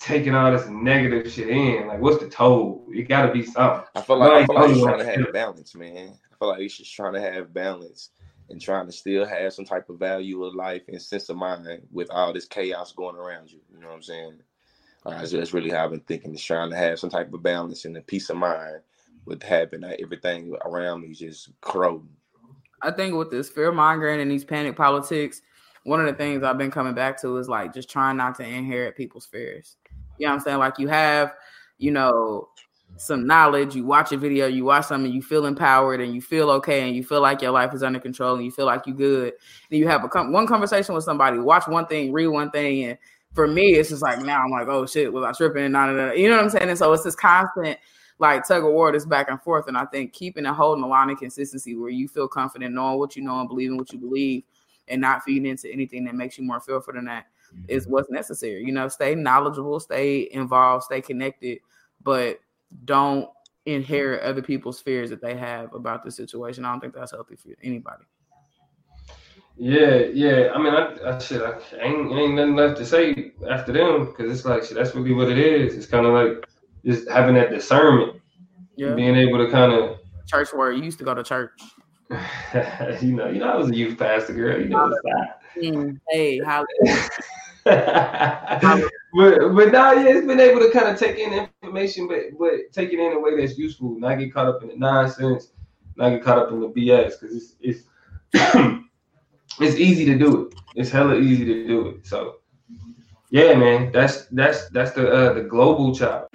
taking 0.00 0.34
all 0.34 0.50
this 0.50 0.66
negative 0.66 1.30
shit 1.30 1.48
in. 1.48 1.86
Like, 1.86 2.00
what's 2.00 2.22
the 2.22 2.28
toll? 2.28 2.86
It 2.90 3.08
got 3.08 3.26
to 3.26 3.32
be 3.32 3.44
something. 3.44 3.86
I 3.94 4.00
feel 4.00 4.18
like 4.18 4.30
I 4.32 4.46
feel 4.46 4.56
like 4.56 4.82
trying 4.82 4.98
to 4.98 5.04
have 5.04 5.32
balance, 5.32 5.74
man. 5.74 6.18
I 6.32 6.36
feel 6.36 6.48
like 6.48 6.60
he's 6.60 6.76
just 6.76 6.94
trying 6.94 7.12
to 7.12 7.20
have 7.20 7.52
balance 7.52 8.10
and 8.48 8.60
trying 8.60 8.86
to 8.86 8.92
still 8.92 9.24
have 9.24 9.52
some 9.52 9.64
type 9.64 9.88
of 9.88 9.98
value 9.98 10.42
of 10.42 10.54
life 10.54 10.82
and 10.88 11.00
sense 11.00 11.28
of 11.28 11.36
mind 11.36 11.68
with 11.92 12.10
all 12.10 12.32
this 12.32 12.46
chaos 12.46 12.92
going 12.92 13.14
around 13.14 13.52
you. 13.52 13.60
You 13.72 13.80
know 13.80 13.88
what 13.88 13.94
I'm 13.94 14.02
saying? 14.02 14.40
Uh, 15.06 15.26
really 15.52 15.70
how 15.70 15.84
I've 15.84 15.90
been 15.90 16.00
thinking. 16.00 16.34
Is 16.34 16.42
trying 16.42 16.70
to 16.70 16.76
have 16.76 16.98
some 16.98 17.10
type 17.10 17.32
of 17.32 17.42
balance 17.42 17.84
and 17.84 17.96
a 17.96 18.02
peace 18.02 18.30
of 18.30 18.36
mind 18.36 18.80
with 19.24 19.42
having 19.42 19.84
uh, 19.84 19.94
everything 19.98 20.54
around 20.64 21.02
me 21.02 21.14
just 21.14 21.50
corroding. 21.60 22.08
I 22.82 22.90
think 22.90 23.14
with 23.14 23.30
this 23.30 23.48
fear 23.48 23.72
mongering 23.72 24.20
and 24.20 24.30
these 24.30 24.44
panic 24.44 24.76
politics, 24.76 25.42
one 25.84 26.00
of 26.00 26.06
the 26.06 26.14
things 26.14 26.42
I've 26.42 26.58
been 26.58 26.70
coming 26.70 26.94
back 26.94 27.20
to 27.22 27.36
is 27.38 27.48
like 27.48 27.72
just 27.72 27.90
trying 27.90 28.16
not 28.16 28.34
to 28.36 28.44
inherit 28.44 28.96
people's 28.96 29.26
fears. 29.26 29.76
You 30.18 30.26
know 30.26 30.32
what 30.32 30.36
I'm 30.36 30.40
saying? 30.40 30.58
Like 30.58 30.78
you 30.78 30.88
have, 30.88 31.34
you 31.78 31.90
know, 31.90 32.48
some 32.96 33.26
knowledge, 33.26 33.74
you 33.74 33.84
watch 33.84 34.12
a 34.12 34.16
video, 34.16 34.46
you 34.46 34.64
watch 34.64 34.86
something, 34.86 35.12
you 35.12 35.22
feel 35.22 35.46
empowered 35.46 36.00
and 36.00 36.14
you 36.14 36.20
feel 36.20 36.50
okay 36.50 36.86
and 36.86 36.94
you 36.94 37.04
feel 37.04 37.20
like 37.20 37.40
your 37.40 37.52
life 37.52 37.72
is 37.72 37.82
under 37.82 38.00
control 38.00 38.34
and 38.34 38.44
you 38.44 38.50
feel 38.50 38.66
like 38.66 38.86
you're 38.86 38.96
good. 38.96 39.32
Then 39.70 39.78
you 39.78 39.88
have 39.88 40.04
a 40.04 40.30
one 40.30 40.46
conversation 40.46 40.94
with 40.94 41.04
somebody, 41.04 41.38
watch 41.38 41.66
one 41.66 41.86
thing, 41.86 42.12
read 42.12 42.26
one 42.26 42.50
thing, 42.50 42.84
and 42.84 42.98
for 43.34 43.46
me, 43.46 43.74
it's 43.74 43.90
just 43.90 44.02
like 44.02 44.20
now 44.20 44.42
I'm 44.42 44.50
like, 44.50 44.68
oh 44.68 44.86
shit, 44.86 45.12
was 45.12 45.24
I 45.24 45.32
tripping? 45.32 45.72
Nah, 45.72 45.86
nah, 45.86 46.06
nah. 46.06 46.12
You 46.12 46.28
know 46.28 46.36
what 46.36 46.44
I'm 46.44 46.50
saying? 46.50 46.68
And 46.68 46.78
so 46.78 46.92
it's 46.92 47.04
this 47.04 47.14
constant 47.14 47.78
like 48.18 48.46
tug 48.46 48.64
of 48.64 48.72
war, 48.72 48.92
this 48.92 49.06
back 49.06 49.30
and 49.30 49.40
forth. 49.40 49.66
And 49.66 49.76
I 49.76 49.86
think 49.86 50.12
keeping 50.12 50.46
and 50.46 50.54
holding 50.54 50.84
a 50.84 50.86
line 50.86 51.10
of 51.10 51.18
consistency 51.18 51.74
where 51.74 51.90
you 51.90 52.06
feel 52.06 52.28
confident 52.28 52.74
knowing 52.74 52.98
what 52.98 53.16
you 53.16 53.22
know 53.22 53.40
and 53.40 53.48
believing 53.48 53.78
what 53.78 53.92
you 53.92 53.98
believe 53.98 54.42
and 54.88 55.00
not 55.00 55.22
feeding 55.22 55.46
into 55.46 55.72
anything 55.72 56.04
that 56.04 56.14
makes 56.14 56.36
you 56.36 56.44
more 56.44 56.60
fearful 56.60 56.92
than 56.92 57.06
that 57.06 57.26
mm-hmm. 57.54 57.64
is 57.68 57.88
what's 57.88 58.10
necessary. 58.10 58.62
You 58.62 58.72
know, 58.72 58.88
stay 58.88 59.14
knowledgeable, 59.14 59.80
stay 59.80 60.28
involved, 60.32 60.84
stay 60.84 61.00
connected, 61.00 61.60
but 62.02 62.40
don't 62.84 63.28
inherit 63.64 64.22
other 64.22 64.42
people's 64.42 64.80
fears 64.80 65.10
that 65.10 65.22
they 65.22 65.36
have 65.36 65.72
about 65.74 66.04
the 66.04 66.10
situation. 66.10 66.64
I 66.64 66.72
don't 66.72 66.80
think 66.80 66.94
that's 66.94 67.12
healthy 67.12 67.36
for 67.36 67.50
anybody. 67.62 68.04
Yeah, 69.62 70.06
yeah. 70.14 70.52
I 70.54 70.58
mean, 70.58 70.72
I, 70.72 70.96
I 71.04 71.18
shit, 71.18 71.42
I 71.42 71.52
ain't 71.82 72.10
ain't 72.12 72.34
nothing 72.34 72.56
left 72.56 72.78
to 72.78 72.86
say 72.86 73.32
after 73.50 73.72
them 73.74 74.06
because 74.06 74.32
it's 74.32 74.46
like 74.46 74.64
shit, 74.64 74.74
that's 74.74 74.94
really 74.94 75.12
what 75.12 75.28
it 75.28 75.36
is. 75.36 75.74
It's 75.74 75.84
kind 75.86 76.06
of 76.06 76.14
like 76.14 76.48
just 76.82 77.06
having 77.10 77.34
that 77.34 77.50
discernment, 77.50 78.22
Yeah. 78.76 78.94
being 78.94 79.14
able 79.16 79.36
to 79.36 79.50
kind 79.50 79.70
of 79.70 79.98
church 80.26 80.54
where 80.54 80.72
you 80.72 80.82
used 80.82 80.96
to 81.00 81.04
go 81.04 81.12
to 81.12 81.22
church. 81.22 81.60
you 83.02 83.12
know, 83.12 83.28
you 83.28 83.40
know, 83.40 83.50
I 83.50 83.56
was 83.56 83.68
a 83.68 83.76
youth 83.76 83.98
pastor, 83.98 84.32
girl. 84.32 84.58
You 84.58 84.70
know 84.70 84.88
that. 84.88 85.40
Mm, 85.62 86.00
hey, 86.08 86.40
how? 86.42 86.64
but 87.64 88.88
but 89.12 89.72
now 89.72 89.92
yeah, 89.92 90.08
it's 90.08 90.26
been 90.26 90.40
able 90.40 90.60
to 90.60 90.70
kind 90.70 90.88
of 90.88 90.98
take 90.98 91.18
in 91.18 91.48
information, 91.62 92.08
but 92.08 92.38
but 92.38 92.72
take 92.72 92.94
it 92.94 92.98
in 92.98 93.12
a 93.12 93.20
way 93.20 93.38
that's 93.38 93.58
useful, 93.58 93.94
not 94.00 94.14
get 94.14 94.32
caught 94.32 94.46
up 94.46 94.62
in 94.62 94.68
the 94.68 94.76
nonsense, 94.76 95.52
not 95.96 96.08
get 96.08 96.24
caught 96.24 96.38
up 96.38 96.50
in 96.50 96.60
the 96.60 96.68
BS, 96.68 97.20
because 97.20 97.36
it's 97.36 97.56
it's 97.60 97.84
it's 99.60 99.76
easy 99.76 100.04
to 100.06 100.18
do 100.18 100.46
it. 100.46 100.54
It's 100.74 100.90
hella 100.90 101.16
easy 101.16 101.44
to 101.44 101.66
do 101.66 101.88
it. 101.88 102.06
So 102.06 102.36
yeah, 103.30 103.54
man, 103.54 103.92
that's 103.92 104.26
that's 104.26 104.68
that's 104.70 104.92
the 104.92 105.10
uh, 105.10 105.32
the 105.34 105.42
global 105.42 105.94
chop. 105.94 106.28